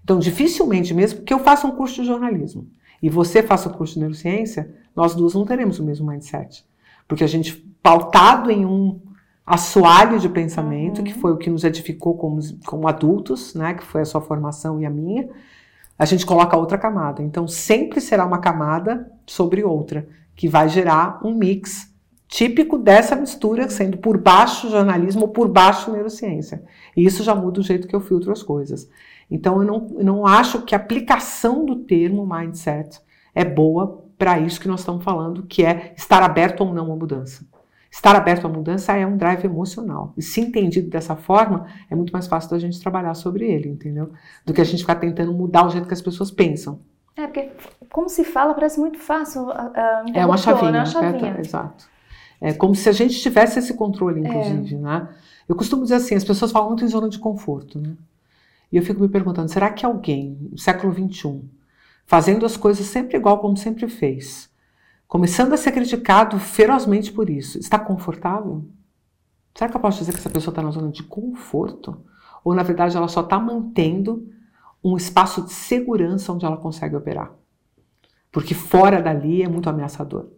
Então, 0.02 0.18
dificilmente, 0.18 0.94
mesmo 0.94 1.22
que 1.22 1.32
eu 1.32 1.38
faça 1.38 1.66
um 1.66 1.72
curso 1.72 2.00
de 2.00 2.06
jornalismo 2.06 2.68
e 3.02 3.08
você 3.08 3.42
faça 3.42 3.68
um 3.68 3.72
curso 3.72 3.94
de 3.94 4.00
neurociência, 4.00 4.74
nós 4.94 5.14
duas 5.14 5.34
não 5.34 5.44
teremos 5.44 5.78
o 5.78 5.84
mesmo 5.84 6.06
mindset. 6.06 6.64
Porque 7.06 7.24
a 7.24 7.26
gente, 7.26 7.56
pautado 7.82 8.50
em 8.50 8.64
um 8.64 9.00
assoalho 9.44 10.18
de 10.18 10.28
pensamento, 10.28 10.98
uhum. 10.98 11.04
que 11.04 11.14
foi 11.14 11.32
o 11.32 11.36
que 11.36 11.50
nos 11.50 11.64
edificou 11.64 12.16
como, 12.16 12.40
como 12.66 12.86
adultos, 12.86 13.54
né, 13.54 13.74
que 13.74 13.84
foi 13.84 14.02
a 14.02 14.04
sua 14.04 14.20
formação 14.20 14.80
e 14.80 14.86
a 14.86 14.90
minha, 14.90 15.28
a 15.98 16.04
gente 16.04 16.24
coloca 16.24 16.56
outra 16.56 16.78
camada. 16.78 17.22
Então, 17.22 17.46
sempre 17.48 18.00
será 18.00 18.24
uma 18.24 18.38
camada 18.38 19.10
sobre 19.26 19.64
outra, 19.64 20.08
que 20.36 20.48
vai 20.48 20.68
gerar 20.68 21.20
um 21.24 21.34
mix 21.34 21.90
típico 22.28 22.78
dessa 22.78 23.16
mistura, 23.16 23.68
sendo 23.68 23.98
por 23.98 24.16
baixo 24.16 24.70
jornalismo 24.70 25.22
ou 25.22 25.28
por 25.28 25.48
baixo 25.48 25.90
neurociência. 25.90 26.62
E 26.96 27.04
isso 27.04 27.24
já 27.24 27.34
muda 27.34 27.60
o 27.60 27.62
jeito 27.62 27.88
que 27.88 27.94
eu 27.94 28.00
filtro 28.00 28.30
as 28.30 28.42
coisas. 28.42 28.88
Então, 29.30 29.62
eu 29.62 29.66
não, 29.66 29.88
eu 29.98 30.04
não 30.04 30.26
acho 30.26 30.62
que 30.62 30.74
a 30.74 30.78
aplicação 30.78 31.64
do 31.64 31.76
termo 31.76 32.26
mindset 32.26 33.00
é 33.34 33.44
boa 33.44 34.04
para 34.18 34.38
isso 34.38 34.60
que 34.60 34.68
nós 34.68 34.80
estamos 34.80 35.04
falando, 35.04 35.44
que 35.44 35.64
é 35.64 35.94
estar 35.96 36.22
aberto 36.22 36.62
ou 36.62 36.74
não 36.74 36.92
à 36.92 36.96
mudança. 36.96 37.46
Estar 37.90 38.14
aberto 38.14 38.46
à 38.46 38.48
mudança 38.48 38.92
é 38.92 39.06
um 39.06 39.16
drive 39.16 39.44
emocional. 39.44 40.12
E 40.16 40.22
se 40.22 40.40
entendido 40.40 40.88
dessa 40.88 41.16
forma, 41.16 41.66
é 41.90 41.94
muito 41.94 42.12
mais 42.12 42.26
fácil 42.26 42.50
da 42.50 42.58
gente 42.58 42.80
trabalhar 42.80 43.14
sobre 43.14 43.50
ele, 43.50 43.68
entendeu? 43.68 44.12
Do 44.44 44.52
que 44.52 44.60
a 44.60 44.64
gente 44.64 44.80
ficar 44.80 44.96
tentando 44.96 45.32
mudar 45.32 45.66
o 45.66 45.70
jeito 45.70 45.88
que 45.88 45.94
as 45.94 46.02
pessoas 46.02 46.30
pensam. 46.30 46.80
É, 47.16 47.26
porque 47.26 47.50
como 47.90 48.08
se 48.08 48.22
fala, 48.22 48.54
parece 48.54 48.78
muito 48.78 48.98
fácil. 48.98 49.48
Uh, 49.48 50.12
é 50.14 50.24
uma 50.24 50.36
chavinha, 50.36 50.70
né? 50.70 50.78
uma 50.80 50.86
chavinha. 50.86 51.34
É, 51.36 51.40
exato. 51.40 51.88
É 52.40 52.52
como 52.52 52.74
se 52.74 52.88
a 52.88 52.92
gente 52.92 53.18
tivesse 53.20 53.58
esse 53.58 53.74
controle, 53.74 54.20
inclusive, 54.20 54.76
é. 54.76 54.78
né? 54.78 55.08
Eu 55.48 55.56
costumo 55.56 55.82
dizer 55.82 55.96
assim, 55.96 56.14
as 56.14 56.24
pessoas 56.24 56.52
falam 56.52 56.68
muito 56.68 56.84
em 56.84 56.88
zona 56.88 57.08
de 57.08 57.18
conforto, 57.18 57.80
né? 57.80 57.94
E 58.70 58.76
eu 58.76 58.82
fico 58.82 59.00
me 59.00 59.08
perguntando, 59.08 59.50
será 59.50 59.70
que 59.70 59.84
alguém, 59.84 60.38
no 60.50 60.58
século 60.58 60.92
XXI, 60.92 61.42
fazendo 62.06 62.46
as 62.46 62.56
coisas 62.56 62.86
sempre 62.86 63.16
igual 63.16 63.38
como 63.38 63.56
sempre 63.56 63.88
fez, 63.88 64.50
começando 65.08 65.52
a 65.52 65.56
ser 65.56 65.72
criticado 65.72 66.38
ferozmente 66.38 67.12
por 67.12 67.28
isso, 67.28 67.58
está 67.58 67.78
confortável? 67.78 68.64
Será 69.54 69.68
que 69.68 69.76
eu 69.76 69.80
posso 69.80 69.98
dizer 69.98 70.12
que 70.12 70.18
essa 70.18 70.30
pessoa 70.30 70.52
está 70.52 70.62
na 70.62 70.70
zona 70.70 70.90
de 70.90 71.02
conforto? 71.02 72.04
Ou, 72.44 72.54
na 72.54 72.62
verdade, 72.62 72.96
ela 72.96 73.08
só 73.08 73.20
está 73.20 73.38
mantendo 73.38 74.28
um 74.82 74.96
espaço 74.96 75.42
de 75.42 75.52
segurança 75.52 76.32
onde 76.32 76.44
ela 76.44 76.56
consegue 76.56 76.96
operar? 76.96 77.32
Porque 78.32 78.54
fora 78.54 79.02
dali 79.02 79.42
é 79.42 79.48
muito 79.48 79.68
ameaçador. 79.68 80.28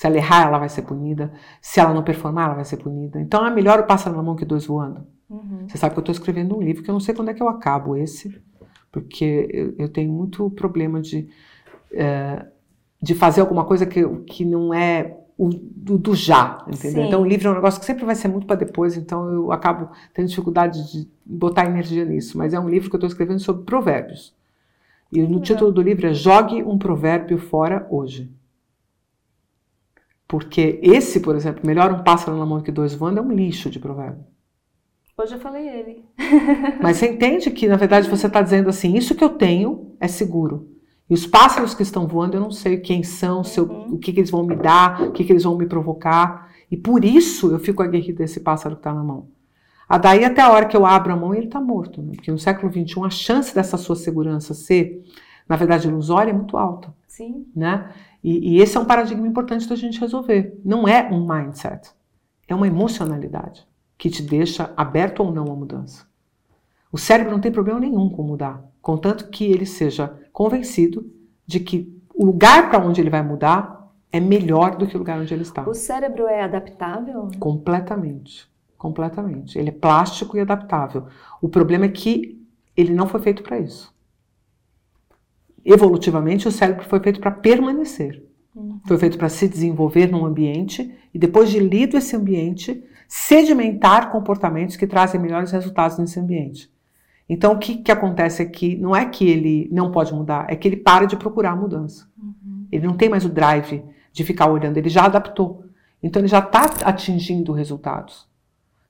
Se 0.00 0.06
ela 0.06 0.16
errar, 0.16 0.46
ela 0.46 0.58
vai 0.58 0.70
ser 0.70 0.80
punida. 0.80 1.30
Se 1.60 1.78
ela 1.78 1.92
não 1.92 2.02
performar, 2.02 2.46
ela 2.46 2.54
vai 2.54 2.64
ser 2.64 2.78
punida. 2.78 3.20
Então 3.20 3.46
é 3.46 3.50
melhor 3.50 3.80
o 3.80 3.86
pássaro 3.86 4.16
na 4.16 4.22
mão 4.22 4.34
que 4.34 4.46
dois 4.46 4.64
voando. 4.64 5.06
Uhum. 5.28 5.68
Você 5.68 5.76
sabe 5.76 5.92
que 5.92 5.98
eu 5.98 6.00
estou 6.00 6.14
escrevendo 6.14 6.56
um 6.56 6.62
livro 6.62 6.82
que 6.82 6.88
eu 6.88 6.94
não 6.94 7.00
sei 7.00 7.14
quando 7.14 7.28
é 7.28 7.34
que 7.34 7.42
eu 7.42 7.50
acabo 7.50 7.94
esse, 7.94 8.40
porque 8.90 9.46
eu, 9.52 9.74
eu 9.76 9.90
tenho 9.90 10.10
muito 10.10 10.48
problema 10.52 11.02
de. 11.02 11.28
É, 11.92 12.46
de 13.02 13.14
fazer 13.14 13.42
alguma 13.42 13.66
coisa 13.66 13.84
que, 13.84 14.02
que 14.20 14.42
não 14.42 14.72
é 14.72 15.18
o, 15.36 15.50
do, 15.50 15.98
do 15.98 16.14
já, 16.14 16.64
entendeu? 16.66 17.02
Sim. 17.02 17.08
Então 17.08 17.20
o 17.20 17.26
livro 17.26 17.48
é 17.48 17.50
um 17.50 17.56
negócio 17.56 17.78
que 17.78 17.84
sempre 17.84 18.06
vai 18.06 18.14
ser 18.14 18.28
muito 18.28 18.46
para 18.46 18.56
depois, 18.56 18.96
então 18.96 19.30
eu 19.30 19.52
acabo 19.52 19.90
tendo 20.14 20.28
dificuldade 20.28 20.90
de 20.90 21.10
botar 21.26 21.66
energia 21.66 22.06
nisso. 22.06 22.38
Mas 22.38 22.54
é 22.54 22.58
um 22.58 22.70
livro 22.70 22.88
que 22.88 22.96
eu 22.96 22.98
estou 22.98 23.08
escrevendo 23.08 23.40
sobre 23.40 23.64
provérbios. 23.64 24.34
E 25.12 25.20
no 25.20 25.40
título 25.40 25.70
do 25.70 25.82
livro 25.82 26.06
é 26.06 26.14
Jogue 26.14 26.62
um 26.62 26.78
provérbio 26.78 27.36
fora 27.36 27.86
hoje. 27.90 28.39
Porque 30.30 30.78
esse, 30.80 31.18
por 31.18 31.34
exemplo, 31.34 31.66
melhor 31.66 31.90
um 31.90 32.04
pássaro 32.04 32.38
na 32.38 32.46
mão 32.46 32.60
que 32.60 32.70
dois 32.70 32.94
voando, 32.94 33.18
é 33.18 33.22
um 33.22 33.32
lixo 33.32 33.68
de 33.68 33.80
provérbio. 33.80 34.24
Hoje 35.18 35.34
eu 35.34 35.40
falei 35.40 35.68
ele. 35.68 36.04
Mas 36.80 36.98
você 36.98 37.10
entende 37.10 37.50
que, 37.50 37.66
na 37.66 37.74
verdade, 37.74 38.08
você 38.08 38.28
está 38.28 38.40
dizendo 38.40 38.68
assim: 38.68 38.96
isso 38.96 39.16
que 39.16 39.24
eu 39.24 39.30
tenho 39.30 39.96
é 39.98 40.06
seguro. 40.06 40.68
E 41.10 41.14
os 41.14 41.26
pássaros 41.26 41.74
que 41.74 41.82
estão 41.82 42.06
voando, 42.06 42.36
eu 42.36 42.40
não 42.40 42.52
sei 42.52 42.76
quem 42.76 43.02
são, 43.02 43.42
eu, 43.56 43.64
uhum. 43.64 43.94
o 43.94 43.98
que, 43.98 44.12
que, 44.12 44.20
eles 44.20 44.30
vão 44.30 44.46
me 44.46 44.54
dar, 44.54 45.02
o 45.02 45.10
que, 45.10 45.24
que 45.24 45.32
eles 45.32 45.42
vão 45.42 45.58
me 45.58 45.66
provocar. 45.66 46.48
E 46.70 46.76
por 46.76 47.04
isso 47.04 47.50
eu 47.50 47.58
fico 47.58 47.82
aguerrido 47.82 48.18
desse 48.18 48.38
pássaro 48.38 48.76
que 48.76 48.80
está 48.82 48.94
na 48.94 49.02
mão. 49.02 49.26
A 49.88 49.98
daí 49.98 50.24
até 50.24 50.42
a 50.42 50.52
hora 50.52 50.66
que 50.66 50.76
eu 50.76 50.86
abro 50.86 51.12
a 51.12 51.16
mão, 51.16 51.34
ele 51.34 51.46
está 51.46 51.60
morto. 51.60 52.00
Né? 52.00 52.12
Porque 52.14 52.30
no 52.30 52.38
século 52.38 52.72
XXI 52.72 53.00
a 53.04 53.10
chance 53.10 53.52
dessa 53.52 53.76
sua 53.76 53.96
segurança 53.96 54.54
ser, 54.54 55.02
na 55.48 55.56
verdade, 55.56 55.88
ilusória 55.88 56.30
é 56.30 56.34
muito 56.34 56.56
alta. 56.56 56.94
Sim. 57.08 57.46
Né? 57.56 57.90
E, 58.22 58.54
e 58.54 58.60
esse 58.60 58.76
é 58.76 58.80
um 58.80 58.84
paradigma 58.84 59.26
importante 59.26 59.68
da 59.68 59.76
gente 59.76 60.00
resolver. 60.00 60.58
Não 60.64 60.86
é 60.86 61.08
um 61.10 61.26
mindset, 61.26 61.90
é 62.46 62.54
uma 62.54 62.66
emocionalidade 62.66 63.66
que 63.96 64.10
te 64.10 64.22
deixa 64.22 64.72
aberto 64.76 65.20
ou 65.20 65.32
não 65.32 65.52
à 65.52 65.56
mudança. 65.56 66.06
O 66.92 66.98
cérebro 66.98 67.32
não 67.32 67.40
tem 67.40 67.52
problema 67.52 67.80
nenhum 67.80 68.08
com 68.08 68.22
mudar 68.22 68.70
contanto 68.80 69.28
que 69.28 69.44
ele 69.44 69.66
seja 69.66 70.18
convencido 70.32 71.10
de 71.46 71.60
que 71.60 72.00
o 72.14 72.24
lugar 72.24 72.70
para 72.70 72.84
onde 72.84 73.00
ele 73.00 73.10
vai 73.10 73.22
mudar 73.22 73.88
é 74.12 74.18
melhor 74.18 74.76
do 74.76 74.86
que 74.86 74.96
o 74.96 74.98
lugar 74.98 75.20
onde 75.20 75.32
ele 75.32 75.42
está. 75.42 75.68
O 75.68 75.74
cérebro 75.74 76.26
é 76.26 76.42
adaptável? 76.42 77.28
Completamente. 77.38 78.48
Completamente. 78.76 79.58
Ele 79.58 79.68
é 79.68 79.72
plástico 79.72 80.36
e 80.36 80.40
adaptável. 80.40 81.06
O 81.40 81.48
problema 81.48 81.84
é 81.84 81.88
que 81.88 82.40
ele 82.76 82.92
não 82.92 83.06
foi 83.06 83.20
feito 83.20 83.42
para 83.42 83.58
isso. 83.58 83.94
Evolutivamente, 85.64 86.48
o 86.48 86.52
cérebro 86.52 86.84
foi 86.84 87.00
feito 87.00 87.20
para 87.20 87.30
permanecer. 87.30 88.22
Uhum. 88.54 88.80
Foi 88.86 88.98
feito 88.98 89.18
para 89.18 89.28
se 89.28 89.48
desenvolver 89.48 90.10
num 90.10 90.24
ambiente 90.24 90.94
e, 91.12 91.18
depois 91.18 91.50
de 91.50 91.58
lido 91.58 91.96
esse 91.96 92.16
ambiente, 92.16 92.82
sedimentar 93.06 94.10
comportamentos 94.10 94.76
que 94.76 94.86
trazem 94.86 95.20
melhores 95.20 95.50
resultados 95.50 95.98
nesse 95.98 96.18
ambiente. 96.18 96.70
Então, 97.28 97.52
o 97.52 97.58
que, 97.58 97.76
que 97.76 97.92
acontece 97.92 98.42
aqui? 98.42 98.76
Não 98.76 98.94
é 98.94 99.04
que 99.04 99.24
ele 99.28 99.68
não 99.70 99.90
pode 99.90 100.12
mudar, 100.12 100.46
é 100.48 100.56
que 100.56 100.66
ele 100.66 100.76
para 100.76 101.06
de 101.06 101.16
procurar 101.16 101.54
mudança. 101.56 102.08
Uhum. 102.20 102.66
Ele 102.72 102.86
não 102.86 102.96
tem 102.96 103.08
mais 103.08 103.24
o 103.24 103.28
drive 103.28 103.82
de 104.12 104.24
ficar 104.24 104.50
olhando, 104.50 104.76
ele 104.76 104.88
já 104.88 105.04
adaptou. 105.04 105.64
Então, 106.02 106.20
ele 106.20 106.28
já 106.28 106.40
está 106.40 106.64
atingindo 106.84 107.52
resultados. 107.52 108.29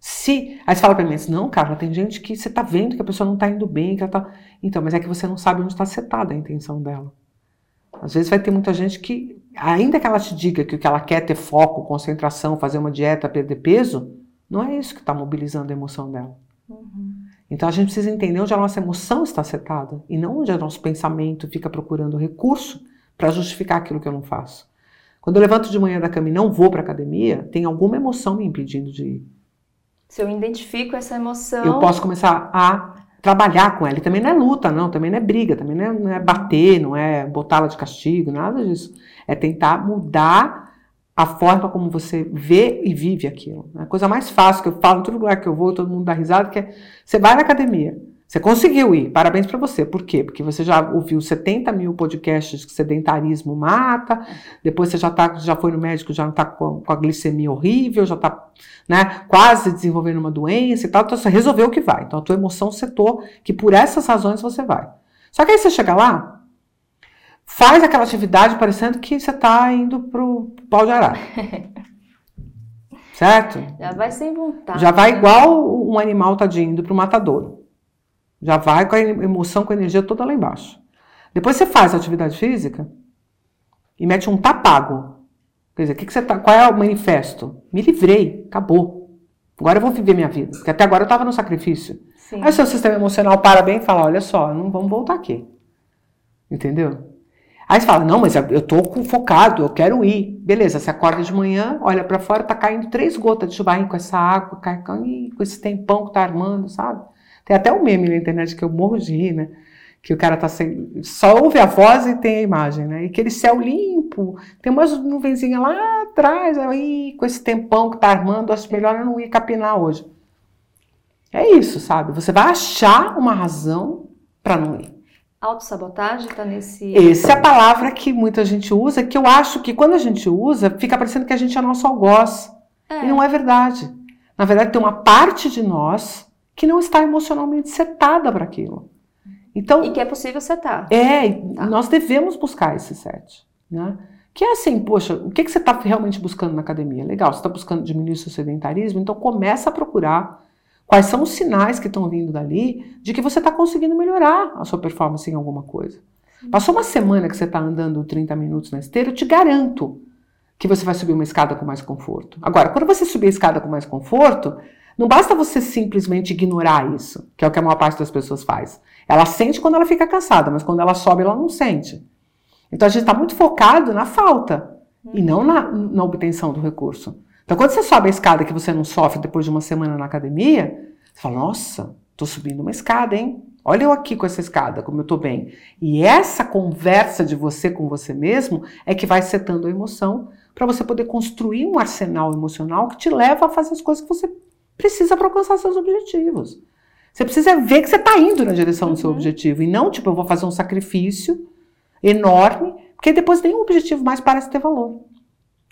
Se. 0.01 0.59
Aí 0.67 0.75
você 0.75 0.81
fala 0.81 0.95
para 0.95 1.05
mim 1.05 1.15
assim, 1.15 1.31
não, 1.31 1.51
cara, 1.51 1.77
tem 1.77 1.93
gente 1.93 2.21
que 2.21 2.35
você 2.35 2.49
está 2.49 2.63
vendo 2.63 2.97
que 2.97 3.03
a 3.03 3.05
pessoa 3.05 3.27
não 3.27 3.35
está 3.35 3.49
indo 3.49 3.67
bem, 3.67 3.97
que 3.97 4.03
ela 4.03 4.11
tá. 4.11 4.33
Então, 4.63 4.81
mas 4.81 4.95
é 4.95 4.99
que 4.99 5.07
você 5.07 5.27
não 5.27 5.37
sabe 5.37 5.61
onde 5.61 5.75
está 5.75 5.85
setada 5.85 6.33
a 6.33 6.37
intenção 6.37 6.83
dela. 6.83 7.13
Às 8.01 8.15
vezes 8.15 8.31
vai 8.31 8.39
ter 8.39 8.51
muita 8.51 8.73
gente 8.73 8.99
que, 8.99 9.43
ainda 9.55 10.01
que 10.01 10.07
ela 10.07 10.19
te 10.19 10.35
diga 10.35 10.65
que 10.65 10.75
o 10.75 10.79
que 10.79 10.87
ela 10.87 11.01
quer 11.01 11.17
é 11.17 11.21
ter 11.21 11.35
foco, 11.35 11.85
concentração, 11.85 12.59
fazer 12.59 12.79
uma 12.79 12.91
dieta, 12.91 13.29
perder 13.29 13.57
peso, 13.57 14.17
não 14.49 14.63
é 14.63 14.79
isso 14.79 14.95
que 14.95 15.01
está 15.01 15.13
mobilizando 15.13 15.71
a 15.71 15.77
emoção 15.77 16.11
dela. 16.11 16.35
Uhum. 16.67 17.15
Então 17.51 17.69
a 17.69 17.73
gente 17.73 17.87
precisa 17.87 18.11
entender 18.11 18.41
onde 18.41 18.55
a 18.55 18.57
nossa 18.57 18.81
emoção 18.81 19.23
está 19.23 19.45
setada 19.45 20.03
e 20.09 20.17
não 20.17 20.39
onde 20.39 20.51
o 20.51 20.59
nosso 20.59 20.81
pensamento 20.81 21.47
fica 21.49 21.69
procurando 21.69 22.17
recurso 22.17 22.83
para 23.19 23.31
justificar 23.31 23.79
aquilo 23.79 24.01
que 24.01 24.09
eu 24.09 24.13
não 24.13 24.23
faço. 24.23 24.71
Quando 25.21 25.37
eu 25.37 25.43
levanto 25.43 25.71
de 25.71 25.79
manhã 25.79 26.01
da 26.01 26.09
cama 26.09 26.31
e 26.31 26.33
não 26.33 26.51
vou 26.51 26.71
para 26.71 26.81
academia, 26.81 27.47
tem 27.53 27.65
alguma 27.65 27.97
emoção 27.97 28.37
me 28.37 28.47
impedindo 28.47 28.91
de 28.91 29.05
ir. 29.05 29.40
Se 30.11 30.21
eu 30.21 30.29
identifico 30.29 30.97
essa 30.97 31.15
emoção. 31.15 31.65
Eu 31.65 31.79
posso 31.79 32.03
começar 32.03 32.51
a 32.53 32.97
trabalhar 33.23 33.79
com 33.79 33.87
ela. 33.87 33.97
E 33.97 34.01
também 34.01 34.21
não 34.21 34.31
é 34.31 34.33
luta, 34.33 34.73
não, 34.73 34.91
também 34.91 35.09
não 35.09 35.19
é 35.19 35.21
briga, 35.21 35.55
também 35.55 35.77
não 35.77 35.85
é, 35.85 35.93
não 35.93 36.13
é 36.13 36.19
bater, 36.19 36.81
não 36.81 36.97
é 36.97 37.25
botá-la 37.25 37.69
de 37.69 37.77
castigo, 37.77 38.33
nada 38.33 38.65
disso. 38.65 38.93
É 39.25 39.37
tentar 39.37 39.87
mudar 39.87 40.75
a 41.15 41.27
forma 41.27 41.69
como 41.69 41.89
você 41.89 42.25
vê 42.25 42.83
e 42.85 42.93
vive 42.93 43.29
aquilo. 43.29 43.71
A 43.77 43.87
coisa 43.87 44.09
mais 44.09 44.29
fácil 44.29 44.65
que 44.65 44.69
eu 44.71 44.81
falo 44.81 44.99
em 44.99 45.03
todo 45.05 45.15
lugar 45.15 45.41
que 45.41 45.47
eu 45.47 45.55
vou, 45.55 45.73
todo 45.73 45.89
mundo 45.89 46.05
dá 46.05 46.13
risada, 46.13 46.51
que 46.51 46.59
é 46.59 46.75
você 47.05 47.17
vai 47.21 47.37
na 47.37 47.43
academia. 47.43 47.97
Você 48.31 48.39
conseguiu 48.39 48.95
ir, 48.95 49.11
parabéns 49.11 49.45
para 49.45 49.59
você. 49.59 49.85
Por 49.85 50.05
quê? 50.05 50.23
Porque 50.23 50.41
você 50.41 50.63
já 50.63 50.89
ouviu 50.89 51.21
70 51.21 51.73
mil 51.73 51.93
podcasts 51.95 52.65
que 52.65 52.71
sedentarismo 52.71 53.57
mata, 53.57 54.25
depois 54.63 54.89
você 54.89 54.99
já, 54.99 55.11
tá, 55.11 55.35
já 55.35 55.57
foi 55.57 55.73
no 55.73 55.79
médico, 55.79 56.13
já 56.13 56.23
não 56.23 56.31
está 56.31 56.45
com, 56.45 56.81
com, 56.81 56.93
a 56.93 56.95
glicemia 56.95 57.51
horrível, 57.51 58.07
já 58.07 58.15
está 58.15 58.49
né, 58.89 59.23
quase 59.27 59.73
desenvolvendo 59.73 60.19
uma 60.19 60.31
doença 60.31 60.87
e 60.87 60.89
tal, 60.89 61.03
então 61.03 61.19
você 61.19 61.29
resolveu 61.29 61.71
que 61.71 61.81
vai. 61.81 62.05
Então 62.05 62.21
a 62.21 62.23
tua 62.23 62.37
emoção 62.37 62.71
setou 62.71 63.25
que 63.43 63.53
por 63.53 63.75
essas 63.75 64.07
razões 64.07 64.41
você 64.41 64.63
vai. 64.63 64.89
Só 65.33 65.45
que 65.45 65.51
aí 65.51 65.59
você 65.59 65.69
chega 65.69 65.93
lá, 65.93 66.41
faz 67.45 67.83
aquela 67.83 68.05
atividade 68.05 68.61
parecendo 68.61 69.01
que 69.01 69.19
você 69.19 69.33
está 69.33 69.73
indo 69.73 70.03
para 70.03 70.23
o 70.23 70.55
pau 70.71 70.87
de 70.87 70.93
arara. 70.93 71.19
certo? 73.13 73.59
Já 73.77 73.91
vai 73.93 74.13
sem 74.13 74.33
vontade. 74.33 74.81
Já 74.81 74.93
vai 74.93 75.11
igual 75.17 75.85
um 75.85 75.99
animal 75.99 76.37
tadinho 76.37 76.71
indo 76.71 76.85
para 76.85 76.93
o 76.93 76.97
matadouro. 76.97 77.60
Já 78.41 78.57
vai 78.57 78.89
com 78.89 78.97
a 78.97 79.01
emoção, 79.01 79.65
com 79.65 79.73
a 79.73 79.77
energia 79.77 80.03
toda 80.03 80.25
lá 80.25 80.33
embaixo. 80.33 80.81
Depois 81.35 81.57
você 81.57 81.67
faz 81.67 81.95
a 81.95 81.97
atividade 81.97 82.37
física 82.37 82.89
e 83.99 84.07
mete 84.07 84.29
um 84.29 84.37
tapago. 84.37 85.17
Quer 85.77 85.83
dizer, 85.83 85.95
que 85.95 86.07
que 86.07 86.13
você 86.13 86.23
tá, 86.23 86.39
qual 86.39 86.57
é 86.57 86.69
o 86.69 86.77
manifesto? 86.77 87.63
Me 87.73 87.83
livrei, 87.83 88.45
acabou. 88.49 89.19
Agora 89.59 89.79
eu 89.79 89.83
vou 89.83 89.91
viver 89.91 90.15
minha 90.15 90.29
vida. 90.29 90.53
Porque 90.53 90.71
até 90.71 90.85
agora 90.85 91.03
eu 91.03 91.07
estava 91.07 91.25
no 91.25 91.33
sacrifício. 91.33 92.01
Sim. 92.17 92.43
Aí 92.43 92.49
o 92.49 92.53
seu 92.53 92.67
sistema 92.67 92.95
emocional 92.95 93.39
para 93.39 93.63
bem 93.63 93.79
e 93.79 93.83
fala: 93.83 94.05
olha 94.05 94.21
só, 94.21 94.53
não 94.55 94.71
vamos 94.71 94.89
voltar 94.89 95.15
aqui. 95.15 95.47
Entendeu? 96.51 97.11
Aí 97.69 97.81
você 97.81 97.87
fala, 97.87 98.05
não, 98.05 98.19
mas 98.19 98.35
eu 98.35 98.61
tô 98.61 98.83
focado, 99.05 99.63
eu 99.63 99.69
quero 99.69 100.05
ir. 100.05 100.41
Beleza, 100.41 100.81
você 100.81 100.91
acorda 100.91 101.23
de 101.23 101.33
manhã, 101.33 101.79
olha 101.83 102.03
para 102.03 102.19
fora, 102.19 102.43
tá 102.43 102.53
caindo 102.53 102.91
três 102.91 103.17
gotas 103.17 103.49
de 103.49 103.55
chuva 103.55 103.85
com 103.85 103.95
essa 103.95 104.19
água, 104.19 104.61
com 104.85 105.41
esse 105.41 105.61
tempão 105.61 106.07
que 106.07 106.13
tá 106.13 106.21
armando, 106.21 106.69
sabe? 106.69 107.05
Tem 107.45 107.57
até 107.57 107.73
um 107.73 107.83
meme 107.83 108.09
na 108.09 108.17
internet 108.17 108.55
que 108.55 108.63
eu 108.63 108.71
morro 108.71 108.99
de 108.99 109.17
rir, 109.17 109.33
né? 109.33 109.49
Que 110.03 110.15
o 110.15 110.17
cara 110.17 110.37
tá 110.37 110.49
sem. 110.49 111.03
Só 111.03 111.43
ouve 111.43 111.59
a 111.59 111.67
voz 111.67 112.07
e 112.07 112.17
tem 112.17 112.37
a 112.37 112.43
imagem, 112.43 112.87
né? 112.87 113.03
E 113.03 113.07
aquele 113.07 113.31
céu 113.31 113.61
limpo, 113.61 114.39
tem 114.63 114.73
umas 114.73 114.99
nuvenzinhas 114.99 115.61
lá 115.61 116.03
atrás, 116.03 116.57
aí, 116.57 117.15
com 117.19 117.27
esse 117.27 117.43
tempão 117.43 117.91
que 117.91 117.99
tá 117.99 118.09
armando, 118.09 118.53
acho 118.53 118.73
melhor 118.73 118.97
eu 118.97 119.05
não 119.05 119.21
ir 119.21 119.29
capinar 119.29 119.79
hoje. 119.79 120.07
É 121.33 121.51
isso, 121.51 121.79
sabe? 121.79 122.13
Você 122.13 122.33
vai 122.33 122.45
achar 122.45 123.17
uma 123.17 123.33
razão 123.33 124.09
para 124.43 124.57
não 124.57 124.81
ir. 124.81 125.01
Autossabotagem 125.41 126.29
está 126.29 126.45
nesse. 126.45 126.95
Essa 126.95 127.33
é 127.33 127.33
a 127.33 127.41
palavra 127.41 127.91
que 127.93 128.13
muita 128.13 128.45
gente 128.45 128.75
usa, 128.75 129.03
que 129.03 129.17
eu 129.17 129.27
acho 129.27 129.61
que 129.61 129.73
quando 129.73 129.95
a 129.95 129.99
gente 129.99 130.29
usa, 130.29 130.71
fica 130.71 130.99
parecendo 130.99 131.25
que 131.25 131.33
a 131.33 131.37
gente 131.37 131.57
é 131.57 131.63
nosso 131.63 131.87
algoz. 131.87 132.53
É. 132.89 133.05
E 133.05 133.09
não 133.09 133.23
é 133.23 133.29
verdade. 133.29 133.91
Na 134.37 134.45
verdade, 134.45 134.73
tem 134.73 134.81
uma 134.81 134.93
parte 134.93 135.49
de 135.49 135.63
nós 135.63 136.30
que 136.61 136.67
não 136.67 136.79
está 136.79 137.03
emocionalmente 137.03 137.71
setada 137.71 138.31
para 138.31 138.45
aquilo. 138.45 138.91
Então, 139.55 139.83
e 139.83 139.93
que 139.93 139.99
é 139.99 140.05
possível 140.05 140.43
setar. 140.43 140.87
É, 140.91 141.33
tá. 141.33 141.65
nós 141.65 141.89
devemos 141.89 142.37
buscar 142.37 142.77
esse 142.77 142.95
set. 142.95 143.47
Né? 143.71 143.97
Que 144.35 144.45
é 144.45 144.53
assim, 144.53 144.79
poxa, 144.79 145.15
o 145.15 145.31
que, 145.31 145.43
que 145.43 145.51
você 145.51 145.57
está 145.57 145.73
realmente 145.73 146.21
buscando 146.21 146.53
na 146.53 146.61
academia? 146.61 147.03
Legal, 147.03 147.33
você 147.33 147.39
está 147.39 147.49
buscando 147.49 147.83
diminuir 147.83 148.13
o 148.13 148.17
seu 148.17 148.31
sedentarismo, 148.31 149.01
então 149.01 149.15
começa 149.15 149.71
a 149.71 149.73
procurar 149.73 150.45
Quais 150.87 151.07
são 151.07 151.23
os 151.23 151.31
sinais 151.31 151.79
que 151.79 151.87
estão 151.87 152.09
vindo 152.09 152.33
dali 152.33 152.99
de 153.01 153.15
que 153.15 153.23
você 153.23 153.39
está 153.39 153.53
conseguindo 153.53 153.95
melhorar 153.95 154.55
a 154.57 154.65
sua 154.65 154.77
performance 154.77 155.31
em 155.31 155.35
alguma 155.35 155.63
coisa? 155.63 156.01
Passou 156.51 156.75
uma 156.75 156.83
semana 156.83 157.29
que 157.29 157.37
você 157.37 157.45
está 157.45 157.61
andando 157.61 158.03
30 158.03 158.35
minutos 158.35 158.73
na 158.73 158.81
esteira, 158.81 159.11
eu 159.11 159.15
te 159.15 159.25
garanto 159.25 160.03
que 160.59 160.67
você 160.67 160.85
vai 160.85 160.95
subir 160.95 161.13
uma 161.13 161.23
escada 161.23 161.55
com 161.55 161.65
mais 161.65 161.81
conforto. 161.81 162.39
Agora, 162.43 162.71
quando 162.71 162.87
você 162.87 163.05
subir 163.05 163.27
a 163.27 163.31
escada 163.31 163.61
com 163.61 163.69
mais 163.69 163.87
conforto, 163.87 164.57
não 165.01 165.09
basta 165.09 165.35
você 165.35 165.63
simplesmente 165.63 166.35
ignorar 166.35 166.95
isso, 166.95 167.27
que 167.35 167.43
é 167.43 167.49
o 167.49 167.51
que 167.51 167.59
a 167.59 167.63
maior 167.63 167.77
parte 167.77 167.99
das 167.99 168.11
pessoas 168.11 168.45
faz. 168.45 168.83
Ela 169.09 169.25
sente 169.25 169.59
quando 169.59 169.77
ela 169.77 169.87
fica 169.87 170.07
cansada, 170.07 170.51
mas 170.51 170.63
quando 170.63 170.81
ela 170.81 170.93
sobe, 170.93 171.23
ela 171.23 171.35
não 171.35 171.49
sente. 171.49 172.07
Então 172.71 172.85
a 172.85 172.91
gente 172.91 173.01
está 173.01 173.15
muito 173.15 173.35
focado 173.35 173.95
na 173.95 174.05
falta 174.05 174.77
e 175.15 175.23
não 175.23 175.43
na, 175.43 175.73
na 175.73 176.05
obtenção 176.05 176.53
do 176.53 176.61
recurso. 176.61 177.19
Então, 177.43 177.57
quando 177.57 177.71
você 177.71 177.83
sobe 177.83 178.09
a 178.09 178.11
escada 178.11 178.45
que 178.45 178.53
você 178.53 178.75
não 178.75 178.85
sofre 178.85 179.23
depois 179.23 179.47
de 179.47 179.51
uma 179.51 179.63
semana 179.63 179.97
na 179.97 180.05
academia, 180.05 180.93
você 181.15 181.23
fala: 181.23 181.39
Nossa, 181.39 181.97
estou 182.13 182.29
subindo 182.29 182.61
uma 182.61 182.71
escada, 182.71 183.17
hein? 183.17 183.43
Olha 183.65 183.85
eu 183.85 183.93
aqui 183.93 184.15
com 184.15 184.27
essa 184.27 184.43
escada, 184.43 184.83
como 184.83 184.99
eu 184.99 185.03
estou 185.03 185.17
bem. 185.17 185.55
E 185.81 186.03
essa 186.03 186.45
conversa 186.45 187.25
de 187.25 187.35
você 187.35 187.71
com 187.71 187.89
você 187.89 188.13
mesmo 188.13 188.65
é 188.85 188.95
que 188.95 189.07
vai 189.07 189.23
setando 189.23 189.67
a 189.67 189.71
emoção 189.71 190.29
para 190.55 190.67
você 190.67 190.85
poder 190.85 191.07
construir 191.07 191.65
um 191.65 191.79
arsenal 191.79 192.35
emocional 192.35 192.87
que 192.89 192.99
te 192.99 193.09
leva 193.09 193.47
a 193.47 193.49
fazer 193.49 193.73
as 193.73 193.81
coisas 193.81 194.03
que 194.03 194.09
você 194.09 194.29
precisa 194.81 195.17
para 195.17 195.27
alcançar 195.27 195.59
seus 195.59 195.77
objetivos. 195.77 196.61
Você 197.13 197.25
precisa 197.25 197.61
ver 197.61 197.83
que 197.83 197.89
você 197.89 197.97
está 197.97 198.19
indo 198.19 198.45
na 198.45 198.53
direção 198.53 198.91
do 198.91 198.97
seu 198.97 199.11
uhum. 199.11 199.17
objetivo 199.17 199.63
e 199.63 199.67
não, 199.67 199.91
tipo, 199.91 200.09
eu 200.09 200.15
vou 200.15 200.25
fazer 200.25 200.47
um 200.47 200.51
sacrifício 200.51 201.49
enorme, 202.03 202.75
porque 202.95 203.13
depois 203.13 203.43
nenhum 203.43 203.61
objetivo 203.61 204.05
mais 204.05 204.21
parece 204.21 204.51
ter 204.51 204.59
valor. 204.59 205.03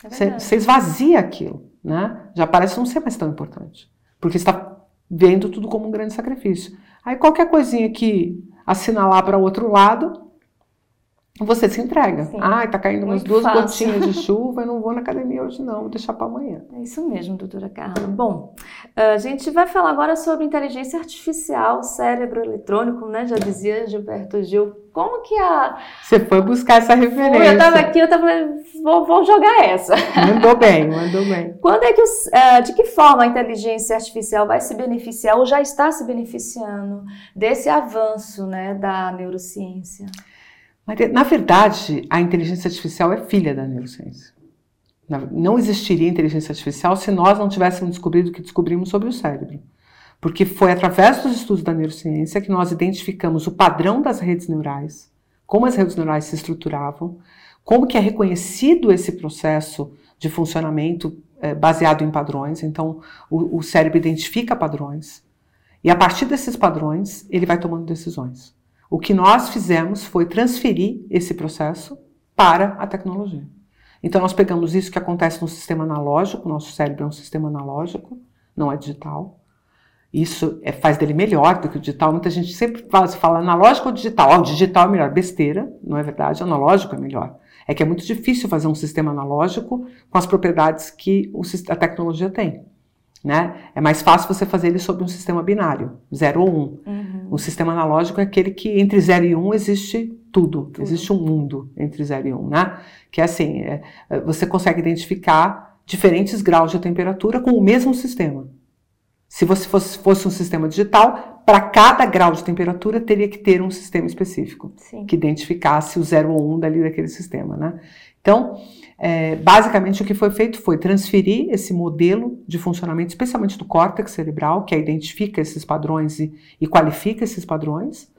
É 0.04 0.11
você, 0.11 0.30
você 0.30 0.56
esvazia 0.56 1.18
aquilo 1.18 1.68
né? 1.82 2.30
Já 2.34 2.46
parece 2.46 2.76
não 2.76 2.86
ser 2.86 3.00
mais 3.00 3.16
tão 3.16 3.30
importante. 3.30 3.90
Porque 4.20 4.36
está 4.36 4.76
vendo 5.11 5.48
tudo 5.48 5.68
como 5.68 5.88
um 5.88 5.90
grande 5.90 6.12
sacrifício. 6.12 6.76
Aí 7.04 7.16
qualquer 7.16 7.48
coisinha 7.48 7.90
que 7.90 8.44
assinalar 8.66 9.24
para 9.24 9.38
o 9.38 9.42
outro 9.42 9.70
lado, 9.70 10.28
você 11.41 11.68
se 11.68 11.80
entrega. 11.80 12.24
Sim, 12.26 12.39
ah, 12.41 12.66
tá 12.66 12.78
caindo 12.78 13.05
umas 13.05 13.22
duas 13.22 13.43
fácil. 13.43 13.89
gotinhas 13.89 14.07
de 14.07 14.12
chuva, 14.24 14.62
eu 14.62 14.66
não 14.66 14.80
vou 14.80 14.93
na 14.93 15.01
academia 15.01 15.43
hoje 15.43 15.62
não, 15.62 15.80
vou 15.80 15.89
deixar 15.89 16.12
para 16.12 16.26
amanhã. 16.26 16.62
É 16.74 16.82
isso 16.82 17.07
mesmo, 17.09 17.36
doutora 17.36 17.68
Carla. 17.68 18.07
Bom, 18.07 18.55
a 18.97 19.18
gente 19.18 19.51
vai 19.51 19.66
falar 19.66 19.91
agora 19.91 20.16
sobre 20.16 20.45
inteligência 20.45 20.99
artificial, 20.99 21.82
cérebro 21.82 22.43
eletrônico, 22.45 23.07
né? 23.07 23.26
Já 23.26 23.36
dizia 23.36 23.86
Gilberto 23.86 24.43
Gil. 24.43 24.89
Como 24.93 25.22
que 25.22 25.39
a... 25.39 25.78
Você 26.03 26.18
foi 26.18 26.41
buscar 26.43 26.78
essa 26.78 26.95
referência. 26.95 27.45
Eu 27.45 27.53
estava 27.53 27.78
aqui, 27.78 27.99
eu 28.01 28.05
estava 28.05 28.26
vou, 28.82 29.07
vou 29.07 29.24
jogar 29.24 29.64
essa. 29.64 29.95
Mandou 30.26 30.57
bem, 30.59 30.89
mandou 30.89 31.24
bem. 31.24 31.55
Quando 31.61 31.84
é 31.84 31.93
que, 31.93 32.03
uh, 32.03 32.62
de 32.64 32.72
que 32.74 32.84
forma 32.84 33.22
a 33.22 33.26
inteligência 33.26 33.97
artificial 33.97 34.47
vai 34.47 34.61
se 34.61 34.74
beneficiar 34.74 35.36
ou 35.36 35.47
já 35.47 35.61
está 35.61 35.91
se 35.91 36.05
beneficiando 36.05 37.05
desse 37.34 37.68
avanço, 37.68 38.47
né, 38.47 38.74
da 38.74 39.12
neurociência? 39.12 40.07
Na 41.12 41.22
verdade, 41.22 42.07
a 42.09 42.18
inteligência 42.18 42.68
artificial 42.68 43.12
é 43.12 43.18
filha 43.18 43.55
da 43.55 43.66
neurociência. 43.66 44.32
Não 45.30 45.59
existiria 45.59 46.09
inteligência 46.09 46.53
artificial 46.53 46.97
se 46.97 47.11
nós 47.11 47.39
não 47.39 47.49
tivéssemos 47.49 47.91
descobrido 47.91 48.30
o 48.30 48.32
que 48.32 48.41
descobrimos 48.41 48.89
sobre 48.89 49.09
o 49.09 49.12
cérebro. 49.12 49.61
Porque 50.18 50.47
foi 50.47 50.72
através 50.72 51.22
dos 51.22 51.36
estudos 51.36 51.62
da 51.62 51.74
neurociência 51.74 52.41
que 52.41 52.51
nós 52.51 52.72
identificamos 52.72 53.47
o 53.47 53.53
padrão 53.53 54.01
das 54.01 54.18
redes 54.18 54.49
neurais, 54.49 55.12
como 55.47 55.66
as 55.66 55.76
redes 55.76 55.95
neurais 55.95 56.24
se 56.24 56.34
estruturavam, 56.34 57.18
como 57.62 57.86
que 57.86 57.99
é 57.99 58.01
reconhecido 58.01 58.91
esse 58.91 59.12
processo 59.12 59.93
de 60.18 60.30
funcionamento 60.30 61.16
é, 61.41 61.55
baseado 61.55 62.03
em 62.03 62.11
padrões. 62.11 62.62
Então, 62.62 63.01
o, 63.30 63.59
o 63.59 63.62
cérebro 63.62 63.99
identifica 63.99 64.57
padrões 64.57 65.22
e 65.84 65.91
a 65.91 65.95
partir 65.95 66.24
desses 66.24 66.57
padrões 66.57 67.26
ele 67.30 67.47
vai 67.47 67.59
tomando 67.59 67.84
decisões. 67.84 68.57
O 68.91 68.99
que 68.99 69.12
nós 69.12 69.51
fizemos 69.51 70.05
foi 70.05 70.26
transferir 70.26 71.05
esse 71.11 71.34
processo 71.34 71.99
para 72.34 72.74
a 72.78 72.86
tecnologia. 72.86 73.47
Então, 74.03 74.20
nós 74.20 74.32
pegamos 74.32 74.74
isso 74.74 74.91
que 74.91 74.99
acontece 74.99 75.43
no 75.43 75.49
sistema 75.49 75.84
analógico, 75.84 76.49
nosso 76.49 76.72
cérebro 76.72 77.05
é 77.05 77.07
um 77.07 77.12
sistema 77.12 77.49
analógico, 77.49 78.18
não 78.57 78.72
é 78.72 78.76
digital. 78.76 79.41
Isso 80.12 80.59
é, 80.62 80.72
faz 80.72 80.97
dele 80.97 81.12
melhor 81.12 81.61
do 81.61 81.68
que 81.68 81.76
o 81.76 81.80
digital. 81.80 82.12
Muita 82.12 82.30
gente 82.30 82.55
sempre 82.55 82.86
fala, 82.89 83.09
fala 83.09 83.39
analógico 83.41 83.89
ou 83.89 83.95
digital. 83.95 84.32
Ah, 84.32 84.39
o 84.39 84.43
digital 84.43 84.89
é 84.89 84.91
melhor. 84.91 85.11
Besteira, 85.11 85.70
não 85.82 85.99
é 85.99 86.03
verdade. 86.03 86.43
Analógico 86.43 86.95
é 86.95 86.99
melhor. 86.99 87.36
É 87.66 87.74
que 87.74 87.82
é 87.82 87.86
muito 87.86 88.07
difícil 88.07 88.49
fazer 88.49 88.68
um 88.68 88.74
sistema 88.74 89.11
analógico 89.11 89.86
com 90.09 90.18
as 90.18 90.26
propriedades 90.26 90.91
que 90.91 91.30
a 91.68 91.76
tecnologia 91.76 92.30
tem. 92.30 92.64
Né? 93.25 93.55
É 93.75 93.81
mais 93.81 94.01
fácil 94.01 94.33
você 94.33 94.47
fazer 94.47 94.69
ele 94.69 94.79
sobre 94.79 95.03
um 95.03 95.09
sistema 95.09 95.43
binário, 95.43 95.99
0 96.14 96.41
ou 96.41 96.49
1. 96.49 96.53
Um. 96.53 96.61
Uhum. 96.87 97.29
O 97.33 97.39
sistema 97.39 97.73
analógico 97.73 98.21
é 98.21 98.25
aquele 98.25 98.53
que 98.53 98.81
entre 98.81 99.01
0 99.01 99.25
e 99.25 99.35
1 99.35 99.47
um 99.47 99.53
existe 99.53 100.16
tudo, 100.33 100.66
tudo, 100.66 100.83
existe 100.83 101.12
um 101.12 101.16
mundo 101.16 101.71
entre 101.77 102.05
0 102.05 102.29
e 102.29 102.33
1, 102.33 102.39
um, 102.39 102.49
né? 102.49 102.79
Que 103.11 103.21
é 103.21 103.25
assim, 103.25 103.61
é, 103.62 103.83
é, 104.09 104.21
você 104.21 104.47
consegue 104.47 104.79
identificar 104.79 105.79
diferentes 105.85 106.43
graus 106.43 106.71
de 106.71 106.79
temperatura 106.79 107.41
com 107.41 107.51
o 107.51 107.62
mesmo 107.62 107.93
sistema. 107.93 108.49
Se 109.29 109.45
você 109.45 109.69
fosse, 109.69 109.99
fosse 109.99 110.27
um 110.27 110.31
sistema 110.31 110.69
digital, 110.69 111.43
para 111.45 111.61
cada 111.61 112.07
grau 112.07 112.33
de 112.33 112.45
temperatura 112.45 113.01
teria 113.01 113.29
que 113.29 113.39
ter 113.39 113.61
um 113.61 113.71
sistema 113.71 114.07
específico 114.07 114.73
Sim. 114.77 115.05
que 115.07 115.16
identificasse 115.16 115.99
o 115.99 116.05
0 116.05 116.31
ou 116.31 116.51
1 116.51 116.55
um 116.55 116.59
dali 116.61 116.83
daquele 116.83 117.09
sistema, 117.09 117.57
né? 117.57 117.81
Então, 118.21 118.61
é, 118.99 119.36
basicamente, 119.36 120.03
o 120.03 120.05
que 120.05 120.12
foi 120.12 120.30
feito 120.30 120.61
foi 120.61 120.76
transferir 120.76 121.51
esse 121.51 121.72
modelo 121.72 122.42
de 122.49 122.59
funcionamento, 122.59 123.11
especialmente 123.11 123.57
do 123.57 123.64
córtex 123.64 124.11
cerebral, 124.11 124.64
que 124.64 124.74
identifica 124.74 125.40
esses 125.40 125.64
padrões 125.64 126.18
e, 126.18 126.34
e 126.61 126.66
qualifica 126.66 127.22
esses 127.22 127.44
padrões, 127.44 128.11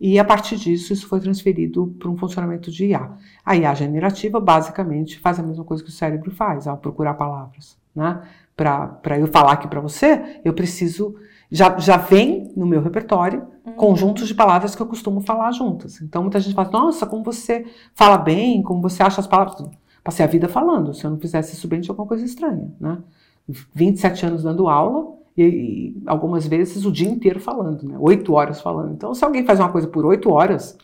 e 0.00 0.18
a 0.18 0.24
partir 0.24 0.56
disso, 0.56 0.92
isso 0.92 1.06
foi 1.06 1.20
transferido 1.20 1.94
para 1.98 2.10
um 2.10 2.16
funcionamento 2.16 2.72
de 2.72 2.86
IA. 2.86 3.08
A 3.44 3.54
IA 3.54 3.72
generativa, 3.74 4.40
basicamente, 4.40 5.16
faz 5.20 5.38
a 5.38 5.44
mesma 5.44 5.62
coisa 5.62 5.84
que 5.84 5.90
o 5.90 5.92
cérebro 5.92 6.30
faz 6.32 6.66
ao 6.66 6.78
procurar 6.78 7.14
palavras. 7.14 7.78
Né? 7.94 8.20
Para 8.56 9.18
eu 9.18 9.28
falar 9.28 9.52
aqui 9.52 9.68
para 9.68 9.80
você, 9.80 10.40
eu 10.44 10.54
preciso. 10.54 11.14
Já, 11.48 11.78
já 11.78 11.98
vem 11.98 12.50
no 12.56 12.64
meu 12.66 12.80
repertório 12.82 13.46
uhum. 13.64 13.74
conjuntos 13.74 14.26
de 14.26 14.34
palavras 14.34 14.74
que 14.74 14.80
eu 14.80 14.86
costumo 14.86 15.20
falar 15.20 15.52
juntas. 15.52 16.00
Então, 16.00 16.22
muita 16.22 16.40
gente 16.40 16.54
fala: 16.54 16.70
Nossa, 16.70 17.06
como 17.06 17.22
você 17.22 17.66
fala 17.94 18.16
bem, 18.16 18.62
como 18.62 18.80
você 18.80 19.02
acha 19.02 19.20
as 19.20 19.26
palavras. 19.26 19.68
Passei 20.02 20.24
a 20.24 20.28
vida 20.28 20.48
falando. 20.48 20.92
Se 20.94 21.04
eu 21.04 21.10
não 21.10 21.18
fizesse 21.18 21.54
isso 21.54 21.68
bem, 21.68 21.80
tinha 21.80 21.92
alguma 21.92 22.08
coisa 22.08 22.24
estranha, 22.24 22.72
né? 22.80 22.98
27 23.74 24.26
anos 24.26 24.42
dando 24.42 24.68
aula 24.68 25.14
e, 25.36 25.42
e 25.42 26.02
algumas 26.06 26.46
vezes 26.46 26.84
o 26.84 26.92
dia 26.92 27.08
inteiro 27.08 27.40
falando, 27.40 27.82
né? 27.84 27.96
Oito 27.98 28.32
horas 28.32 28.60
falando. 28.60 28.92
Então, 28.92 29.14
se 29.14 29.24
alguém 29.24 29.44
faz 29.44 29.58
uma 29.60 29.68
coisa 29.68 29.86
por 29.86 30.04
oito 30.04 30.30
horas, 30.30 30.76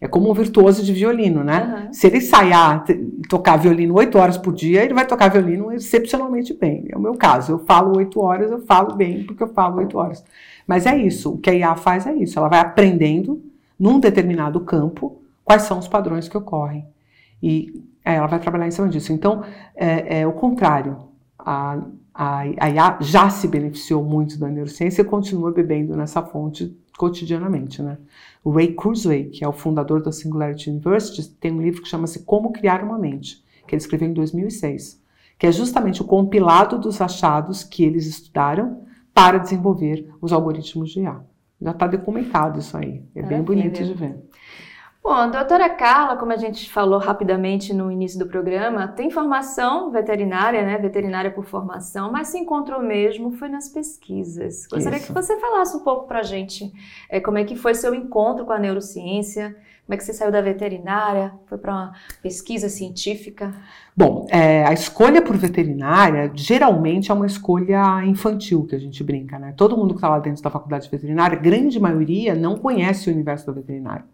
é 0.00 0.08
como 0.08 0.30
um 0.30 0.34
virtuoso 0.34 0.82
de 0.82 0.92
violino, 0.92 1.42
né? 1.42 1.86
Uhum. 1.86 1.92
Se 1.92 2.06
ele 2.06 2.18
ensaiar 2.18 2.84
tocar 3.28 3.56
violino 3.56 3.94
oito 3.94 4.18
horas 4.18 4.36
por 4.36 4.52
dia, 4.52 4.84
ele 4.84 4.92
vai 4.94 5.06
tocar 5.06 5.28
violino 5.28 5.72
excepcionalmente 5.72 6.52
bem. 6.52 6.86
É 6.90 6.96
o 6.96 7.00
meu 7.00 7.14
caso. 7.14 7.52
Eu 7.52 7.58
falo 7.60 7.96
oito 7.96 8.20
horas, 8.20 8.50
eu 8.50 8.60
falo 8.60 8.94
bem 8.94 9.24
porque 9.24 9.42
eu 9.42 9.48
falo 9.48 9.78
oito 9.78 9.96
horas. 9.96 10.24
Mas 10.66 10.84
é 10.84 10.96
isso. 10.96 11.32
O 11.32 11.38
que 11.38 11.50
a 11.50 11.54
IA 11.54 11.76
faz 11.76 12.06
é 12.06 12.14
isso. 12.14 12.38
Ela 12.38 12.48
vai 12.48 12.60
aprendendo 12.60 13.42
num 13.78 14.00
determinado 14.00 14.60
campo 14.60 15.22
quais 15.44 15.62
são 15.62 15.78
os 15.78 15.88
padrões 15.88 16.28
que 16.28 16.36
ocorrem. 16.36 16.84
E 17.42 17.72
é, 18.04 18.14
ela 18.16 18.26
vai 18.26 18.38
trabalhar 18.38 18.66
em 18.66 18.70
cima 18.70 18.88
disso. 18.88 19.12
Então, 19.12 19.42
é, 19.74 20.20
é 20.20 20.26
o 20.26 20.32
contrário. 20.32 21.08
A, 21.38 21.82
a, 22.12 22.40
a 22.40 22.70
IA 22.70 22.98
já 23.00 23.30
se 23.30 23.48
beneficiou 23.48 24.04
muito 24.04 24.38
da 24.38 24.48
neurociência 24.48 25.02
e 25.02 25.04
continua 25.04 25.50
bebendo 25.50 25.96
nessa 25.96 26.22
fonte 26.22 26.76
cotidianamente, 26.96 27.82
né? 27.82 27.98
O 28.42 28.50
Ray 28.50 28.72
Kurzweil, 28.74 29.30
que 29.30 29.42
é 29.44 29.48
o 29.48 29.52
fundador 29.52 30.02
da 30.02 30.12
Singularity 30.12 30.70
University, 30.70 31.28
tem 31.40 31.50
um 31.50 31.62
livro 31.62 31.82
que 31.82 31.88
chama-se 31.88 32.20
Como 32.20 32.52
Criar 32.52 32.84
uma 32.84 32.98
Mente, 32.98 33.42
que 33.66 33.74
ele 33.74 33.80
escreveu 33.80 34.08
em 34.08 34.12
2006, 34.12 35.02
que 35.38 35.46
é 35.46 35.52
justamente 35.52 36.02
o 36.02 36.04
compilado 36.04 36.78
dos 36.78 37.00
achados 37.00 37.64
que 37.64 37.82
eles 37.82 38.06
estudaram 38.06 38.82
para 39.12 39.38
desenvolver 39.38 40.08
os 40.20 40.32
algoritmos 40.32 40.90
de 40.90 41.00
IA. 41.00 41.20
Já 41.60 41.70
está 41.70 41.86
documentado 41.86 42.58
isso 42.60 42.76
aí, 42.76 43.02
é 43.14 43.22
bem 43.22 43.42
bonito 43.42 43.82
de 43.82 43.94
ver. 43.94 44.16
Bom, 45.06 45.12
a 45.12 45.26
doutora 45.26 45.68
Carla, 45.68 46.16
como 46.16 46.32
a 46.32 46.36
gente 46.38 46.70
falou 46.70 46.98
rapidamente 46.98 47.74
no 47.74 47.92
início 47.92 48.18
do 48.18 48.26
programa, 48.26 48.88
tem 48.88 49.10
formação 49.10 49.90
veterinária, 49.90 50.64
né? 50.64 50.78
Veterinária 50.78 51.30
por 51.30 51.44
formação, 51.44 52.10
mas 52.10 52.28
se 52.28 52.38
encontrou 52.38 52.82
mesmo 52.82 53.30
foi 53.32 53.50
nas 53.50 53.68
pesquisas. 53.68 54.66
Gostaria 54.66 54.96
Isso. 54.96 55.08
que 55.08 55.12
você 55.12 55.38
falasse 55.38 55.76
um 55.76 55.80
pouco 55.80 56.08
para 56.08 56.20
a 56.20 56.22
gente 56.22 56.72
é, 57.10 57.20
como 57.20 57.36
é 57.36 57.44
que 57.44 57.54
foi 57.54 57.74
seu 57.74 57.94
encontro 57.94 58.46
com 58.46 58.52
a 58.54 58.58
neurociência, 58.58 59.54
como 59.84 59.94
é 59.94 59.98
que 59.98 60.04
você 60.04 60.14
saiu 60.14 60.32
da 60.32 60.40
veterinária, 60.40 61.34
foi 61.44 61.58
para 61.58 61.70
uma 61.70 61.92
pesquisa 62.22 62.70
científica? 62.70 63.52
Bom, 63.94 64.26
é, 64.30 64.64
a 64.64 64.72
escolha 64.72 65.20
por 65.20 65.36
veterinária 65.36 66.32
geralmente 66.34 67.10
é 67.10 67.14
uma 67.14 67.26
escolha 67.26 68.02
infantil 68.06 68.64
que 68.64 68.74
a 68.74 68.78
gente 68.78 69.04
brinca, 69.04 69.38
né? 69.38 69.52
Todo 69.54 69.76
mundo 69.76 69.90
que 69.90 69.98
está 69.98 70.08
lá 70.08 70.18
dentro 70.18 70.42
da 70.42 70.48
faculdade 70.48 70.84
de 70.84 70.90
veterinária, 70.90 71.38
grande 71.38 71.78
maioria, 71.78 72.34
não 72.34 72.56
conhece 72.56 73.10
o 73.10 73.12
universo 73.12 73.46
da 73.46 73.52
veterinária. 73.52 74.06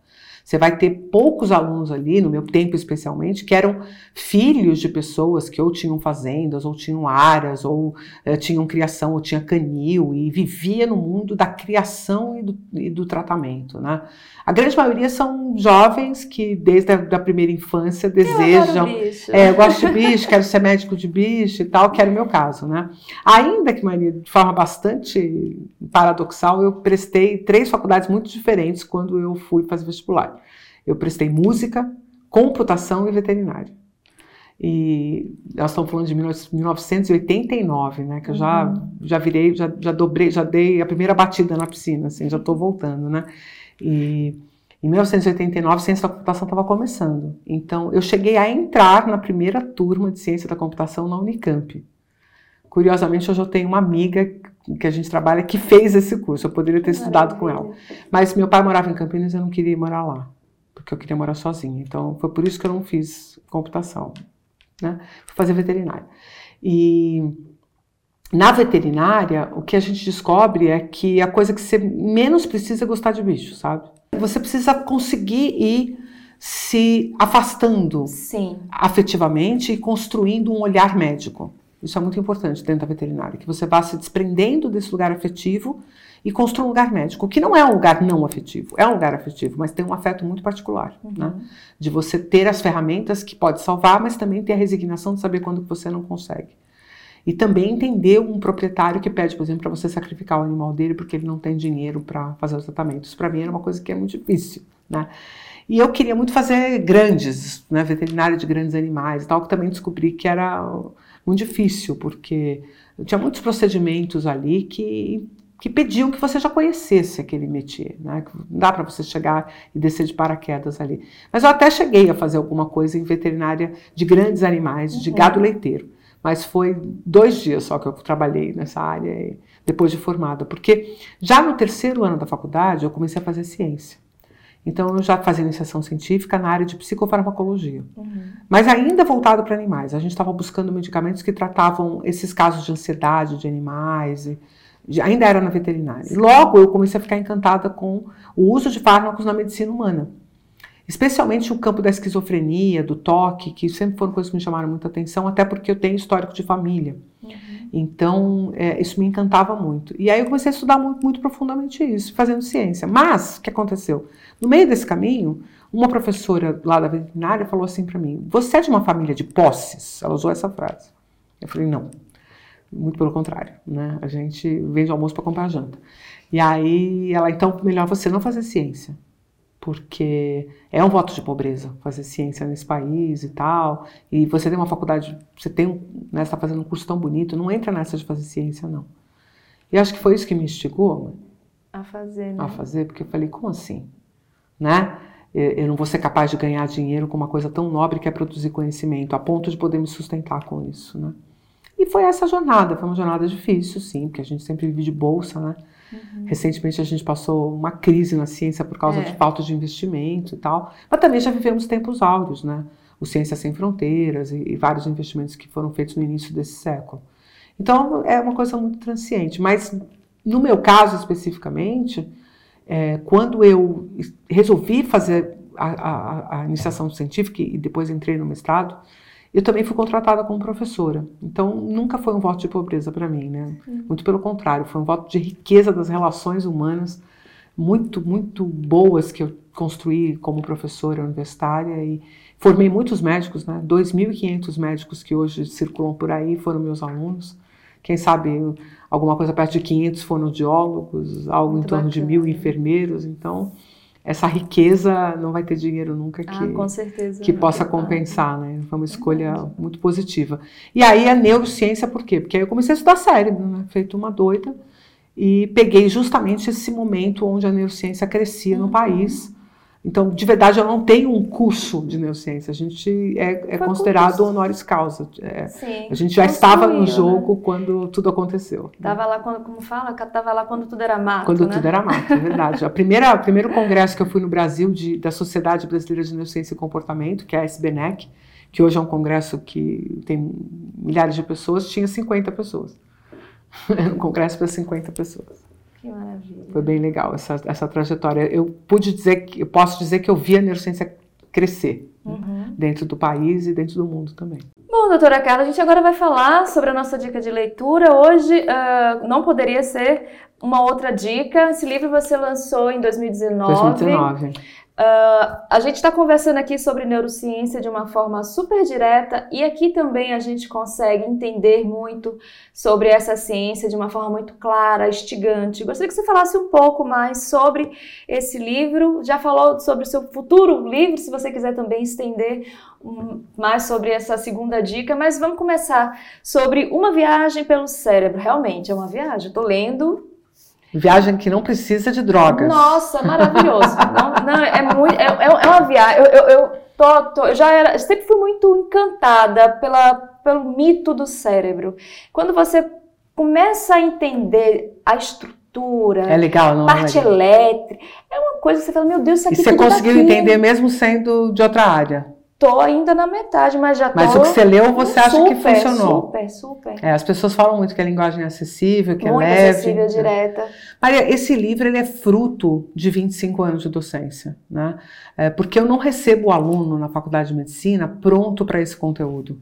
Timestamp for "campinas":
58.94-59.34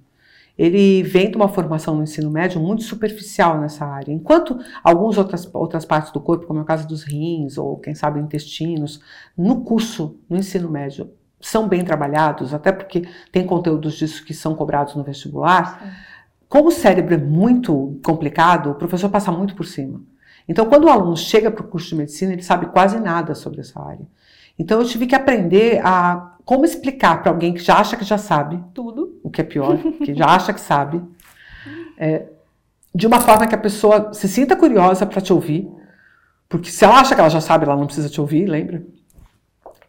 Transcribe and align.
Ele 0.59 1.05
vem 1.05 1.31
de 1.31 1.37
uma 1.37 1.49
formação 1.49 1.95
no 1.95 2.03
ensino 2.03 2.33
médio 2.33 2.61
muito 2.61 2.83
superficial 2.83 3.61
nessa 3.61 3.87
área. 3.87 4.13
Enquanto 4.13 4.59
algumas 4.83 5.17
outras, 5.17 5.49
outras 5.55 5.85
partes 5.85 6.11
do 6.11 6.21
corpo, 6.21 6.49
como 6.49 6.59
é 6.59 6.63
o 6.63 6.67
caso 6.67 6.89
dos 6.89 7.05
rins 7.05 7.57
ou, 7.59 7.77
quem 7.77 7.95
sabe, 7.95 8.19
intestinos, 8.19 9.01
no 9.37 9.61
curso, 9.61 10.17
no 10.29 10.37
ensino 10.37 10.69
médio, 10.69 11.09
são 11.41 11.69
bem 11.69 11.85
trabalhados, 11.85 12.53
até 12.53 12.73
porque 12.73 13.09
tem 13.31 13.47
conteúdos 13.47 13.95
disso 13.95 14.25
que 14.25 14.35
são 14.35 14.55
cobrados 14.55 14.95
no 14.95 15.03
vestibular. 15.03 15.81
Sim. 15.81 15.91
Como 16.49 16.69
o 16.69 16.73
cérebro 16.73 17.15
é 17.15 17.19
muito 17.19 18.01
complicado, 18.05 18.71
o 18.71 18.75
professor 18.75 19.09
passa 19.11 19.31
muito 19.31 19.55
por 19.55 19.67
cima. 19.67 20.01
Então, 20.49 20.67
quando 20.67 20.85
o 20.85 20.89
aluno 20.89 21.17
chega 21.17 21.51
para 21.51 21.65
o 21.65 21.69
curso 21.69 21.91
de 21.91 21.97
medicina, 21.97 22.33
ele 22.33 22.43
sabe 22.43 22.67
quase 22.67 22.99
nada 22.99 23.35
sobre 23.35 23.61
essa 23.61 23.81
área. 23.81 24.07
Então, 24.59 24.81
eu 24.81 24.87
tive 24.87 25.07
que 25.07 25.15
aprender 25.15 25.81
a 25.85 26.37
como 26.45 26.65
explicar 26.65 27.23
para 27.23 27.31
alguém 27.31 27.53
que 27.53 27.61
já 27.61 27.77
acha 27.77 27.95
que 27.95 28.05
já 28.05 28.17
sabe 28.17 28.59
tudo, 28.73 29.21
o 29.23 29.31
que 29.31 29.43
é 29.43 29.45
pior, 29.45 29.77
que 30.03 30.15
já 30.15 30.25
acha 30.25 30.51
que 30.55 30.61
sabe, 30.61 31.03
é, 31.99 32.27
de 32.95 33.07
uma 33.07 33.21
forma 33.21 33.47
que 33.47 33.55
a 33.55 33.59
pessoa 33.59 34.15
se 34.15 34.27
sinta 34.27 34.57
curiosa 34.57 35.05
para 35.05 35.21
te 35.21 35.31
ouvir, 35.31 35.71
porque 36.49 36.71
se 36.71 36.83
ela 36.83 36.99
acha 36.99 37.15
que 37.15 37.21
ela 37.21 37.29
já 37.29 37.43
sabe, 37.43 37.67
ela 37.67 37.77
não 37.77 37.85
precisa 37.85 38.09
te 38.09 38.19
ouvir, 38.19 38.47
lembra? 38.47 38.83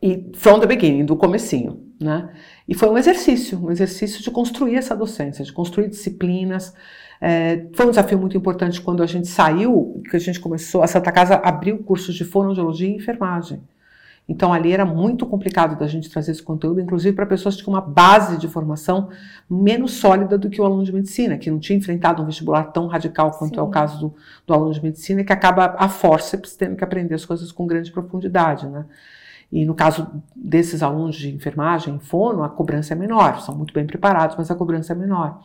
E 0.02 0.32
from 0.34 0.60
the 0.60 0.66
beginning, 0.66 1.06
do 1.06 1.16
comecinho, 1.16 1.84
né? 2.00 2.30
E 2.68 2.74
foi 2.74 2.89
um 2.89 2.97
exercício, 2.97 3.64
um 3.66 3.72
exercício 3.72 4.24
de 4.24 4.32
construir 4.32 4.76
essa 4.76 4.95
docência, 4.95 5.43
de 5.43 5.52
construir 5.52 5.89
disciplinas. 5.89 6.74
É, 7.20 7.66
foi 7.74 7.86
um 7.86 7.89
desafio 7.89 8.18
muito 8.18 8.38
importante 8.38 8.80
quando 8.80 9.04
a 9.04 9.06
gente 9.06 9.28
saiu, 9.28 10.02
que 10.10 10.16
a 10.16 10.20
gente 10.20 10.39
começou, 10.39 10.82
a 10.82 10.88
Santa 10.88 11.12
Casa 11.12 11.36
abriu 11.36 11.80
cursos 11.80 12.16
de 12.16 12.24
fonoaudiologia 12.24 12.88
e 12.88 12.95
enfermagem. 12.95 13.62
Então 14.30 14.54
ali 14.54 14.72
era 14.72 14.86
muito 14.86 15.26
complicado 15.26 15.78
da 15.78 15.88
gente 15.88 16.08
trazer 16.08 16.32
esse 16.32 16.43
conteúdo, 16.43 16.80
inclusive 16.80 17.16
para 17.16 17.26
pessoas 17.26 17.56
que 17.56 17.64
tinham 17.64 17.74
uma 17.74 17.82
base 17.82 18.38
de 18.38 18.47
formação 18.47 19.10
menos 19.50 19.93
sólida 19.93 20.38
do 20.38 20.52
que 20.52 20.62
o 20.62 20.66
aluno 20.66 20.84
de 20.84 20.93
medicina, 20.93 21.36
que 21.36 21.50
não 21.50 21.58
tinha 21.58 21.78
enfrentado 21.78 22.22
um 22.22 22.26
vestibular 22.28 22.66
tão 22.66 22.86
radical 22.86 23.32
quanto 23.32 23.56
Sim. 23.56 23.60
é 23.60 23.64
o 23.64 23.70
caso 23.70 24.00
do, 24.00 24.16
do 24.45 24.54
aluno 24.54 24.72
de 24.72 24.84
medicina, 24.84 25.24
que 25.24 25.34
acaba 25.34 25.76
a 25.80 25.89
forceps 25.89 26.56
tendo 26.56 26.76
que 26.76 26.84
aprender 26.84 27.16
as 27.16 27.26
coisas 27.26 27.52
com 27.52 27.66
grande 27.66 27.91
profundidade, 27.91 28.68
né? 28.68 28.86
E 29.52 29.66
no 29.66 29.74
caso 29.74 30.08
desses 30.36 30.84
alunos 30.84 31.16
de 31.16 31.34
enfermagem, 31.34 32.00
fono, 32.00 32.43
a 32.43 32.50
cobrança 32.50 32.93
é 32.93 32.95
menor, 32.95 33.41
são 33.41 33.56
muito 33.56 33.74
bem 33.74 33.86
preparados, 33.86 34.36
mas 34.38 34.52
a 34.52 34.56
cobrança 34.56 34.93
é 34.93 34.95
menor. 34.95 35.41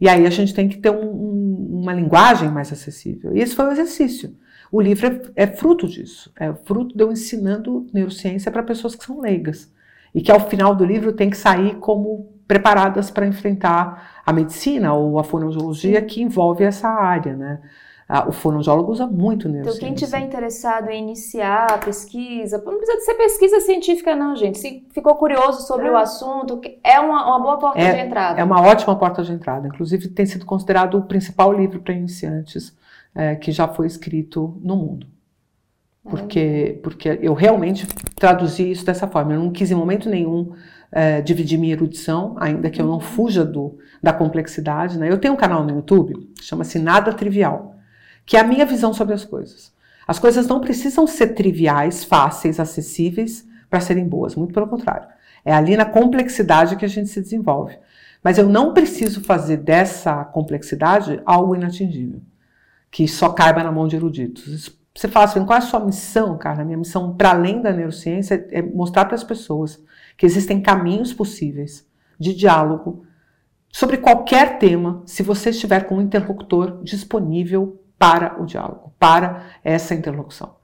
E 0.00 0.08
aí 0.08 0.26
a 0.26 0.30
gente 0.30 0.54
tem 0.54 0.68
que 0.68 0.78
ter 0.78 0.90
um, 0.90 1.04
um, 1.04 1.80
uma 1.82 1.92
linguagem 1.92 2.50
mais 2.50 2.72
acessível. 2.72 3.36
E 3.36 3.40
esse 3.40 3.54
foi 3.54 3.66
o 3.66 3.72
exercício. 3.72 4.34
O 4.70 4.80
livro 4.80 5.06
é, 5.06 5.44
é 5.44 5.46
fruto 5.46 5.86
disso, 5.86 6.32
é 6.38 6.52
fruto 6.52 6.96
de 6.96 7.02
eu 7.02 7.12
ensinando 7.12 7.86
neurociência 7.92 8.50
para 8.50 8.62
pessoas 8.62 8.94
que 8.94 9.04
são 9.04 9.20
leigas. 9.20 9.72
E 10.14 10.20
que 10.20 10.32
ao 10.32 10.48
final 10.48 10.74
do 10.74 10.84
livro 10.84 11.12
tem 11.12 11.28
que 11.28 11.36
sair 11.36 11.76
como 11.76 12.32
preparadas 12.48 13.10
para 13.10 13.26
enfrentar 13.26 14.22
a 14.24 14.32
medicina 14.32 14.94
ou 14.94 15.18
a 15.18 15.24
fonoaudiologia 15.24 16.00
que 16.00 16.22
envolve 16.22 16.64
essa 16.64 16.88
área, 16.88 17.36
né? 17.36 17.60
Ah, 18.08 18.28
o 18.28 18.32
fonoaudiólogo 18.32 18.92
usa 18.92 19.04
muito 19.04 19.48
neurociência. 19.48 19.78
Então, 19.78 19.88
quem 19.88 20.06
tiver 20.06 20.20
interessado 20.20 20.88
em 20.90 21.02
iniciar 21.02 21.66
a 21.72 21.78
pesquisa, 21.78 22.62
não 22.64 22.76
precisa 22.76 23.00
ser 23.00 23.14
pesquisa 23.14 23.60
científica, 23.60 24.14
não, 24.14 24.36
gente. 24.36 24.58
Se 24.58 24.86
ficou 24.92 25.16
curioso 25.16 25.66
sobre 25.66 25.88
é. 25.88 25.90
o 25.90 25.96
assunto, 25.96 26.60
é 26.84 27.00
uma, 27.00 27.26
uma 27.26 27.40
boa 27.40 27.58
porta 27.58 27.80
é, 27.80 27.94
de 27.94 28.06
entrada. 28.06 28.40
É 28.40 28.44
uma 28.44 28.62
ótima 28.62 28.94
porta 28.94 29.24
de 29.24 29.32
entrada. 29.32 29.66
Inclusive, 29.66 30.06
tem 30.08 30.24
sido 30.24 30.46
considerado 30.46 30.98
o 30.98 31.02
principal 31.02 31.52
livro 31.52 31.80
para 31.80 31.94
iniciantes 31.94 32.76
é, 33.12 33.34
que 33.34 33.50
já 33.50 33.66
foi 33.66 33.88
escrito 33.88 34.56
no 34.62 34.76
mundo. 34.76 35.08
Porque, 36.08 36.78
porque 36.84 37.18
eu 37.20 37.34
realmente 37.34 37.88
traduzi 38.14 38.70
isso 38.70 38.86
dessa 38.86 39.08
forma. 39.08 39.32
Eu 39.32 39.40
não 39.40 39.50
quis, 39.50 39.72
em 39.72 39.74
momento 39.74 40.08
nenhum, 40.08 40.52
é, 40.92 41.20
dividir 41.20 41.58
minha 41.58 41.72
erudição, 41.72 42.36
ainda 42.38 42.70
que 42.70 42.80
eu 42.80 42.86
não 42.86 42.94
uhum. 42.94 43.00
fuja 43.00 43.44
do, 43.44 43.78
da 44.00 44.12
complexidade. 44.12 44.96
Né? 44.96 45.10
Eu 45.10 45.18
tenho 45.18 45.34
um 45.34 45.36
canal 45.36 45.64
no 45.64 45.74
YouTube, 45.74 46.14
chama-se 46.40 46.78
Nada 46.78 47.12
Trivial 47.12 47.75
que 48.26 48.36
é 48.36 48.40
a 48.40 48.44
minha 48.44 48.66
visão 48.66 48.92
sobre 48.92 49.14
as 49.14 49.24
coisas. 49.24 49.72
As 50.06 50.18
coisas 50.18 50.46
não 50.46 50.60
precisam 50.60 51.06
ser 51.06 51.28
triviais, 51.28 52.04
fáceis, 52.04 52.60
acessíveis 52.60 53.46
para 53.70 53.80
serem 53.80 54.06
boas, 54.06 54.34
muito 54.34 54.52
pelo 54.52 54.66
contrário. 54.66 55.08
É 55.44 55.52
ali 55.52 55.76
na 55.76 55.84
complexidade 55.84 56.76
que 56.76 56.84
a 56.84 56.88
gente 56.88 57.08
se 57.08 57.20
desenvolve. 57.20 57.78
Mas 58.22 58.38
eu 58.38 58.48
não 58.48 58.74
preciso 58.74 59.20
fazer 59.22 59.58
dessa 59.58 60.24
complexidade 60.24 61.20
algo 61.24 61.54
inatingível, 61.54 62.20
que 62.90 63.06
só 63.06 63.28
caiba 63.28 63.62
na 63.62 63.70
mão 63.70 63.86
de 63.86 63.94
eruditos. 63.94 64.76
Você 64.94 65.08
fala 65.08 65.26
assim, 65.26 65.44
qual 65.44 65.56
é 65.56 65.62
a 65.62 65.64
sua 65.64 65.80
missão, 65.80 66.36
cara? 66.36 66.64
Minha 66.64 66.78
missão, 66.78 67.14
para 67.14 67.30
além 67.30 67.60
da 67.60 67.72
neurociência, 67.72 68.46
é 68.50 68.60
mostrar 68.62 69.04
para 69.04 69.14
as 69.14 69.22
pessoas 69.22 69.80
que 70.16 70.26
existem 70.26 70.60
caminhos 70.60 71.12
possíveis 71.12 71.86
de 72.18 72.34
diálogo 72.34 73.04
sobre 73.70 73.98
qualquer 73.98 74.58
tema, 74.58 75.02
se 75.04 75.22
você 75.22 75.50
estiver 75.50 75.84
com 75.84 75.96
um 75.96 76.00
interlocutor 76.00 76.82
disponível 76.82 77.78
para 77.98 78.40
o 78.40 78.46
diálogo, 78.46 78.92
para 78.98 79.46
essa 79.64 79.94
interlocução. 79.94 80.56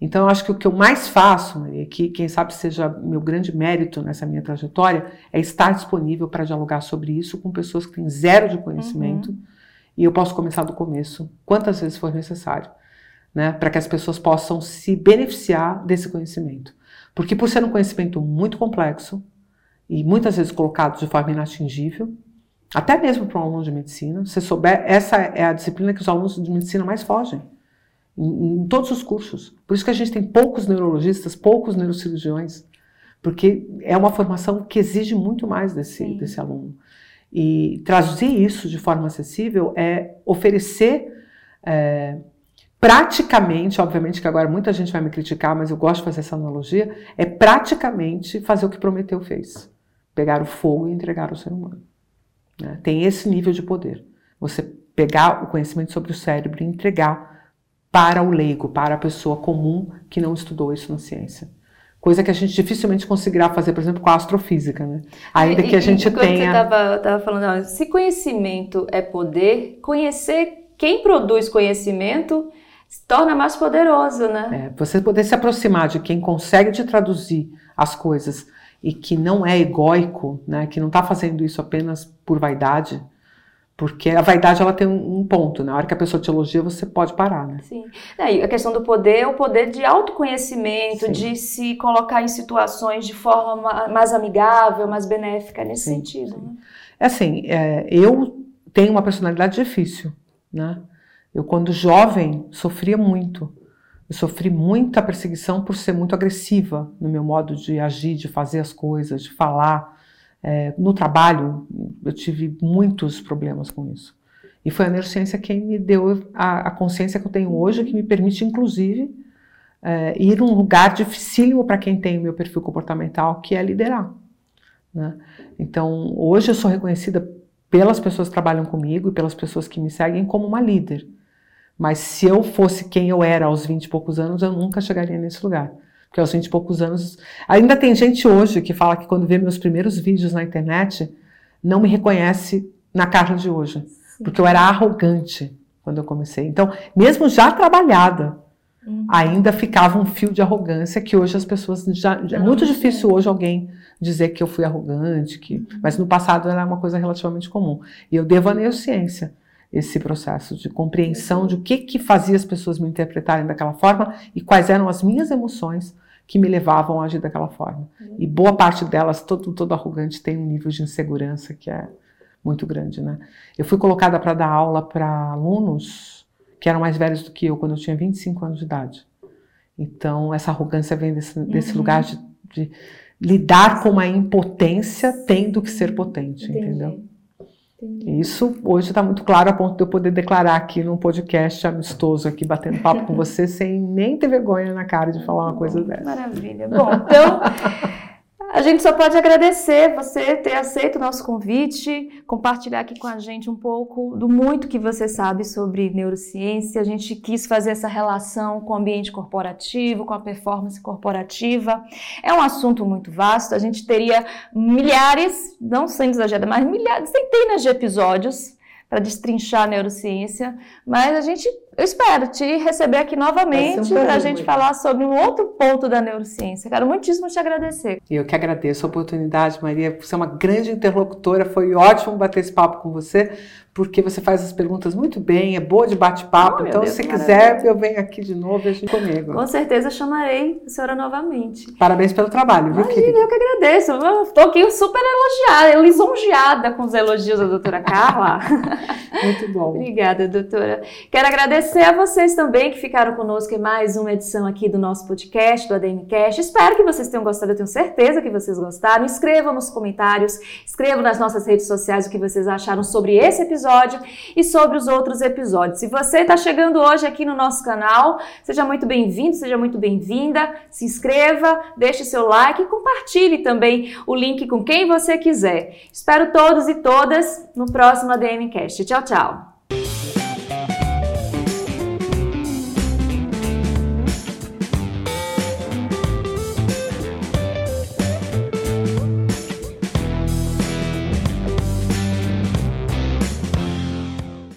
Então, 0.00 0.24
eu 0.24 0.28
acho 0.28 0.44
que 0.44 0.52
o 0.52 0.54
que 0.54 0.66
eu 0.66 0.72
mais 0.72 1.08
faço, 1.08 1.58
Maria, 1.58 1.86
que 1.86 2.08
quem 2.10 2.28
sabe 2.28 2.52
seja 2.52 2.88
meu 2.88 3.20
grande 3.20 3.56
mérito 3.56 4.02
nessa 4.02 4.26
minha 4.26 4.42
trajetória, 4.42 5.06
é 5.32 5.40
estar 5.40 5.72
disponível 5.72 6.28
para 6.28 6.44
dialogar 6.44 6.82
sobre 6.82 7.12
isso 7.12 7.38
com 7.38 7.50
pessoas 7.50 7.86
que 7.86 7.94
têm 7.94 8.08
zero 8.08 8.48
de 8.48 8.58
conhecimento, 8.58 9.30
uhum. 9.30 9.38
e 9.96 10.04
eu 10.04 10.12
posso 10.12 10.34
começar 10.34 10.64
do 10.64 10.74
começo, 10.74 11.30
quantas 11.46 11.80
vezes 11.80 11.96
for 11.96 12.12
necessário, 12.12 12.70
né, 13.34 13.52
para 13.52 13.70
que 13.70 13.78
as 13.78 13.88
pessoas 13.88 14.18
possam 14.18 14.60
se 14.60 14.94
beneficiar 14.94 15.84
desse 15.86 16.10
conhecimento. 16.10 16.74
Porque 17.14 17.34
por 17.34 17.48
ser 17.48 17.64
um 17.64 17.70
conhecimento 17.70 18.20
muito 18.20 18.58
complexo, 18.58 19.24
e 19.88 20.04
muitas 20.04 20.36
vezes 20.36 20.52
colocado 20.52 20.98
de 20.98 21.06
forma 21.06 21.30
inatingível, 21.30 22.14
até 22.76 22.98
mesmo 22.98 23.24
para 23.24 23.40
um 23.40 23.44
aluno 23.44 23.64
de 23.64 23.72
medicina, 23.72 24.26
se 24.26 24.38
souber, 24.38 24.82
essa 24.84 25.16
é 25.16 25.44
a 25.44 25.54
disciplina 25.54 25.94
que 25.94 26.02
os 26.02 26.08
alunos 26.10 26.34
de 26.36 26.50
medicina 26.50 26.84
mais 26.84 27.02
fogem. 27.02 27.40
Em, 28.18 28.58
em, 28.58 28.68
todos 28.68 28.90
os 28.90 29.02
cursos. 29.02 29.56
Por 29.66 29.72
isso 29.72 29.82
que 29.82 29.90
a 29.90 29.94
gente 29.94 30.12
tem 30.12 30.22
poucos 30.22 30.66
neurologistas, 30.66 31.34
poucos 31.34 31.74
neurocirurgiões. 31.74 32.66
porque 33.22 33.66
é 33.80 33.96
uma 33.96 34.12
formação 34.12 34.62
que 34.62 34.78
exige 34.78 35.14
muito 35.14 35.46
mais 35.46 35.72
desse, 35.72 36.04
desse 36.18 36.38
aluno. 36.38 36.76
E 37.32 37.80
traduzir 37.82 38.42
isso 38.42 38.68
de 38.68 38.76
forma 38.76 39.06
acessível 39.06 39.72
é 39.74 40.14
oferecer 40.26 41.10
é, 41.62 42.18
praticamente, 42.78 43.80
obviamente 43.80 44.20
que 44.20 44.28
agora 44.28 44.50
muita 44.50 44.70
gente 44.70 44.92
vai 44.92 45.00
me 45.00 45.08
criticar, 45.08 45.56
mas 45.56 45.70
eu 45.70 45.78
gosto 45.78 46.00
de 46.00 46.04
fazer 46.04 46.20
essa 46.20 46.36
analogia, 46.36 46.94
é 47.16 47.24
praticamente 47.24 48.38
fazer 48.42 48.66
o 48.66 48.68
que 48.68 48.78
Prometeu 48.78 49.22
fez. 49.22 49.72
Pegar 50.14 50.42
o 50.42 50.44
fogo 50.44 50.88
e 50.88 50.92
entregar 50.92 51.30
ao 51.30 51.36
ser 51.36 51.54
humano. 51.54 51.80
Né? 52.60 52.78
Tem 52.82 53.04
esse 53.04 53.28
nível 53.28 53.52
de 53.52 53.62
poder. 53.62 54.04
Você 54.40 54.62
pegar 54.94 55.44
o 55.44 55.46
conhecimento 55.48 55.92
sobre 55.92 56.10
o 56.10 56.14
cérebro 56.14 56.62
e 56.62 56.66
entregar 56.66 57.50
para 57.92 58.22
o 58.22 58.30
leigo, 58.30 58.68
para 58.68 58.94
a 58.94 58.98
pessoa 58.98 59.36
comum 59.36 59.90
que 60.10 60.20
não 60.20 60.34
estudou 60.34 60.72
isso 60.72 60.90
na 60.90 60.98
ciência. 60.98 61.48
Coisa 62.00 62.22
que 62.22 62.30
a 62.30 62.34
gente 62.34 62.54
dificilmente 62.54 63.06
conseguirá 63.06 63.50
fazer, 63.50 63.72
por 63.72 63.80
exemplo, 63.80 64.00
com 64.00 64.10
a 64.10 64.14
astrofísica, 64.14 64.86
né? 64.86 65.02
Ainda 65.34 65.62
e, 65.62 65.68
que 65.68 65.76
a 65.76 65.80
gente 65.80 66.10
tenha. 66.10 66.52
Você 66.52 66.96
estava 66.96 67.20
falando, 67.20 67.64
se 67.64 67.86
conhecimento 67.86 68.86
é 68.92 69.02
poder, 69.02 69.80
conhecer 69.82 70.68
quem 70.78 71.02
produz 71.02 71.48
conhecimento 71.48 72.50
se 72.88 73.04
torna 73.06 73.34
mais 73.34 73.56
poderoso, 73.56 74.28
né? 74.28 74.66
É, 74.66 74.78
você 74.78 75.00
poder 75.00 75.24
se 75.24 75.34
aproximar 75.34 75.88
de 75.88 75.98
quem 75.98 76.20
consegue 76.20 76.70
te 76.70 76.84
traduzir 76.84 77.50
as 77.76 77.94
coisas 77.94 78.46
e 78.86 78.92
que 78.92 79.16
não 79.16 79.44
é 79.44 79.58
egóico, 79.58 80.40
né? 80.46 80.68
Que 80.68 80.78
não 80.78 80.86
está 80.86 81.02
fazendo 81.02 81.44
isso 81.44 81.60
apenas 81.60 82.04
por 82.24 82.38
vaidade, 82.38 83.02
porque 83.76 84.10
a 84.10 84.22
vaidade 84.22 84.62
ela 84.62 84.72
tem 84.72 84.86
um 84.86 85.26
ponto, 85.26 85.64
na 85.64 85.72
né? 85.72 85.78
hora 85.78 85.86
que 85.88 85.92
a 85.92 85.96
pessoa 85.96 86.22
te 86.22 86.30
elogia, 86.30 86.62
você 86.62 86.86
pode 86.86 87.12
parar, 87.14 87.48
né? 87.48 87.58
Sim. 87.64 87.84
É, 88.16 88.44
a 88.44 88.46
questão 88.46 88.72
do 88.72 88.82
poder 88.82 89.18
é 89.18 89.26
o 89.26 89.34
poder 89.34 89.72
de 89.72 89.84
autoconhecimento, 89.84 91.06
Sim. 91.06 91.10
de 91.10 91.34
se 91.34 91.74
colocar 91.74 92.22
em 92.22 92.28
situações 92.28 93.04
de 93.04 93.12
forma 93.12 93.88
mais 93.88 94.12
amigável, 94.12 94.86
mais 94.86 95.04
benéfica 95.04 95.64
nesse 95.64 95.86
Sim. 95.86 95.96
sentido. 95.96 96.36
Né? 96.36 96.52
É 97.00 97.06
assim, 97.06 97.42
é, 97.48 97.88
eu 97.90 98.46
tenho 98.72 98.92
uma 98.92 99.02
personalidade 99.02 99.56
difícil, 99.56 100.12
né? 100.52 100.78
Eu, 101.34 101.42
quando 101.42 101.72
jovem, 101.72 102.46
sofria 102.52 102.96
muito. 102.96 103.52
Eu 104.08 104.14
sofri 104.14 104.48
muita 104.50 105.02
perseguição 105.02 105.64
por 105.64 105.76
ser 105.76 105.92
muito 105.92 106.14
agressiva 106.14 106.90
no 107.00 107.08
meu 107.08 107.24
modo 107.24 107.56
de 107.56 107.78
agir, 107.80 108.14
de 108.14 108.28
fazer 108.28 108.60
as 108.60 108.72
coisas, 108.72 109.22
de 109.22 109.32
falar. 109.32 109.96
É, 110.42 110.74
no 110.78 110.92
trabalho, 110.92 111.66
eu 112.04 112.12
tive 112.12 112.56
muitos 112.62 113.20
problemas 113.20 113.70
com 113.70 113.90
isso. 113.92 114.16
E 114.64 114.70
foi 114.70 114.86
a 114.86 114.90
neurociência 114.90 115.38
quem 115.38 115.60
me 115.60 115.78
deu 115.78 116.28
a, 116.34 116.68
a 116.68 116.70
consciência 116.70 117.18
que 117.18 117.26
eu 117.26 117.32
tenho 117.32 117.52
hoje, 117.52 117.84
que 117.84 117.94
me 117.94 118.02
permite, 118.02 118.44
inclusive, 118.44 119.14
é, 119.82 120.20
ir 120.20 120.38
num 120.38 120.54
lugar 120.54 120.94
dificílimo 120.94 121.64
para 121.64 121.78
quem 121.78 122.00
tem 122.00 122.18
o 122.18 122.22
meu 122.22 122.32
perfil 122.32 122.62
comportamental, 122.62 123.40
que 123.40 123.54
é 123.54 123.62
liderar. 123.62 124.12
Né? 124.92 125.16
Então, 125.58 126.12
hoje 126.16 126.50
eu 126.50 126.54
sou 126.54 126.70
reconhecida 126.70 127.28
pelas 127.68 128.00
pessoas 128.00 128.28
que 128.28 128.34
trabalham 128.34 128.64
comigo 128.64 129.08
e 129.08 129.12
pelas 129.12 129.34
pessoas 129.34 129.68
que 129.68 129.80
me 129.80 129.90
seguem 129.90 130.24
como 130.24 130.46
uma 130.46 130.60
líder. 130.60 131.06
Mas 131.78 131.98
se 131.98 132.26
eu 132.26 132.42
fosse 132.42 132.88
quem 132.88 133.08
eu 133.08 133.22
era 133.22 133.46
aos 133.46 133.66
20 133.66 133.84
e 133.84 133.88
poucos 133.88 134.18
anos, 134.18 134.42
eu 134.42 134.52
nunca 134.52 134.80
chegaria 134.80 135.18
nesse 135.18 135.42
lugar. 135.44 135.72
Porque 136.08 136.20
aos 136.20 136.32
20 136.32 136.46
e 136.46 136.50
poucos 136.50 136.80
anos. 136.80 137.18
Ainda 137.46 137.76
tem 137.76 137.94
gente 137.94 138.26
hoje 138.26 138.62
que 138.62 138.72
fala 138.72 138.96
que 138.96 139.06
quando 139.06 139.26
vê 139.26 139.36
meus 139.36 139.58
primeiros 139.58 139.98
vídeos 139.98 140.32
na 140.32 140.42
internet, 140.42 141.12
não 141.62 141.80
me 141.80 141.88
reconhece 141.88 142.72
na 142.94 143.06
Carla 143.06 143.36
de 143.36 143.50
hoje. 143.50 143.84
Sim. 144.16 144.24
Porque 144.24 144.40
eu 144.40 144.46
era 144.46 144.60
arrogante 144.60 145.54
quando 145.82 145.98
eu 145.98 146.04
comecei. 146.04 146.46
Então, 146.46 146.72
mesmo 146.96 147.28
já 147.28 147.52
trabalhada, 147.52 148.38
uhum. 148.86 149.06
ainda 149.10 149.52
ficava 149.52 149.98
um 149.98 150.06
fio 150.06 150.32
de 150.32 150.40
arrogância 150.40 151.02
que 151.02 151.16
hoje 151.16 151.36
as 151.36 151.44
pessoas 151.44 151.84
já. 151.92 152.18
É 152.32 152.38
muito 152.38 152.64
difícil 152.64 153.12
hoje 153.12 153.28
alguém 153.28 153.70
dizer 154.00 154.30
que 154.30 154.42
eu 154.42 154.46
fui 154.46 154.64
arrogante, 154.64 155.38
que, 155.38 155.56
uhum. 155.56 155.66
mas 155.82 155.98
no 155.98 156.06
passado 156.06 156.48
era 156.48 156.64
uma 156.64 156.78
coisa 156.78 156.96
relativamente 156.96 157.50
comum. 157.50 157.80
E 158.10 158.16
eu 158.16 158.24
devo 158.24 158.48
a 158.48 158.54
neurociência 158.54 159.34
esse 159.76 160.00
processo 160.00 160.56
de 160.56 160.70
compreensão 160.70 161.46
de 161.46 161.54
o 161.54 161.60
que, 161.60 161.78
que 161.78 161.98
fazia 161.98 162.34
as 162.34 162.44
pessoas 162.44 162.78
me 162.78 162.88
interpretarem 162.88 163.46
daquela 163.46 163.74
forma 163.74 164.14
e 164.34 164.40
quais 164.40 164.70
eram 164.70 164.88
as 164.88 165.02
minhas 165.02 165.30
emoções 165.30 165.94
que 166.26 166.38
me 166.38 166.48
levavam 166.48 167.00
a 167.00 167.04
agir 167.04 167.20
daquela 167.20 167.48
forma. 167.48 167.88
E 168.18 168.26
boa 168.26 168.56
parte 168.56 168.84
delas, 168.84 169.22
todo, 169.22 169.52
todo 169.52 169.74
arrogante, 169.74 170.22
tem 170.22 170.36
um 170.36 170.46
nível 170.46 170.70
de 170.70 170.82
insegurança 170.82 171.52
que 171.52 171.70
é 171.70 171.88
muito 172.42 172.66
grande, 172.66 173.02
né? 173.02 173.18
Eu 173.56 173.64
fui 173.64 173.76
colocada 173.76 174.18
para 174.18 174.32
dar 174.32 174.48
aula 174.48 174.80
para 174.80 175.32
alunos 175.32 176.26
que 176.58 176.68
eram 176.68 176.80
mais 176.80 176.96
velhos 176.96 177.22
do 177.22 177.30
que 177.30 177.46
eu 177.46 177.56
quando 177.56 177.72
eu 177.72 177.78
tinha 177.78 177.94
25 177.94 178.44
anos 178.44 178.58
de 178.58 178.64
idade. 178.64 179.06
Então, 179.78 180.32
essa 180.32 180.50
arrogância 180.50 180.96
vem 180.96 181.12
desse, 181.12 181.38
desse 181.44 181.72
uhum. 181.72 181.78
lugar 181.78 182.02
de, 182.02 182.18
de, 182.52 182.70
lidar 183.20 183.82
com 183.82 183.90
uma 183.90 184.06
impotência 184.06 185.12
tendo 185.26 185.60
que 185.60 185.70
ser 185.70 185.94
potente, 185.94 186.44
Entendi. 186.44 186.66
entendeu? 186.66 187.04
Entendi. 187.86 188.20
Isso 188.20 188.56
hoje 188.64 188.90
está 188.90 189.02
muito 189.02 189.24
claro 189.24 189.50
a 189.50 189.52
ponto 189.52 189.76
de 189.76 189.82
eu 189.82 189.86
poder 189.86 190.10
declarar 190.10 190.56
aqui 190.56 190.82
num 190.82 190.96
podcast 190.96 191.66
amistoso, 191.66 192.28
aqui 192.28 192.44
batendo 192.44 192.78
papo 192.80 193.06
com 193.06 193.14
você, 193.16 193.46
sem 193.46 193.80
nem 193.80 194.16
ter 194.16 194.28
vergonha 194.28 194.74
na 194.74 194.84
cara 194.84 195.10
de 195.10 195.24
falar 195.24 195.44
uma 195.44 195.54
coisa 195.54 195.82
dessa. 195.82 196.04
Maravilha. 196.04 196.68
Bom, 196.68 196.90
então. 196.92 197.40
A 198.52 198.62
gente 198.62 198.82
só 198.82 198.92
pode 198.92 199.16
agradecer 199.16 199.94
você 199.94 200.36
ter 200.36 200.54
aceito 200.54 200.96
o 200.96 201.00
nosso 201.00 201.24
convite, 201.24 202.22
compartilhar 202.26 202.80
aqui 202.80 202.98
com 202.98 203.06
a 203.06 203.18
gente 203.18 203.50
um 203.50 203.56
pouco 203.56 204.16
do 204.16 204.28
muito 204.28 204.68
que 204.68 204.78
você 204.78 205.08
sabe 205.08 205.44
sobre 205.44 205.90
neurociência. 205.90 206.80
A 206.80 206.84
gente 206.84 207.16
quis 207.16 207.46
fazer 207.46 207.70
essa 207.70 207.88
relação 207.88 208.60
com 208.60 208.72
o 208.72 208.76
ambiente 208.76 209.10
corporativo, 209.10 210.04
com 210.04 210.14
a 210.14 210.20
performance 210.20 210.80
corporativa. 210.80 211.84
É 212.22 212.32
um 212.32 212.40
assunto 212.40 212.86
muito 212.86 213.10
vasto, 213.10 213.54
a 213.54 213.58
gente 213.58 213.84
teria 213.84 214.24
milhares, 214.54 215.56
não 215.60 215.88
sendo 215.88 216.10
exagerada, 216.10 216.46
mas 216.46 216.64
milhares, 216.64 217.10
centenas 217.10 217.62
de 217.62 217.68
episódios 217.68 218.56
para 218.88 219.00
destrinchar 219.00 219.64
a 219.64 219.66
neurociência, 219.66 220.56
mas 220.86 221.16
a 221.16 221.20
gente 221.20 221.48
eu 221.76 221.84
espero 221.84 222.28
te 222.28 222.44
receber 222.56 222.96
aqui 222.96 223.14
novamente 223.14 223.92
um 223.92 223.96
para 223.96 224.14
a 224.14 224.18
gente 224.18 224.42
falar 224.42 224.74
sobre 224.74 225.04
um 225.04 225.14
outro 225.14 225.48
ponto 225.48 225.88
da 225.88 226.00
neurociência. 226.00 226.70
Quero 226.70 226.86
muitíssimo 226.86 227.28
te 227.28 227.38
agradecer. 227.38 228.00
Eu 228.10 228.24
que 228.24 228.34
agradeço 228.34 228.86
a 228.86 228.88
oportunidade, 228.88 229.58
Maria. 229.62 229.96
Você 230.00 230.14
é 230.14 230.16
uma 230.16 230.26
grande 230.26 230.70
interlocutora. 230.70 231.44
Foi 231.44 231.74
ótimo 231.74 232.16
bater 232.16 232.40
esse 232.40 232.52
papo 232.52 232.78
com 232.78 232.90
você 232.90 233.32
porque 233.76 234.00
você 234.00 234.22
faz 234.22 234.42
as 234.42 234.54
perguntas 234.54 234.94
muito 234.94 235.20
bem, 235.20 235.54
é 235.54 235.60
boa 235.60 235.86
de 235.86 235.94
bate-papo. 235.94 236.62
Oh, 236.62 236.66
então, 236.66 236.80
Deus, 236.80 236.94
se 236.94 237.02
quiser, 237.02 237.62
eu 237.62 237.76
venho 237.76 238.00
aqui 238.00 238.22
de 238.22 238.34
novo 238.34 238.66
e 238.66 238.70
a 238.70 238.72
gente 238.72 238.90
comigo. 238.90 239.34
Com 239.34 239.46
certeza 239.46 239.90
chamarei 239.90 240.62
a 240.66 240.70
senhora 240.70 240.94
novamente. 240.94 241.70
Parabéns 241.72 242.10
pelo 242.10 242.30
trabalho, 242.30 242.72
viu, 242.72 242.84
Imagina, 242.84 243.18
eu 243.18 243.28
que 243.28 243.34
agradeço. 243.34 243.92
Estou 244.22 244.44
aqui 244.44 244.70
super 244.70 244.98
elogiada, 244.98 245.82
lisonjeada 245.82 246.70
com 246.72 246.84
os 246.84 246.94
elogios 246.94 247.38
da 247.38 247.44
doutora 247.44 247.82
Carla. 247.82 248.38
muito 249.22 249.52
bom. 249.52 249.74
Obrigada, 249.74 250.26
doutora. 250.26 250.80
Quero 251.10 251.28
agradecer 251.28 251.65
a 251.74 251.92
vocês 251.92 252.34
também 252.34 252.70
que 252.70 252.78
ficaram 252.78 253.14
conosco 253.14 253.52
em 253.54 253.58
mais 253.58 253.96
uma 253.96 254.12
edição 254.12 254.46
aqui 254.46 254.68
do 254.68 254.78
nosso 254.78 255.06
podcast, 255.06 255.66
do 255.68 255.74
ADMcast. 255.74 256.40
Espero 256.40 256.76
que 256.76 256.82
vocês 256.82 257.08
tenham 257.08 257.24
gostado, 257.24 257.52
eu 257.52 257.56
tenho 257.56 257.66
certeza 257.66 258.22
que 258.22 258.30
vocês 258.30 258.58
gostaram. 258.58 259.04
Escrevam 259.04 259.52
nos 259.52 259.68
comentários, 259.68 260.38
escrevam 260.64 261.02
nas 261.02 261.18
nossas 261.18 261.46
redes 261.46 261.66
sociais 261.66 262.06
o 262.06 262.10
que 262.10 262.18
vocês 262.18 262.46
acharam 262.46 262.82
sobre 262.82 263.16
esse 263.16 263.42
episódio 263.42 263.56
episódio 263.56 264.00
e 264.36 264.44
sobre 264.44 264.76
os 264.76 264.86
outros 264.86 265.20
episódios. 265.20 265.80
Se 265.80 265.88
você 265.88 266.20
está 266.20 266.36
chegando 266.36 266.78
hoje 266.78 267.06
aqui 267.06 267.24
no 267.24 267.34
nosso 267.34 267.64
canal, 267.64 268.20
seja 268.42 268.64
muito 268.64 268.86
bem-vindo, 268.86 269.34
seja 269.34 269.56
muito 269.56 269.78
bem-vinda. 269.78 270.54
Se 270.70 270.84
inscreva, 270.84 271.60
deixe 271.76 272.04
seu 272.04 272.26
like 272.26 272.62
e 272.62 272.66
compartilhe 272.66 273.38
também 273.38 273.96
o 274.06 274.14
link 274.14 274.46
com 274.46 274.62
quem 274.62 274.86
você 274.86 275.18
quiser. 275.18 275.76
Espero 275.92 276.32
todos 276.32 276.68
e 276.68 276.76
todas 276.76 277.48
no 277.54 277.66
próximo 277.66 278.12
ADMcast. 278.12 278.84
Tchau, 278.84 279.02
tchau. 279.02 279.55